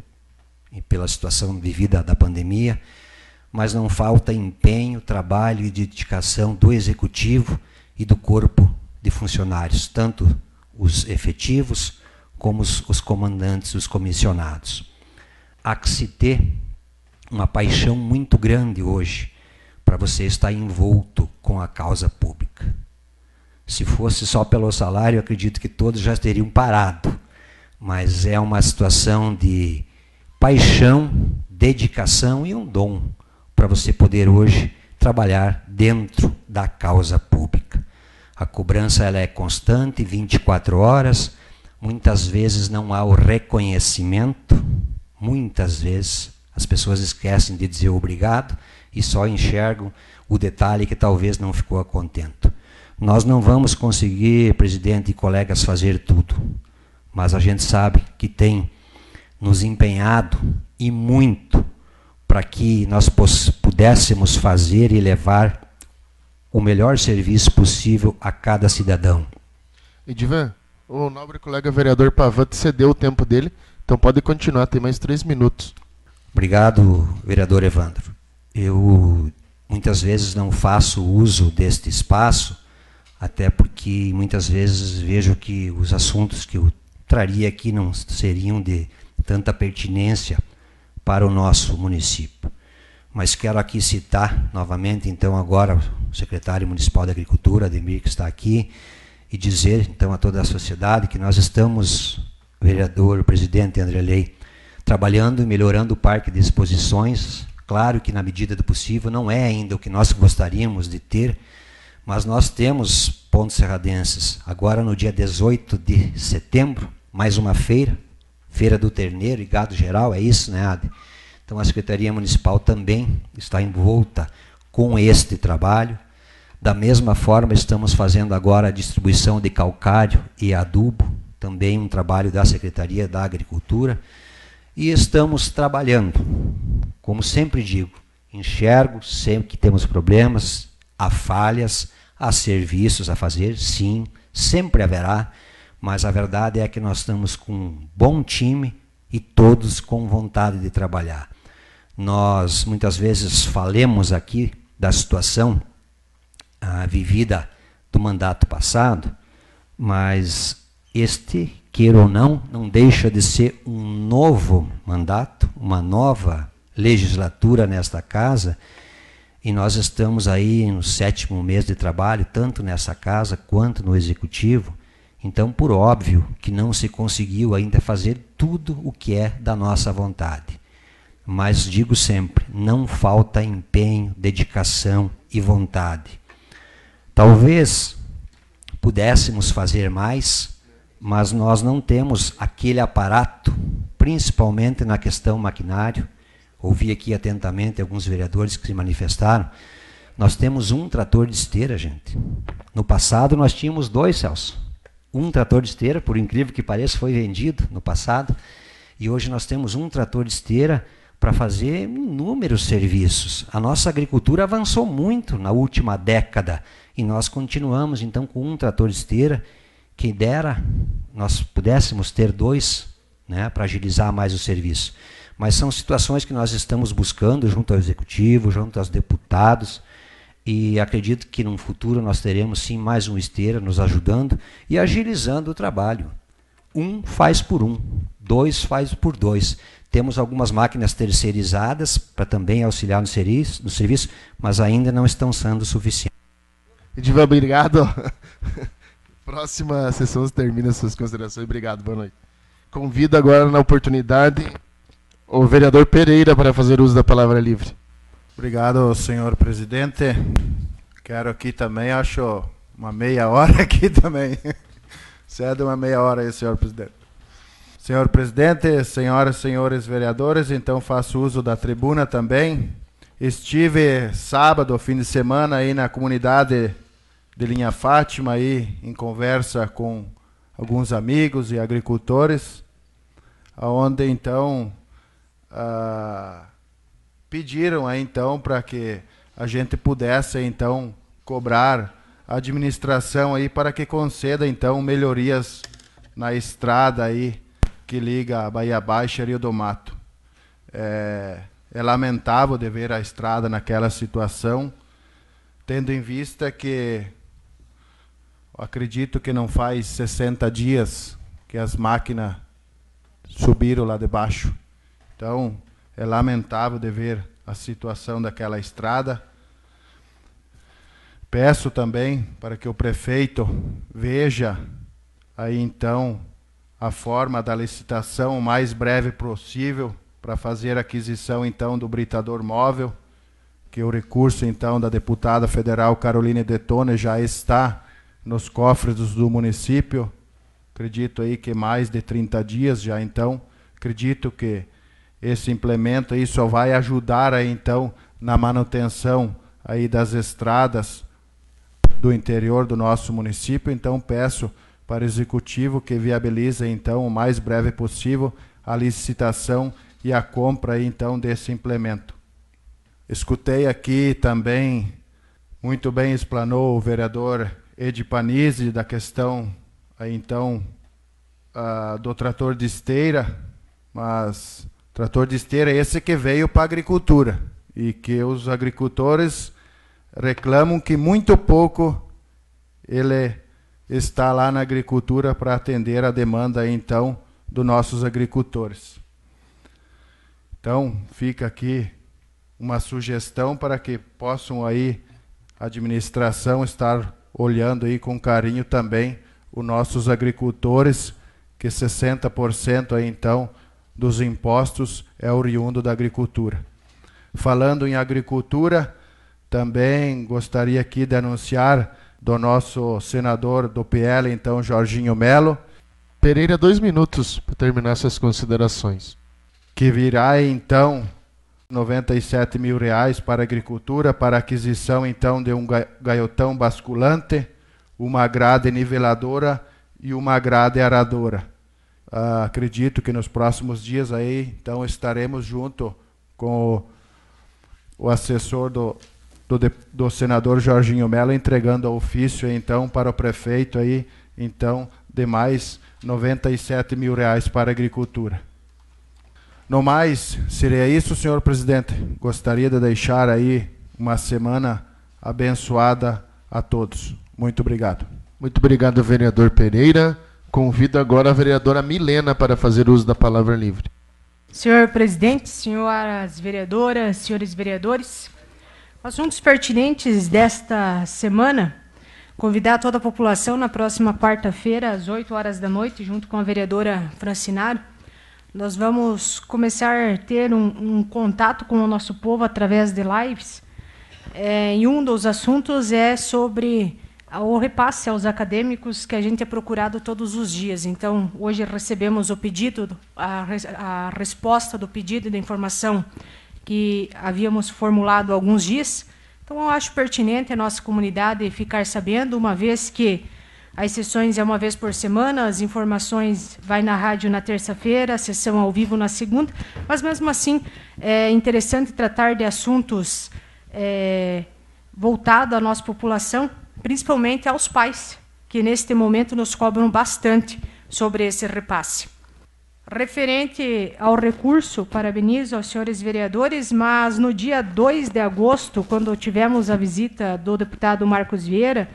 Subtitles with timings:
[0.89, 2.81] pela situação vivida da pandemia,
[3.53, 7.59] mas não falta empenho, trabalho e dedicação do executivo
[7.99, 10.37] e do corpo de funcionários, tanto
[10.77, 11.99] os efetivos
[12.39, 14.93] como os, os comandantes, os comissionados.
[15.63, 16.41] Há que se ter
[17.31, 19.33] uma paixão muito grande hoje
[19.85, 22.75] para você estar envolto com a causa pública.
[23.67, 27.19] Se fosse só pelo salário, acredito que todos já teriam parado.
[27.79, 29.85] Mas é uma situação de
[30.39, 31.11] paixão,
[31.51, 33.03] dedicação e um dom
[33.57, 37.85] para você poder hoje trabalhar dentro da causa pública.
[38.37, 41.33] A cobrança ela é constante, 24 horas.
[41.81, 44.63] Muitas vezes não há o reconhecimento.
[45.19, 48.57] Muitas vezes as pessoas esquecem de dizer obrigado
[48.95, 49.91] e só enxergam
[50.29, 52.53] o detalhe que talvez não ficou a contento.
[52.99, 56.35] Nós não vamos conseguir, presidente e colegas, fazer tudo,
[57.13, 58.71] mas a gente sabe que tem
[59.41, 60.39] nos empenhado
[60.79, 61.65] e muito
[62.37, 65.75] para que nós pudéssemos fazer e levar
[66.53, 69.27] o melhor serviço possível a cada cidadão.
[70.07, 70.55] Edivan,
[70.87, 73.51] o nobre colega vereador Pavan cedeu o tempo dele,
[73.83, 75.75] então pode continuar, tem mais três minutos.
[76.31, 78.15] Obrigado, vereador Evandro.
[78.55, 79.33] Eu
[79.67, 82.55] muitas vezes não faço uso deste espaço,
[83.19, 86.71] até porque muitas vezes vejo que os assuntos que eu
[87.09, 88.87] traria aqui não seriam de
[89.25, 90.37] tanta pertinência
[91.07, 92.51] para o nosso município.
[93.15, 95.81] Mas quero aqui citar novamente, então, agora
[96.11, 98.73] o secretário municipal da Agricultura, Ademir, que está aqui,
[99.31, 102.21] e dizer, então, a toda a sociedade que nós estamos,
[102.61, 104.37] vereador, presidente André Lei,
[104.85, 107.47] trabalhando e melhorando o parque de exposições.
[107.69, 111.39] Claro que, na medida do possível, não é ainda o que nós gostaríamos de ter,
[112.05, 114.41] mas nós temos pontos serradenses.
[114.45, 117.97] Agora, no dia 18 de setembro, mais uma feira,
[118.57, 120.91] Feira do Terneiro e Gado Geral, é isso, né, Ade?
[121.45, 124.27] Então, a Secretaria Municipal também está envolta
[124.73, 125.99] com este trabalho.
[126.61, 131.05] Da mesma forma, estamos fazendo agora a distribuição de calcário e adubo,
[131.39, 134.01] também um trabalho da Secretaria da Agricultura.
[134.75, 136.19] E estamos trabalhando,
[137.03, 137.93] como sempre digo,
[138.33, 141.89] enxergo sempre que temos problemas, há falhas,
[142.19, 145.31] há serviços a fazer, sim, sempre haverá,
[145.81, 148.75] mas a verdade é que nós estamos com um bom time
[149.13, 151.29] e todos com vontade de trabalhar.
[151.97, 155.61] Nós muitas vezes falemos aqui da situação
[156.61, 157.49] ah, vivida
[157.91, 159.15] do mandato passado,
[159.79, 160.57] mas
[160.95, 168.03] este, queira ou não, não deixa de ser um novo mandato, uma nova legislatura nesta
[168.03, 168.59] casa,
[169.45, 174.77] e nós estamos aí no sétimo mês de trabalho, tanto nessa casa quanto no executivo.
[175.27, 179.93] Então, por óbvio que não se conseguiu ainda fazer tudo o que é da nossa
[179.93, 180.61] vontade.
[181.27, 186.21] Mas digo sempre, não falta empenho, dedicação e vontade.
[187.13, 187.97] Talvez
[188.81, 190.61] pudéssemos fazer mais,
[191.01, 193.53] mas nós não temos aquele aparato,
[193.99, 196.09] principalmente na questão maquinário.
[196.57, 199.51] Ouvi aqui atentamente alguns vereadores que se manifestaram.
[200.17, 202.17] Nós temos um trator de esteira, gente.
[202.73, 204.66] No passado nós tínhamos dois, Celso.
[205.17, 208.37] Um trator de esteira, por incrível que pareça, foi vendido no passado.
[209.01, 210.85] E hoje nós temos um trator de esteira
[211.19, 213.47] para fazer inúmeros serviços.
[213.53, 216.63] A nossa agricultura avançou muito na última década
[216.97, 219.43] e nós continuamos então com um trator de esteira
[219.97, 220.63] que dera
[221.15, 222.89] nós pudéssemos ter dois,
[223.27, 224.95] né, para agilizar mais o serviço.
[225.39, 229.81] Mas são situações que nós estamos buscando junto ao executivo, junto aos deputados,
[230.47, 234.39] e acredito que no futuro nós teremos sim mais um esteira nos ajudando
[234.71, 236.09] e agilizando o trabalho.
[236.73, 237.81] Um faz por um,
[238.21, 239.59] dois faz por dois.
[239.91, 244.09] Temos algumas máquinas terceirizadas para também auxiliar no serviço, no serviço,
[244.39, 246.17] mas ainda não estão sendo suficientes.
[246.97, 247.89] Edivan, obrigado.
[249.25, 251.45] Próxima sessão termina suas considerações.
[251.45, 252.15] Obrigado, boa noite.
[252.71, 254.47] Convido agora na oportunidade
[255.27, 257.75] o vereador Pereira para fazer uso da palavra livre.
[258.39, 260.15] Obrigado, senhor presidente.
[261.03, 262.45] Quero aqui também, acho
[262.77, 264.37] uma meia hora aqui também.
[265.27, 266.93] Cede uma meia hora aí, senhor presidente.
[267.79, 272.71] Senhor presidente, senhoras e senhores vereadores, então faço uso da tribuna também.
[273.19, 276.75] Estive sábado, fim de semana, aí na comunidade
[277.35, 280.05] de Linha Fátima aí em conversa com
[280.59, 282.63] alguns amigos e agricultores,
[283.57, 284.71] aonde então
[285.51, 286.49] ah,
[287.29, 289.01] pediram aí então para que
[289.37, 290.95] a gente pudesse então
[291.25, 291.95] cobrar
[292.27, 295.63] a administração aí para que conceda então melhorias
[296.15, 297.41] na estrada aí
[297.87, 299.97] que liga a Bahia Baixa e Rio do Mato.
[300.73, 301.41] É,
[301.73, 304.73] é lamentável de ver a estrada naquela situação,
[305.65, 307.07] tendo em vista que
[308.57, 311.17] acredito que não faz 60 dias
[311.47, 312.37] que as máquinas
[313.29, 314.55] subiram lá debaixo.
[315.15, 315.57] Então,
[315.97, 319.23] é lamentável de ver a situação daquela estrada.
[321.31, 323.49] Peço também para que o prefeito
[323.95, 324.59] veja
[325.37, 326.21] aí então
[326.79, 332.43] a forma da licitação o mais breve possível para fazer a aquisição então do britador
[332.43, 332.93] móvel,
[333.71, 337.85] que o recurso então da deputada federal Caroline Detone já está
[338.25, 340.13] nos cofres do município.
[340.75, 343.41] Acredito aí que mais de 30 dias já então.
[343.77, 344.65] Acredito que
[345.21, 349.35] esse implemento aí só vai ajudar aí então na manutenção
[349.65, 351.05] aí das estradas
[352.01, 353.73] do interior do nosso município.
[353.73, 354.51] Então peço
[354.87, 358.33] para o executivo que viabilize então o mais breve possível
[358.65, 359.73] a licitação
[360.05, 362.15] e a compra aí, então desse implemento.
[363.09, 364.93] Escutei aqui também
[365.63, 369.53] muito bem explanou o vereador Edi Panizzi da questão
[369.99, 370.63] aí então
[371.55, 373.37] uh, do trator de esteira,
[373.93, 377.39] mas trator de esteira é esse que veio para a agricultura
[377.77, 379.53] e que os agricultores
[380.19, 382.11] reclamam que muito pouco
[382.89, 383.37] ele
[383.91, 388.99] está lá na agricultura para atender a demanda então dos nossos agricultores.
[390.59, 391.91] Então, fica aqui
[392.59, 395.05] uma sugestão para que possam aí
[395.61, 399.19] a administração estar olhando aí com carinho também
[399.53, 401.13] os nossos agricultores,
[401.59, 403.51] que 60% aí então
[403.97, 406.65] dos impostos é oriundo da agricultura.
[407.35, 408.95] Falando em agricultura,
[409.49, 415.57] também gostaria aqui de anunciar do nosso senador do PL, então, Jorginho Melo.
[416.21, 419.17] Pereira, dois minutos para terminar essas considerações.
[419.75, 421.07] Que virá, então,
[421.71, 425.67] 97 mil reais para a agricultura, para aquisição, então, de um
[426.01, 427.47] gaiotão basculante,
[427.99, 429.65] uma grade niveladora
[430.01, 431.56] e uma grade aradora.
[432.13, 435.95] Uh, acredito que nos próximos dias aí, então, estaremos junto
[436.37, 438.97] com o, o assessor do,
[439.49, 439.59] do,
[439.93, 444.07] do, senador Jorginho Mello entregando ofício, então, para o prefeito aí,
[444.39, 448.41] então, de mais 97 mil reais para a agricultura.
[449.69, 451.93] No mais, seria isso, senhor presidente.
[452.21, 453.69] Gostaria de deixar aí
[453.99, 454.87] uma semana
[455.21, 457.17] abençoada a todos.
[457.37, 458.07] Muito obrigado.
[458.39, 460.17] Muito obrigado, vereador Pereira.
[460.57, 463.91] Convido agora a vereadora Milena para fazer uso da palavra livre.
[464.51, 468.31] Senhor presidente, senhoras vereadoras, senhores vereadores,
[469.05, 471.77] assuntos pertinentes desta semana.
[472.39, 476.43] Convidar toda a população na próxima quarta-feira, às 8 horas da noite, junto com a
[476.43, 477.79] vereadora Francinaro,
[478.55, 480.69] nós vamos começar a ter um,
[480.99, 483.63] um contato com o nosso povo através de lives.
[484.33, 486.99] É, e um dos assuntos é sobre
[487.33, 490.87] o repasse aos acadêmicos que a gente é procurado todos os dias.
[490.87, 493.47] Então, hoje recebemos o pedido, a,
[493.77, 496.05] a resposta do pedido de informação
[496.65, 499.07] que havíamos formulado há alguns dias.
[499.45, 503.25] Então, eu acho pertinente a nossa comunidade ficar sabendo, uma vez que
[503.77, 508.19] as sessões é uma vez por semana, as informações vai na rádio na terça-feira, a
[508.19, 509.53] sessão ao vivo na segunda,
[509.87, 510.65] mas mesmo assim
[510.99, 513.31] é interessante tratar de assuntos
[513.71, 514.45] é,
[514.97, 516.51] voltados à nossa população,
[516.87, 518.17] principalmente aos pais,
[518.49, 520.57] que neste momento nos cobram bastante
[520.89, 522.09] sobre esse repasse.
[522.89, 529.69] Referente ao recurso, parabenizo aos senhores vereadores, mas no dia 2 de agosto, quando tivemos
[529.69, 531.89] a visita do deputado Marcos Vieira,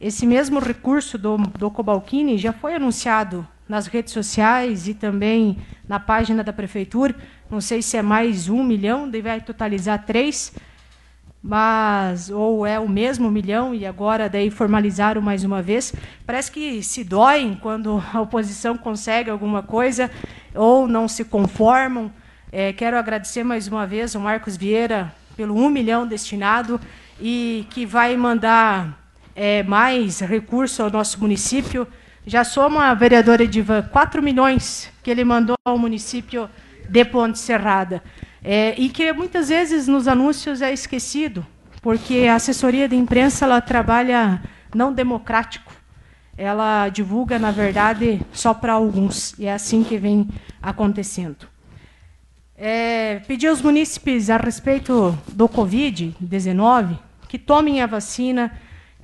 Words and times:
esse 0.00 0.26
mesmo 0.26 0.58
recurso 0.58 1.16
do, 1.16 1.36
do 1.36 1.70
Cobalcini 1.70 2.36
já 2.36 2.52
foi 2.52 2.74
anunciado 2.74 3.46
nas 3.68 3.86
redes 3.86 4.12
sociais 4.12 4.88
e 4.88 4.94
também 4.94 5.58
na 5.86 6.00
página 6.00 6.42
da 6.42 6.52
prefeitura. 6.52 7.14
Não 7.48 7.60
sei 7.60 7.80
se 7.80 7.96
é 7.96 8.02
mais 8.02 8.48
um 8.48 8.64
milhão, 8.64 9.08
deve 9.08 9.40
totalizar 9.42 10.04
três, 10.04 10.52
mas 11.42 12.30
ou 12.30 12.64
é 12.64 12.78
o 12.78 12.88
mesmo 12.88 13.30
milhão 13.30 13.74
e 13.74 13.84
agora 13.84 14.28
daí 14.28 14.48
formalizaram 14.50 15.20
mais 15.20 15.42
uma 15.42 15.60
vez. 15.60 15.92
Parece 16.24 16.52
que 16.52 16.82
se 16.82 17.02
doem 17.02 17.58
quando 17.60 18.02
a 18.14 18.20
oposição 18.20 18.76
consegue 18.78 19.28
alguma 19.28 19.62
coisa 19.62 20.10
ou 20.54 20.86
não 20.86 21.08
se 21.08 21.24
conformam. 21.24 22.12
É, 22.52 22.72
quero 22.72 22.96
agradecer 22.96 23.42
mais 23.42 23.66
uma 23.66 23.86
vez 23.86 24.14
ao 24.14 24.22
Marcos 24.22 24.56
Vieira 24.56 25.12
pelo 25.36 25.56
um 25.56 25.68
milhão 25.68 26.06
destinado 26.06 26.80
e 27.20 27.66
que 27.70 27.84
vai 27.84 28.16
mandar 28.16 29.00
é, 29.34 29.62
mais 29.64 30.20
recurso 30.20 30.82
ao 30.82 30.90
nosso 30.90 31.18
município. 31.18 31.88
Já 32.24 32.44
soma 32.44 32.86
a 32.86 32.94
vereadora 32.94 33.42
Edivan 33.42 33.82
4 33.82 34.22
milhões 34.22 34.88
que 35.02 35.10
ele 35.10 35.24
mandou 35.24 35.56
ao 35.64 35.76
município 35.76 36.48
de 36.88 37.04
Ponte 37.04 37.38
Serrada. 37.38 38.00
É, 38.44 38.74
e 38.76 38.88
que 38.88 39.12
muitas 39.12 39.48
vezes 39.48 39.86
nos 39.86 40.08
anúncios 40.08 40.60
é 40.62 40.72
esquecido, 40.72 41.46
porque 41.80 42.26
a 42.28 42.34
assessoria 42.34 42.88
de 42.88 42.96
imprensa 42.96 43.44
ela 43.44 43.60
trabalha 43.60 44.42
não 44.74 44.92
democrático. 44.92 45.72
Ela 46.36 46.88
divulga, 46.88 47.38
na 47.38 47.50
verdade, 47.50 48.20
só 48.32 48.52
para 48.54 48.72
alguns. 48.72 49.38
E 49.38 49.46
é 49.46 49.52
assim 49.52 49.84
que 49.84 49.98
vem 49.98 50.28
acontecendo. 50.60 51.46
É, 52.56 53.20
pedir 53.26 53.48
aos 53.48 53.60
munícipes 53.60 54.30
a 54.30 54.36
respeito 54.36 55.16
do 55.28 55.48
Covid-19 55.48 56.98
que 57.28 57.38
tomem 57.38 57.80
a 57.80 57.86
vacina 57.86 58.52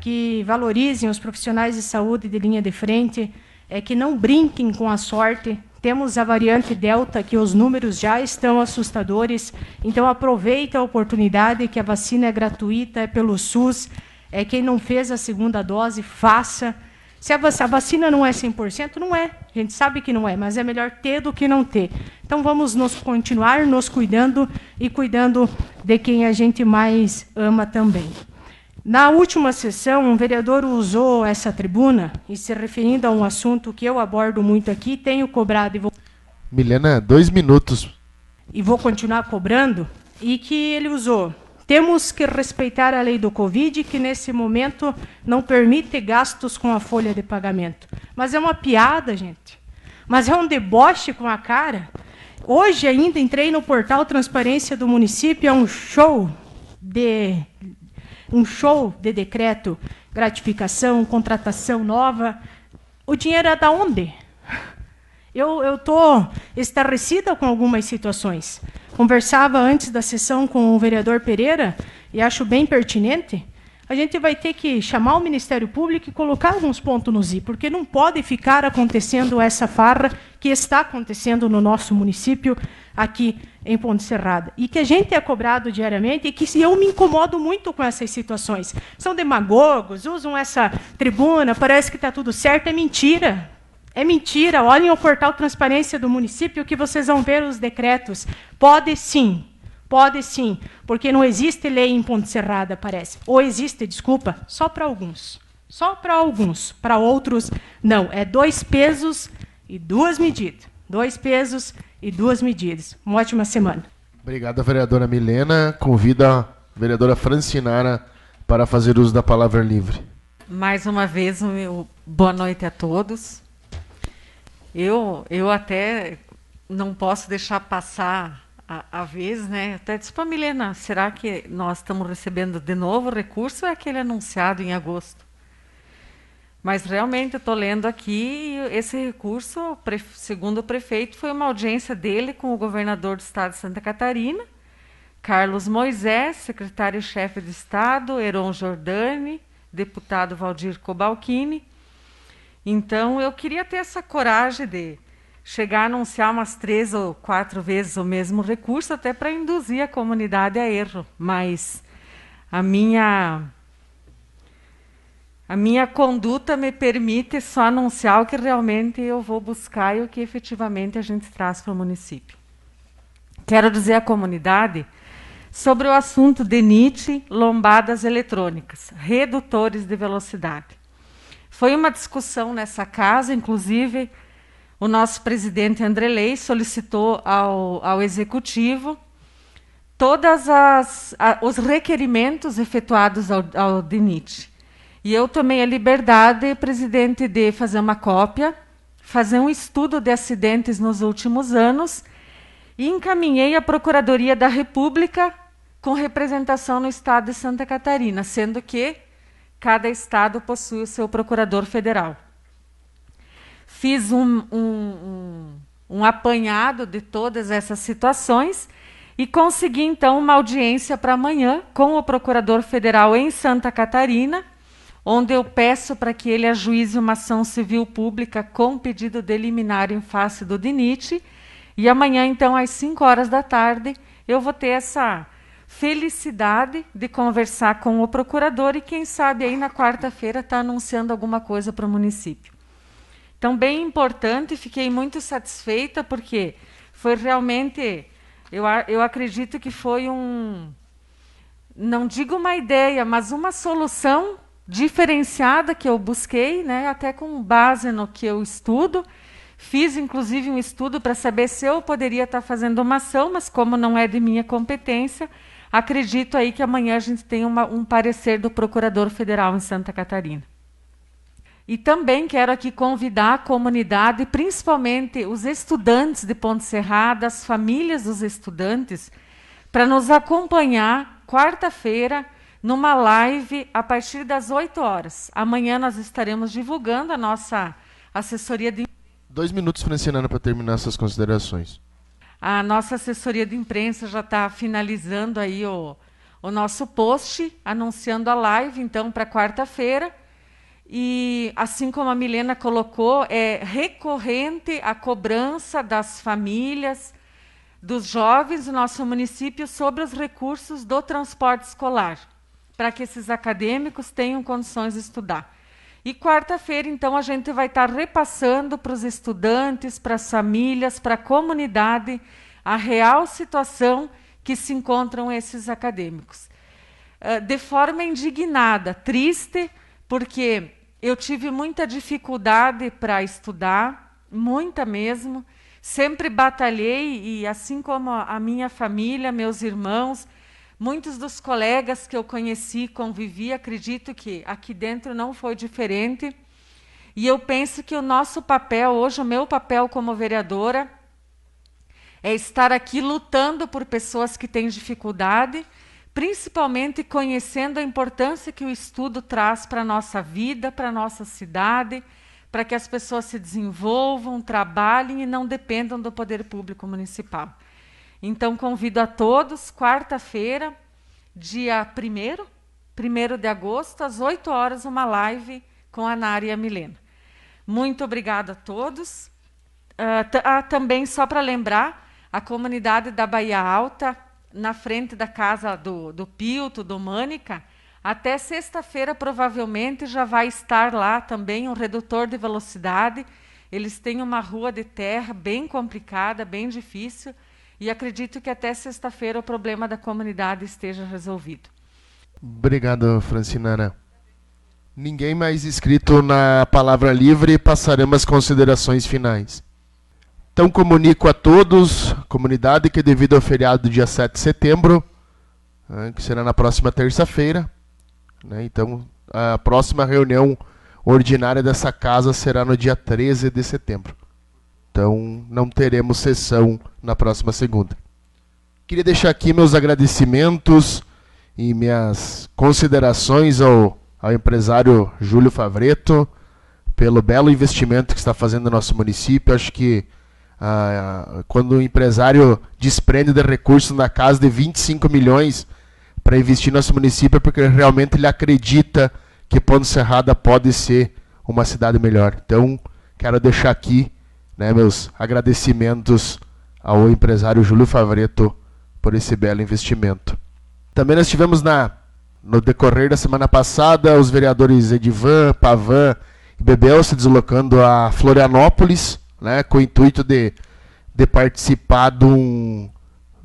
que 0.01 0.43
valorizem 0.44 1.09
os 1.09 1.19
profissionais 1.19 1.74
de 1.74 1.82
saúde 1.82 2.28
de 2.28 2.39
linha 2.39 2.62
de 2.62 2.70
frente, 2.70 3.32
é 3.69 3.81
que 3.81 3.94
não 3.94 4.16
brinquem 4.16 4.73
com 4.73 4.89
a 4.89 4.97
sorte. 4.97 5.59
Temos 5.80 6.18
a 6.18 6.24
variante 6.24 6.74
Delta, 6.74 7.22
que 7.22 7.36
os 7.36 7.55
números 7.55 8.00
já 8.00 8.20
estão 8.20 8.60
assustadores. 8.60 9.52
Então, 9.84 10.06
aproveite 10.06 10.76
a 10.76 10.82
oportunidade 10.82 11.68
que 11.68 11.78
a 11.78 11.84
vacina 11.84 12.26
é 12.26 12.32
gratuita, 12.32 13.00
é 13.00 13.06
pelo 13.06 13.38
SUS. 13.38 13.88
É 14.32 14.44
quem 14.44 14.60
não 14.60 14.78
fez 14.78 15.12
a 15.12 15.16
segunda 15.16 15.62
dose, 15.62 16.02
faça. 16.02 16.74
Se 17.20 17.32
a 17.32 17.38
vacina 17.38 18.10
não 18.10 18.26
é 18.26 18.30
100%, 18.30 18.96
não 18.96 19.14
é. 19.14 19.24
A 19.24 19.59
gente 19.59 19.72
sabe 19.72 20.00
que 20.00 20.12
não 20.12 20.28
é, 20.28 20.36
mas 20.36 20.56
é 20.56 20.64
melhor 20.64 20.90
ter 20.90 21.20
do 21.20 21.32
que 21.32 21.46
não 21.46 21.64
ter. 21.64 21.90
Então, 22.24 22.42
vamos 22.42 22.74
nos 22.74 22.96
continuar 22.96 23.64
nos 23.64 23.88
cuidando 23.88 24.48
e 24.80 24.90
cuidando 24.90 25.48
de 25.84 25.98
quem 25.98 26.26
a 26.26 26.32
gente 26.32 26.64
mais 26.64 27.28
ama 27.36 27.64
também. 27.66 28.10
Na 28.89 29.10
última 29.10 29.52
sessão, 29.52 30.10
um 30.10 30.16
vereador 30.16 30.65
usou 30.65 31.23
essa 31.23 31.52
tribuna 31.52 32.10
e 32.27 32.39
se 32.39 32.55
referindo 32.55 33.06
a 33.06 33.10
um 33.10 33.23
assunto 33.23 33.70
que 33.70 33.85
eu 33.85 33.98
abordo 33.98 34.43
muito 34.43 34.70
aqui, 34.70 34.97
tenho 34.97 35.28
cobrado 35.28 35.77
e 35.77 35.78
vou. 35.78 35.93
Milena, 36.51 36.98
dois 36.98 37.28
minutos. 37.28 37.94
E 38.51 38.62
vou 38.62 38.78
continuar 38.78 39.24
cobrando, 39.24 39.86
e 40.23 40.39
que 40.39 40.55
ele 40.55 40.89
usou. 40.89 41.35
Temos 41.66 42.10
que 42.10 42.24
respeitar 42.24 42.94
a 42.94 43.02
lei 43.02 43.19
do 43.19 43.31
Covid, 43.31 43.85
que 43.85 43.98
nesse 43.98 44.32
momento 44.32 44.94
não 45.23 45.43
permite 45.43 46.01
gastos 46.01 46.56
com 46.56 46.73
a 46.73 46.81
folha 46.81 47.12
de 47.12 47.23
pagamento. 47.23 47.86
Mas 48.16 48.32
é 48.32 48.39
uma 48.39 48.55
piada, 48.55 49.15
gente. 49.15 49.59
Mas 50.06 50.31
é 50.31 50.35
um 50.35 50.47
deboche 50.47 51.12
com 51.12 51.28
a 51.28 51.36
cara. 51.36 51.90
Hoje 52.47 52.86
ainda 52.86 53.20
entrei 53.20 53.51
no 53.51 53.60
portal 53.60 54.06
Transparência 54.06 54.74
do 54.78 54.89
município, 54.89 55.47
é 55.47 55.52
um 55.52 55.66
show 55.66 56.31
de 56.81 57.44
um 58.32 58.44
show 58.44 58.94
de 59.00 59.12
decreto, 59.12 59.78
gratificação, 60.12 61.05
contratação 61.05 61.82
nova. 61.84 62.38
O 63.06 63.16
dinheiro 63.16 63.48
é 63.48 63.56
da 63.56 63.70
onde? 63.70 64.12
Eu 65.34 65.74
estou 65.74 66.28
estarrecida 66.56 67.36
com 67.36 67.46
algumas 67.46 67.84
situações. 67.84 68.60
Conversava 68.96 69.59
antes 69.59 69.90
da 69.90 70.02
sessão 70.02 70.46
com 70.46 70.74
o 70.74 70.78
vereador 70.78 71.20
Pereira 71.20 71.76
e 72.12 72.20
acho 72.20 72.44
bem 72.44 72.66
pertinente 72.66 73.46
a 73.88 73.94
gente 73.94 74.18
vai 74.18 74.36
ter 74.36 74.52
que 74.52 74.82
chamar 74.82 75.16
o 75.16 75.20
Ministério 75.20 75.66
Público 75.66 76.10
e 76.10 76.12
colocar 76.12 76.52
alguns 76.52 76.78
pontos 76.78 77.12
nos 77.12 77.32
i, 77.32 77.40
porque 77.40 77.70
não 77.70 77.86
pode 77.86 78.22
ficar 78.22 78.62
acontecendo 78.64 79.40
essa 79.40 79.66
farra 79.66 80.12
que 80.38 80.50
está 80.50 80.80
acontecendo 80.80 81.48
no 81.48 81.60
nosso 81.60 81.94
município 81.94 82.55
aqui 82.94 83.38
em 83.69 83.77
Ponte 83.77 84.03
Serrada. 84.03 84.53
E 84.57 84.66
que 84.66 84.78
a 84.78 84.85
gente 84.85 85.15
é 85.15 85.20
cobrado 85.20 85.70
diariamente 85.70 86.27
e 86.27 86.32
que 86.32 86.61
eu 86.61 86.74
me 86.74 86.86
incomodo 86.86 87.39
muito 87.39 87.70
com 87.73 87.82
essas 87.82 88.11
situações. 88.11 88.74
São 88.97 89.15
demagogos, 89.15 90.07
usam 90.07 90.35
essa 90.36 90.73
tribuna, 90.97 91.55
parece 91.55 91.90
que 91.90 91.99
está 91.99 92.11
tudo 92.11 92.32
certo, 92.32 92.69
é 92.69 92.73
mentira. 92.73 93.51
É 93.95 94.03
mentira. 94.03 94.65
Olhem 94.65 94.90
o 94.90 94.97
portal 94.97 95.35
Transparência 95.35 95.99
do 95.99 96.09
município 96.09 96.65
que 96.65 96.74
vocês 96.74 97.09
vão 97.09 97.23
ver 97.23 97.43
os 97.43 97.59
decretos. 97.59 98.27
Pode 98.59 98.97
sim, 98.97 99.45
Pode 99.89 100.23
sim, 100.23 100.59
porque 100.86 101.11
não 101.11 101.24
existe 101.24 101.66
lei 101.70 101.90
em 101.90 102.03
Ponte 102.03 102.28
Serrada, 102.28 102.77
parece. 102.77 103.19
Ou 103.27 103.40
existe, 103.40 103.86
desculpa, 103.86 104.36
só 104.47 104.69
para 104.69 104.85
alguns. 104.85 105.40
Só 105.66 105.95
para 105.95 106.15
alguns. 106.15 106.73
Para 106.73 106.99
outros, 106.99 107.51
não. 107.82 108.09
É 108.12 108.23
dois 108.23 108.62
pesos 108.62 109.31
e 109.66 109.78
duas 109.78 110.19
medidas. 110.19 110.69
Dois 110.89 111.16
pesos 111.16 111.74
e 112.01 112.10
duas 112.10 112.40
medidas. 112.40 112.97
Uma 113.05 113.20
ótima 113.20 113.44
semana. 113.44 113.85
Obrigado, 114.23 114.62
vereadora 114.62 115.06
Milena. 115.06 115.77
Convida 115.78 116.40
a 116.40 116.44
vereadora 116.74 117.15
Francinara 117.15 118.05
para 118.47 118.66
fazer 118.66 118.98
uso 118.98 119.12
da 119.12 119.23
palavra 119.23 119.62
livre. 119.62 120.02
Mais 120.48 120.86
uma 120.86 121.06
vez, 121.06 121.43
meu 121.43 121.86
boa 122.06 122.32
noite 122.32 122.65
a 122.65 122.70
todos. 122.70 123.43
Eu, 124.74 125.27
eu 125.28 125.51
até 125.51 126.19
não 126.69 126.94
posso 126.94 127.28
deixar 127.28 127.60
passar 127.60 128.48
a, 128.66 128.85
a 128.90 129.05
vez, 129.05 129.47
né? 129.48 129.74
Até 129.74 129.98
disse 129.98 130.12
para 130.12 130.24
Milena, 130.24 130.73
será 130.73 131.10
que 131.10 131.44
nós 131.48 131.78
estamos 131.78 132.09
recebendo 132.09 132.60
de 132.60 132.74
novo 132.74 133.10
recurso 133.10 133.66
ou 133.66 133.70
é 133.70 133.73
aquele 133.73 133.98
anunciado 133.98 134.62
em 134.62 134.73
agosto? 134.73 135.27
Mas 136.62 136.85
realmente 136.85 137.36
estou 137.36 137.55
lendo 137.55 137.86
aqui, 137.86 138.56
esse 138.70 138.97
recurso, 139.06 139.78
segundo 140.14 140.59
o 140.59 140.62
prefeito, 140.62 141.16
foi 141.16 141.30
uma 141.30 141.47
audiência 141.47 141.94
dele 141.94 142.32
com 142.32 142.52
o 142.52 142.59
governador 142.59 143.16
do 143.16 143.20
estado 143.20 143.52
de 143.52 143.59
Santa 143.59 143.80
Catarina, 143.80 144.44
Carlos 145.22 145.68
Moisés, 145.68 146.36
secretário-chefe 146.36 147.40
de 147.40 147.51
Estado, 147.51 148.20
Heron 148.20 148.52
Jordani, 148.52 149.40
deputado 149.72 150.35
Valdir 150.35 150.78
Cobalcini. 150.80 151.66
Então, 152.66 153.20
eu 153.20 153.32
queria 153.32 153.64
ter 153.64 153.76
essa 153.76 154.02
coragem 154.02 154.66
de 154.66 154.98
chegar 155.44 155.82
a 155.82 155.86
anunciar 155.86 156.32
umas 156.32 156.56
três 156.56 156.93
ou 156.93 157.14
quatro 157.14 157.62
vezes 157.62 157.97
o 157.97 158.05
mesmo 158.05 158.43
recurso, 158.43 158.93
até 158.93 159.12
para 159.12 159.30
induzir 159.30 159.82
a 159.82 159.89
comunidade 159.89 160.59
a 160.59 160.68
erro. 160.68 161.06
Mas 161.18 161.82
a 162.51 162.62
minha 162.62 163.44
a 165.49 165.57
minha 165.57 165.87
conduta 165.87 166.59
me 166.59 166.70
permite 166.70 167.41
só 167.41 167.62
anunciar 167.62 168.23
o 168.23 168.27
que 168.27 168.37
realmente 168.37 169.01
eu 169.01 169.23
vou 169.23 169.41
buscar 169.41 169.97
e 169.97 170.03
o 170.03 170.09
que 170.09 170.20
efetivamente 170.20 170.99
a 170.99 171.03
gente 171.03 171.31
traz 171.31 171.62
para 171.62 171.73
o 171.73 171.77
município. 171.77 172.37
Quero 173.47 173.70
dizer 173.70 173.95
à 173.95 174.01
comunidade 174.01 174.85
sobre 175.51 175.89
o 175.89 175.93
assunto 175.93 176.45
de 176.45 176.61
Nietzsche, 176.61 177.25
lombadas 177.31 178.05
eletrônicas, 178.05 178.93
redutores 178.95 179.87
de 179.87 179.97
velocidade. 179.97 180.79
Foi 181.49 181.75
uma 181.75 181.91
discussão 181.91 182.53
nessa 182.53 182.85
casa, 182.85 183.33
inclusive 183.33 184.11
o 184.79 184.87
nosso 184.87 185.23
presidente 185.23 185.83
Andrelei 185.83 186.37
solicitou 186.37 187.23
ao, 187.25 187.83
ao 187.83 188.03
executivo 188.03 188.99
todos 189.97 190.47
os 191.41 191.57
requerimentos 191.57 192.59
efetuados 192.59 193.31
ao, 193.31 193.45
ao. 193.55 193.83
E 195.05 195.15
eu 195.15 195.29
tomei 195.29 195.62
a 195.62 195.66
liberdade, 195.66 196.55
presidente, 196.55 197.29
de 197.29 197.53
fazer 197.53 197.79
uma 197.79 197.95
cópia, 197.95 198.55
fazer 199.01 199.39
um 199.39 199.49
estudo 199.49 200.01
de 200.01 200.11
acidentes 200.11 200.79
nos 200.79 201.01
últimos 201.03 201.55
anos 201.55 202.05
e 202.77 202.89
encaminhei 202.89 203.55
à 203.55 203.62
Procuradoria 203.62 204.37
da 204.37 204.49
República 204.49 205.33
com 205.81 205.93
representação 205.93 206.81
no 206.81 206.89
estado 206.89 207.27
de 207.27 207.35
Santa 207.35 207.65
Catarina, 207.65 208.23
sendo 208.25 208.61
que 208.61 208.97
cada 209.61 209.89
estado 209.89 210.41
possui 210.41 210.83
o 210.83 210.87
seu 210.87 211.09
procurador 211.09 211.65
federal. 211.65 212.16
Fiz 213.66 214.12
um, 214.12 214.45
um, 214.51 214.59
um, 214.59 215.61
um 215.89 216.05
apanhado 216.05 216.87
de 216.87 217.01
todas 217.01 217.51
essas 217.51 217.79
situações 217.79 218.69
e 219.16 219.27
consegui, 219.27 219.83
então, 219.83 220.19
uma 220.19 220.35
audiência 220.35 220.97
para 220.97 221.15
amanhã 221.15 221.62
com 221.75 221.95
o 221.95 222.03
Procurador 222.03 222.62
Federal 222.62 223.16
em 223.16 223.31
Santa 223.31 223.73
Catarina, 223.73 224.45
onde 225.10 225.32
eu 225.32 225.43
peço 225.43 225.97
para 225.97 226.12
que 226.12 226.28
ele 226.28 226.47
ajuize 226.47 226.98
uma 226.98 227.14
ação 227.14 227.43
civil 227.43 227.86
pública 227.86 228.43
com 228.43 228.76
pedido 228.76 229.22
de 229.22 229.39
liminar 229.39 229.90
em 229.90 230.02
face 230.02 230.44
do 230.44 230.59
DINIT. 230.59 231.24
E 231.78 231.89
amanhã, 231.89 232.26
então, 232.26 232.55
às 232.55 232.68
5 232.68 233.02
horas 233.02 233.26
da 233.26 233.43
tarde, 233.43 233.97
eu 234.26 234.39
vou 234.39 234.52
ter 234.52 234.66
essa 234.66 235.26
felicidade 235.66 236.85
de 236.94 237.09
conversar 237.09 237.80
com 237.80 238.02
o 238.02 238.09
procurador 238.09 238.76
e, 238.76 238.82
quem 238.82 239.06
sabe, 239.06 239.47
aí 239.47 239.56
na 239.56 239.70
quarta-feira 239.70 240.40
está 240.40 240.59
anunciando 240.59 241.10
alguma 241.10 241.40
coisa 241.40 241.72
para 241.72 241.86
o 241.86 241.89
município. 241.89 242.52
Então, 243.39 243.56
bem 243.56 243.80
importante, 243.80 244.59
fiquei 244.59 244.90
muito 244.90 245.22
satisfeita, 245.22 246.05
porque 246.05 246.55
foi 246.93 247.16
realmente, 247.16 248.05
eu, 248.52 248.64
eu 248.86 249.01
acredito 249.01 249.59
que 249.59 249.70
foi 249.70 250.06
um, 250.06 250.70
não 251.74 252.06
digo 252.06 252.36
uma 252.36 252.56
ideia, 252.56 253.06
mas 253.06 253.32
uma 253.32 253.52
solução 253.52 254.36
diferenciada 254.69 255.74
que 255.74 255.89
eu 255.89 255.99
busquei, 255.99 256.62
né, 256.62 256.89
até 256.89 257.11
com 257.11 257.43
base 257.43 257.90
no 257.90 258.07
que 258.07 258.27
eu 258.27 258.43
estudo. 258.43 259.03
Fiz, 259.57 259.97
inclusive, 259.97 260.51
um 260.51 260.59
estudo 260.59 261.01
para 261.01 261.15
saber 261.15 261.49
se 261.49 261.65
eu 261.65 261.81
poderia 261.81 262.24
estar 262.24 262.43
fazendo 262.43 262.81
uma 262.81 262.97
ação, 262.97 263.32
mas 263.32 263.49
como 263.49 263.78
não 263.78 263.97
é 263.97 264.07
de 264.07 264.20
minha 264.20 264.45
competência, 264.45 265.28
acredito 265.73 266.36
aí 266.36 266.53
que 266.53 266.62
amanhã 266.62 266.97
a 266.97 267.01
gente 267.01 267.24
tem 267.24 267.47
uma, 267.47 267.65
um 267.65 267.82
parecer 267.82 268.39
do 268.39 268.51
Procurador 268.51 269.09
Federal 269.09 269.57
em 269.57 269.61
Santa 269.61 269.90
Catarina. 269.90 270.43
E 271.66 271.77
também 271.77 272.28
quero 272.28 272.53
aqui 272.53 272.70
convidar 272.70 273.35
a 273.35 273.39
comunidade, 273.39 274.27
principalmente 274.27 275.24
os 275.24 275.45
estudantes 275.45 276.24
de 276.24 276.35
Ponte 276.35 276.65
Serrada, 276.65 277.27
as 277.27 277.45
famílias 277.45 278.05
dos 278.05 278.23
estudantes, 278.23 279.11
para 279.73 279.86
nos 279.86 280.11
acompanhar 280.11 281.23
quarta-feira 281.27 282.24
numa 282.62 282.94
live 282.94 283.68
a 283.72 283.82
partir 283.82 284.24
das 284.24 284.51
8 284.51 284.80
horas. 284.80 285.30
Amanhã 285.35 285.78
nós 285.78 285.97
estaremos 285.97 286.52
divulgando 286.52 287.12
a 287.12 287.16
nossa 287.16 287.74
assessoria 288.12 288.72
de 288.72 288.89
Dois 289.30 289.52
minutos, 289.52 289.82
Francinana, 289.82 290.28
para 290.28 290.39
terminar 290.39 290.72
essas 290.72 290.97
considerações. 290.97 291.80
A 292.40 292.62
nossa 292.62 292.94
assessoria 292.94 293.44
de 293.44 293.55
imprensa 293.55 294.06
já 294.06 294.20
está 294.20 294.48
finalizando 294.48 295.39
aí 295.39 295.66
o, 295.66 295.94
o 296.43 296.51
nosso 296.51 296.86
post, 296.86 297.55
anunciando 297.62 298.30
a 298.30 298.35
live, 298.35 298.80
então, 298.80 299.12
para 299.12 299.26
quarta-feira. 299.26 300.14
E, 300.89 301.52
assim 301.55 301.90
como 301.90 302.09
a 302.09 302.14
Milena 302.14 302.56
colocou, 302.56 303.26
é 303.28 303.60
recorrente 303.62 304.80
a 304.82 304.94
cobrança 304.94 305.82
das 305.82 306.22
famílias, 306.22 307.12
dos 307.82 308.06
jovens 308.06 308.64
do 308.64 308.72
nosso 308.72 309.05
município 309.05 309.66
sobre 309.66 310.02
os 310.02 310.12
recursos 310.12 310.85
do 310.85 311.02
transporte 311.02 311.64
escolar, 311.64 312.18
para 312.78 312.92
que 312.92 313.02
esses 313.02 313.28
acadêmicos 313.28 314.12
tenham 314.12 314.40
condições 314.40 314.94
de 314.94 315.00
estudar. 315.00 315.52
E 316.05 316.14
quarta-feira, 316.14 316.88
então, 316.88 317.16
a 317.16 317.22
gente 317.22 317.52
vai 317.52 317.66
estar 317.66 317.90
repassando 317.90 318.78
para 318.78 318.92
os 318.92 319.02
estudantes, 319.02 319.98
para 319.98 320.14
as 320.14 320.30
famílias, 320.30 321.00
para 321.00 321.14
a 321.14 321.18
comunidade, 321.18 322.20
a 322.64 322.76
real 322.76 323.26
situação 323.26 324.09
que 324.44 324.55
se 324.55 324.72
encontram 324.72 325.30
esses 325.30 325.68
acadêmicos. 325.68 326.48
Uh, 327.20 327.40
de 327.44 327.59
forma 327.59 328.05
indignada, 328.05 328.94
triste, 328.94 329.68
porque 330.06 330.70
eu 331.02 331.16
tive 331.16 331.50
muita 331.50 331.84
dificuldade 331.84 332.92
para 332.92 333.24
estudar, 333.24 334.22
muita 334.30 334.86
mesmo. 334.86 335.44
Sempre 335.82 336.28
batalhei 336.30 337.40
e, 337.40 337.46
assim 337.46 337.82
como 337.82 338.09
a 338.09 338.38
minha 338.38 338.68
família, 338.68 339.32
meus 339.32 339.62
irmãos, 339.62 340.28
muitos 340.78 341.18
dos 341.18 341.40
colegas 341.40 342.06
que 342.06 342.16
eu 342.16 342.22
conheci, 342.22 342.88
convivi, 342.88 343.52
acredito 343.52 344.14
que 344.14 344.42
aqui 344.46 344.72
dentro 344.72 345.14
não 345.14 345.32
foi 345.32 345.55
diferente. 345.55 346.34
E 347.16 347.26
eu 347.26 347.38
penso 347.38 347.82
que 347.82 347.96
o 347.96 348.02
nosso 348.02 348.40
papel, 348.40 348.90
hoje, 348.90 349.20
o 349.20 349.24
meu 349.24 349.46
papel 349.46 349.88
como 349.88 350.14
vereadora, 350.14 350.90
é 352.22 352.34
estar 352.34 352.72
aqui 352.72 353.00
lutando 353.00 353.66
por 353.66 353.84
pessoas 353.84 354.36
que 354.36 354.46
têm 354.46 354.68
dificuldade 354.68 355.66
principalmente 356.18 357.05
conhecendo 357.05 357.78
a 357.78 357.82
importância 357.82 358.50
que 358.50 358.64
o 358.64 358.68
estudo 358.68 359.22
traz 359.22 359.66
para 359.66 359.82
a 359.82 359.84
nossa 359.84 360.20
vida, 360.20 360.72
para 360.72 360.88
a 360.88 360.92
nossa 360.92 361.24
cidade, 361.24 362.02
para 362.50 362.64
que 362.64 362.74
as 362.74 362.88
pessoas 362.88 363.26
se 363.26 363.38
desenvolvam, 363.38 364.40
trabalhem 364.42 365.22
e 365.22 365.26
não 365.26 365.46
dependam 365.46 366.00
do 366.00 366.10
poder 366.10 366.42
público 366.42 366.88
municipal. 366.88 367.56
Então, 368.23 368.57
convido 368.57 369.01
a 369.01 369.07
todos, 369.07 369.70
quarta-feira, 369.70 370.74
dia 371.35 371.86
1 371.97 372.59
1 373.01 373.39
de 373.39 373.47
agosto, 373.47 374.03
às 374.03 374.20
8 374.20 374.51
horas, 374.51 374.85
uma 374.85 375.05
live 375.05 375.62
com 375.93 376.07
a 376.07 376.16
Nara 376.16 376.47
e 376.47 376.51
a 376.51 376.57
Milena. 376.57 376.97
Muito 377.66 378.03
obrigada 378.03 378.53
a 378.53 378.57
todos. 378.57 379.28
Uh, 379.93 380.27
ah, 380.43 380.62
também, 380.62 381.07
só 381.07 381.27
para 381.27 381.40
lembrar, 381.40 382.09
a 382.32 382.40
comunidade 382.40 383.11
da 383.11 383.27
Bahia 383.27 383.61
Alta 383.61 384.16
na 384.53 384.74
frente 384.74 385.15
da 385.15 385.27
casa 385.27 385.77
do, 385.77 386.12
do 386.12 386.27
Pilto, 386.27 386.82
do 386.82 386.99
Mânica, 386.99 387.62
até 388.03 388.39
sexta-feira 388.39 389.15
provavelmente 389.15 390.07
já 390.07 390.24
vai 390.24 390.47
estar 390.49 390.95
lá 390.95 391.20
também 391.20 391.69
um 391.69 391.73
redutor 391.73 392.27
de 392.27 392.36
velocidade. 392.36 393.27
Eles 393.70 393.99
têm 393.99 394.23
uma 394.23 394.40
rua 394.40 394.73
de 394.73 394.85
terra 394.85 395.35
bem 395.35 395.69
complicada, 395.69 396.45
bem 396.45 396.69
difícil, 396.69 397.35
e 397.80 397.90
acredito 397.90 398.40
que 398.40 398.50
até 398.50 398.74
sexta-feira 398.74 399.38
o 399.38 399.42
problema 399.42 399.86
da 399.86 399.96
comunidade 399.96 400.64
esteja 400.64 401.05
resolvido. 401.05 401.68
Obrigado, 402.42 403.20
Francinara. 403.20 403.94
Ninguém 404.96 405.34
mais 405.34 405.64
inscrito 405.64 406.22
na 406.22 406.66
palavra 406.66 407.12
livre, 407.12 407.56
passaremos 407.59 408.16
às 408.16 408.24
considerações 408.24 409.06
finais. 409.06 409.62
Então 410.52 410.68
comunico 410.68 411.28
a 411.28 411.32
todos, 411.32 412.12
comunidade, 412.28 412.90
que 412.90 413.00
devido 413.00 413.36
ao 413.36 413.40
feriado 413.40 413.84
do 413.84 413.90
dia 413.90 414.09
7 414.09 414.32
de 414.32 414.40
setembro, 414.40 415.05
né, 415.88 416.12
que 416.12 416.20
será 416.20 416.42
na 416.42 416.52
próxima 416.52 416.90
terça-feira, 416.90 417.70
né, 418.44 418.64
então 418.64 419.06
a 419.32 419.56
próxima 419.56 420.05
reunião 420.05 420.59
ordinária 421.05 421.62
dessa 421.62 421.92
casa 421.92 422.32
será 422.32 422.64
no 422.64 422.76
dia 422.76 422.96
13 422.96 423.50
de 423.50 423.62
setembro. 423.62 424.16
Então 424.99 425.47
não 425.49 425.70
teremos 425.70 426.19
sessão 426.19 426.81
na 427.01 427.15
próxima 427.15 427.53
segunda. 427.53 427.97
Queria 428.85 429.05
deixar 429.05 429.31
aqui 429.31 429.53
meus 429.53 429.73
agradecimentos 429.73 431.05
e 431.57 431.73
minhas 431.73 432.51
considerações 432.57 433.61
ao, 433.61 433.97
ao 434.20 434.33
empresário 434.33 435.09
Júlio 435.20 435.53
Favreto 435.53 436.27
pelo 436.97 437.23
belo 437.23 437.49
investimento 437.49 438.12
que 438.12 438.19
está 438.19 438.35
fazendo 438.35 438.65
no 438.65 438.70
nosso 438.70 438.93
município. 438.97 439.55
Acho 439.55 439.70
que 439.70 440.05
ah, 440.61 441.45
quando 441.47 441.77
o 441.77 441.83
empresário 441.83 442.61
desprende 442.77 443.33
de 443.33 443.41
recursos 443.41 443.97
na 443.97 444.09
casa 444.09 444.41
de 444.41 444.49
25 444.49 445.09
milhões 445.09 445.65
para 446.25 446.37
investir 446.37 446.73
no 446.73 446.79
nosso 446.79 446.93
município 446.93 447.37
é 447.37 447.41
porque 447.41 447.65
realmente 447.69 448.16
ele 448.16 448.27
acredita 448.27 449.12
que 449.49 449.61
Ponte 449.61 449.87
Serrada 449.87 450.35
pode 450.35 450.73
ser 450.73 451.15
uma 451.47 451.65
cidade 451.65 452.01
melhor. 452.01 452.43
Então, 452.45 452.77
quero 453.16 453.39
deixar 453.39 453.70
aqui 453.70 454.11
né, 454.59 454.74
meus 454.74 455.09
agradecimentos 455.16 456.40
ao 456.82 457.09
empresário 457.09 457.62
Júlio 457.62 457.86
Favreto 457.86 458.52
por 459.01 459.14
esse 459.14 459.36
belo 459.36 459.62
investimento. 459.62 460.36
Também 460.93 461.16
nós 461.16 461.28
tivemos 461.28 461.62
na, 461.62 461.93
no 462.43 462.60
decorrer 462.60 463.09
da 463.09 463.16
semana 463.16 463.47
passada 463.47 464.18
os 464.18 464.30
vereadores 464.30 464.90
Edivan, 464.90 465.55
Pavan 465.55 466.16
e 466.59 466.62
Bebel 466.62 467.05
se 467.05 467.14
deslocando 467.14 467.80
a 467.80 468.10
Florianópolis, 468.10 469.20
né, 469.40 469.62
com 469.62 469.78
o 469.78 469.80
intuito 469.80 470.24
de, 470.24 470.52
de 471.14 471.26
participar 471.26 472.10
de 472.10 472.24
um, 472.24 472.90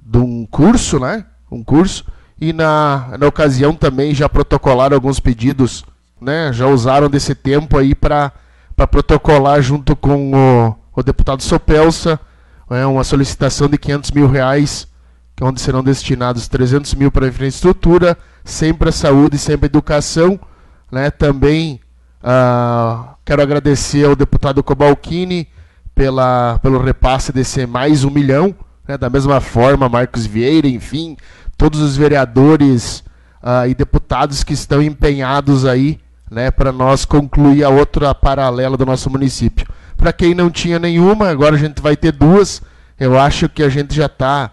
de 0.03 0.17
um 0.17 0.47
curso, 0.47 0.99
né, 0.99 1.25
um 1.51 1.63
curso, 1.63 2.05
e 2.41 2.51
na, 2.51 3.15
na 3.19 3.27
ocasião 3.27 3.75
também 3.75 4.15
já 4.15 4.27
protocolaram 4.27 4.95
alguns 4.95 5.19
pedidos, 5.19 5.85
né, 6.19 6.51
já 6.51 6.65
usaram 6.65 7.07
desse 7.07 7.35
tempo 7.35 7.77
aí 7.77 7.93
para 7.93 8.31
protocolar 8.89 9.61
junto 9.61 9.95
com 9.95 10.33
o, 10.33 10.82
o 10.95 11.03
deputado 11.03 11.41
Sopelsa, 11.41 12.19
é, 12.69 12.85
uma 12.85 13.03
solicitação 13.03 13.67
de 13.67 13.77
500 13.77 14.11
mil 14.11 14.27
reais, 14.27 14.87
é 15.39 15.43
onde 15.43 15.59
serão 15.59 15.83
destinados 15.83 16.47
300 16.47 16.93
mil 16.93 17.11
para 17.11 17.25
a 17.25 17.29
infraestrutura, 17.29 18.17
sempre 18.43 18.89
a 18.89 18.91
saúde, 18.91 19.37
sempre 19.37 19.65
a 19.65 19.67
educação, 19.67 20.39
né, 20.91 21.09
também 21.09 21.79
uh, 22.21 23.15
quero 23.25 23.41
agradecer 23.41 24.05
ao 24.05 24.15
deputado 24.15 24.63
Cobalcini, 24.63 25.47
pela, 25.95 26.59
pelo 26.59 26.81
repasse 26.81 27.31
desse 27.31 27.65
mais 27.65 28.03
um 28.03 28.09
milhão. 28.09 28.55
Né? 28.87 28.97
Da 28.97 29.09
mesma 29.09 29.39
forma, 29.39 29.87
Marcos 29.87 30.25
Vieira, 30.25 30.67
enfim, 30.67 31.17
todos 31.57 31.79
os 31.79 31.95
vereadores 31.95 33.03
uh, 33.41 33.67
e 33.67 33.75
deputados 33.75 34.43
que 34.43 34.53
estão 34.53 34.81
empenhados 34.81 35.65
aí 35.65 35.99
né, 36.29 36.49
para 36.49 36.71
nós 36.71 37.05
concluir 37.05 37.63
a 37.63 37.69
outra 37.69 38.13
paralela 38.13 38.75
do 38.75 38.85
nosso 38.85 39.09
município. 39.09 39.67
Para 40.03 40.11
quem 40.11 40.35
não 40.35 40.51
tinha 40.51 40.77
nenhuma, 40.77 41.29
agora 41.29 41.55
a 41.55 41.57
gente 41.57 41.81
vai 41.81 41.95
ter 41.95 42.11
duas. 42.11 42.61
Eu 42.99 43.17
acho 43.17 43.47
que 43.47 43.63
a 43.63 43.69
gente 43.69 43.95
já 43.95 44.07
está 44.07 44.51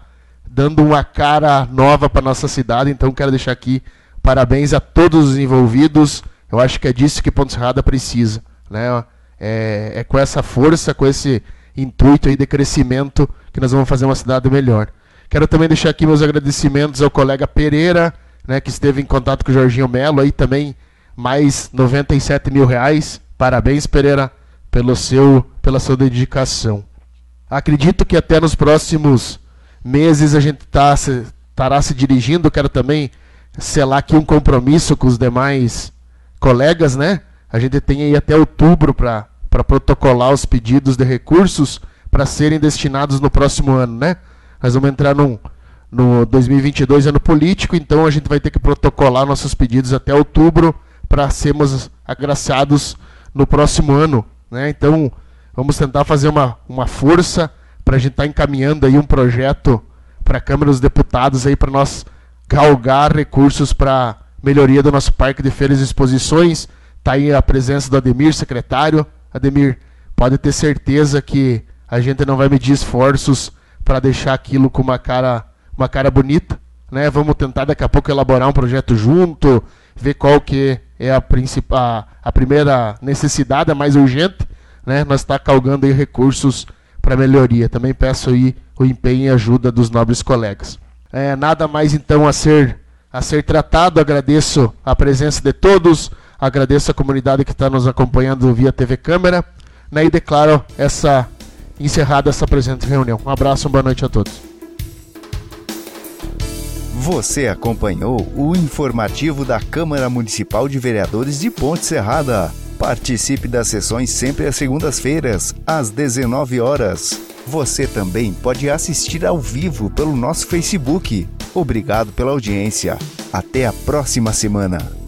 dando 0.49 0.81
uma 0.81 1.03
cara 1.03 1.67
nova 1.69 2.09
para 2.09 2.21
nossa 2.21 2.47
cidade, 2.47 2.89
então 2.89 3.11
quero 3.11 3.31
deixar 3.31 3.51
aqui 3.51 3.83
parabéns 4.23 4.73
a 4.73 4.79
todos 4.79 5.31
os 5.31 5.37
envolvidos. 5.37 6.23
Eu 6.49 6.57
acho 6.57 6.79
que 6.79 6.87
é 6.87 6.93
disso 6.93 7.21
que 7.21 7.29
Ponte 7.29 7.51
Serrada 7.51 7.83
precisa. 7.83 8.41
Né? 8.69 9.03
é, 9.37 9.91
é 9.95 10.03
com 10.05 10.17
essa 10.17 10.41
força, 10.41 10.93
com 10.93 11.05
esse 11.05 11.43
intuito 11.75 12.29
aí 12.29 12.37
de 12.37 12.47
crescimento 12.47 13.29
que 13.51 13.59
nós 13.59 13.73
vamos 13.73 13.89
fazer 13.89 14.05
uma 14.05 14.15
cidade 14.15 14.49
melhor. 14.49 14.87
Quero 15.29 15.49
também 15.49 15.67
deixar 15.67 15.89
aqui 15.89 16.05
meus 16.05 16.21
agradecimentos 16.21 17.01
ao 17.01 17.11
colega 17.11 17.45
Pereira, 17.45 18.13
né, 18.47 18.61
que 18.61 18.69
esteve 18.69 19.01
em 19.01 19.05
contato 19.05 19.43
com 19.43 19.51
o 19.51 19.53
Jorginho 19.53 19.89
Melo, 19.89 20.21
aí 20.21 20.31
também 20.31 20.73
mais 21.13 21.69
97 21.73 22.49
mil 22.49 22.65
reais. 22.65 23.19
Parabéns, 23.37 23.85
Pereira, 23.85 24.31
pelo 24.71 24.95
seu, 24.95 25.45
pela 25.61 25.79
sua 25.79 25.97
dedicação. 25.97 26.83
Acredito 27.49 28.05
que 28.05 28.15
até 28.15 28.39
nos 28.39 28.55
próximos 28.55 29.37
meses 29.83 30.33
a 30.33 30.39
gente 30.39 30.65
tá, 30.67 30.95
se, 30.95 31.25
estará 31.49 31.81
se 31.81 31.93
dirigindo. 31.93 32.49
Quero 32.49 32.69
também 32.69 33.11
selar 33.59 33.99
aqui 33.99 34.15
um 34.15 34.23
compromisso 34.23 34.95
com 34.95 35.07
os 35.07 35.17
demais 35.17 35.91
colegas, 36.39 36.95
né? 36.95 37.21
A 37.51 37.59
gente 37.59 37.81
tem 37.81 38.03
aí 38.03 38.15
até 38.15 38.35
outubro 38.35 38.93
para 38.93 39.27
protocolar 39.67 40.31
os 40.31 40.45
pedidos 40.45 40.95
de 40.95 41.03
recursos 41.03 41.81
para 42.09 42.25
serem 42.25 42.59
destinados 42.59 43.19
no 43.19 43.29
próximo 43.29 43.73
ano, 43.73 43.97
né? 43.97 44.15
Nós 44.63 44.73
vamos 44.73 44.89
entrar 44.89 45.13
num, 45.13 45.37
no 45.91 46.25
2022 46.25 47.07
ano 47.07 47.19
político, 47.19 47.75
então 47.75 48.05
a 48.05 48.09
gente 48.09 48.29
vai 48.29 48.39
ter 48.39 48.49
que 48.49 48.59
protocolar 48.59 49.25
nossos 49.25 49.53
pedidos 49.53 49.91
até 49.91 50.13
outubro 50.13 50.73
para 51.09 51.29
sermos 51.29 51.91
agraciados 52.05 52.95
no 53.33 53.45
próximo 53.45 53.91
ano, 53.91 54.25
né? 54.51 54.69
Então 54.69 55.11
vamos 55.55 55.77
tentar 55.77 56.03
fazer 56.03 56.27
uma, 56.27 56.57
uma 56.67 56.85
força 56.85 57.49
para 57.83 57.95
a 57.95 57.99
gente 57.99 58.11
estar 58.11 58.23
tá 58.23 58.27
encaminhando 58.29 58.85
aí 58.85 58.97
um 58.97 59.03
projeto 59.03 59.81
para 60.23 60.37
a 60.37 60.41
Câmara 60.41 60.69
dos 60.69 60.79
Deputados 60.79 61.47
aí 61.47 61.55
para 61.55 61.71
nós 61.71 62.05
galgar 62.47 63.15
recursos 63.15 63.71
para 63.73 64.17
melhoria 64.43 64.83
do 64.83 64.91
nosso 64.91 65.13
parque 65.13 65.41
de 65.41 65.49
feiras 65.49 65.79
e 65.79 65.83
exposições. 65.83 66.67
Está 66.97 67.13
aí 67.13 67.33
a 67.33 67.41
presença 67.41 67.89
do 67.89 67.97
Ademir, 67.97 68.33
secretário, 68.33 69.05
Ademir, 69.33 69.79
pode 70.15 70.37
ter 70.37 70.51
certeza 70.51 71.21
que 71.21 71.63
a 71.87 71.99
gente 71.99 72.25
não 72.25 72.37
vai 72.37 72.47
medir 72.47 72.73
esforços 72.73 73.51
para 73.83 73.99
deixar 73.99 74.33
aquilo 74.33 74.69
com 74.69 74.81
uma 74.81 74.99
cara, 74.99 75.45
uma 75.75 75.89
cara 75.89 76.11
bonita, 76.11 76.59
né? 76.91 77.09
Vamos 77.09 77.35
tentar 77.35 77.65
daqui 77.65 77.83
a 77.83 77.89
pouco 77.89 78.11
elaborar 78.11 78.47
um 78.47 78.53
projeto 78.53 78.95
junto, 78.95 79.63
ver 79.95 80.13
qual 80.13 80.39
que 80.39 80.79
é 80.99 81.13
a, 81.13 81.19
principal, 81.19 82.07
a 82.23 82.31
primeira 82.31 82.95
necessidade, 83.01 83.71
a 83.71 83.75
mais 83.75 83.95
urgente, 83.95 84.47
né? 84.85 85.03
Nós 85.03 85.21
está 85.21 85.39
calgando 85.39 85.85
aí 85.85 85.91
recursos 85.91 86.65
para 87.01 87.15
melhoria. 87.15 87.69
Também 87.69 87.93
peço 87.93 88.29
aí 88.29 88.55
o 88.77 88.85
empenho 88.85 89.25
e 89.25 89.29
ajuda 89.29 89.71
dos 89.71 89.89
nobres 89.89 90.21
colegas. 90.21 90.79
É, 91.11 91.35
nada 91.35 91.67
mais 91.67 91.93
então 91.93 92.27
a 92.27 92.33
ser 92.33 92.79
a 93.11 93.21
ser 93.21 93.43
tratado. 93.43 93.99
Agradeço 93.99 94.73
a 94.85 94.95
presença 94.95 95.41
de 95.41 95.51
todos. 95.51 96.11
Agradeço 96.39 96.89
a 96.91 96.93
comunidade 96.93 97.43
que 97.43 97.51
está 97.51 97.69
nos 97.69 97.87
acompanhando 97.87 98.53
via 98.53 98.71
TV 98.71 98.97
Câmera 98.97 99.43
né, 99.91 100.05
e 100.05 100.09
declaro 100.09 100.63
essa 100.77 101.27
encerrada 101.79 102.29
essa 102.29 102.47
presente 102.47 102.87
reunião. 102.87 103.19
Um 103.25 103.29
abraço, 103.29 103.67
uma 103.67 103.73
boa 103.73 103.83
noite 103.83 104.05
a 104.05 104.09
todos. 104.09 104.50
Você 107.01 107.47
acompanhou 107.47 108.31
o 108.35 108.55
informativo 108.55 109.43
da 109.43 109.59
Câmara 109.59 110.07
Municipal 110.07 110.69
de 110.69 110.77
Vereadores 110.77 111.39
de 111.39 111.49
Ponte 111.49 111.83
Serrada. 111.83 112.53
Participe 112.77 113.47
das 113.47 113.69
sessões 113.69 114.11
sempre 114.11 114.45
às 114.45 114.55
segundas-feiras, 114.55 115.55
às 115.65 115.89
19 115.89 116.61
horas. 116.61 117.19
Você 117.47 117.87
também 117.87 118.31
pode 118.31 118.69
assistir 118.69 119.25
ao 119.25 119.39
vivo 119.39 119.89
pelo 119.89 120.15
nosso 120.15 120.45
Facebook. 120.45 121.27
Obrigado 121.55 122.11
pela 122.11 122.29
audiência. 122.29 122.99
Até 123.33 123.65
a 123.65 123.73
próxima 123.73 124.31
semana. 124.31 125.00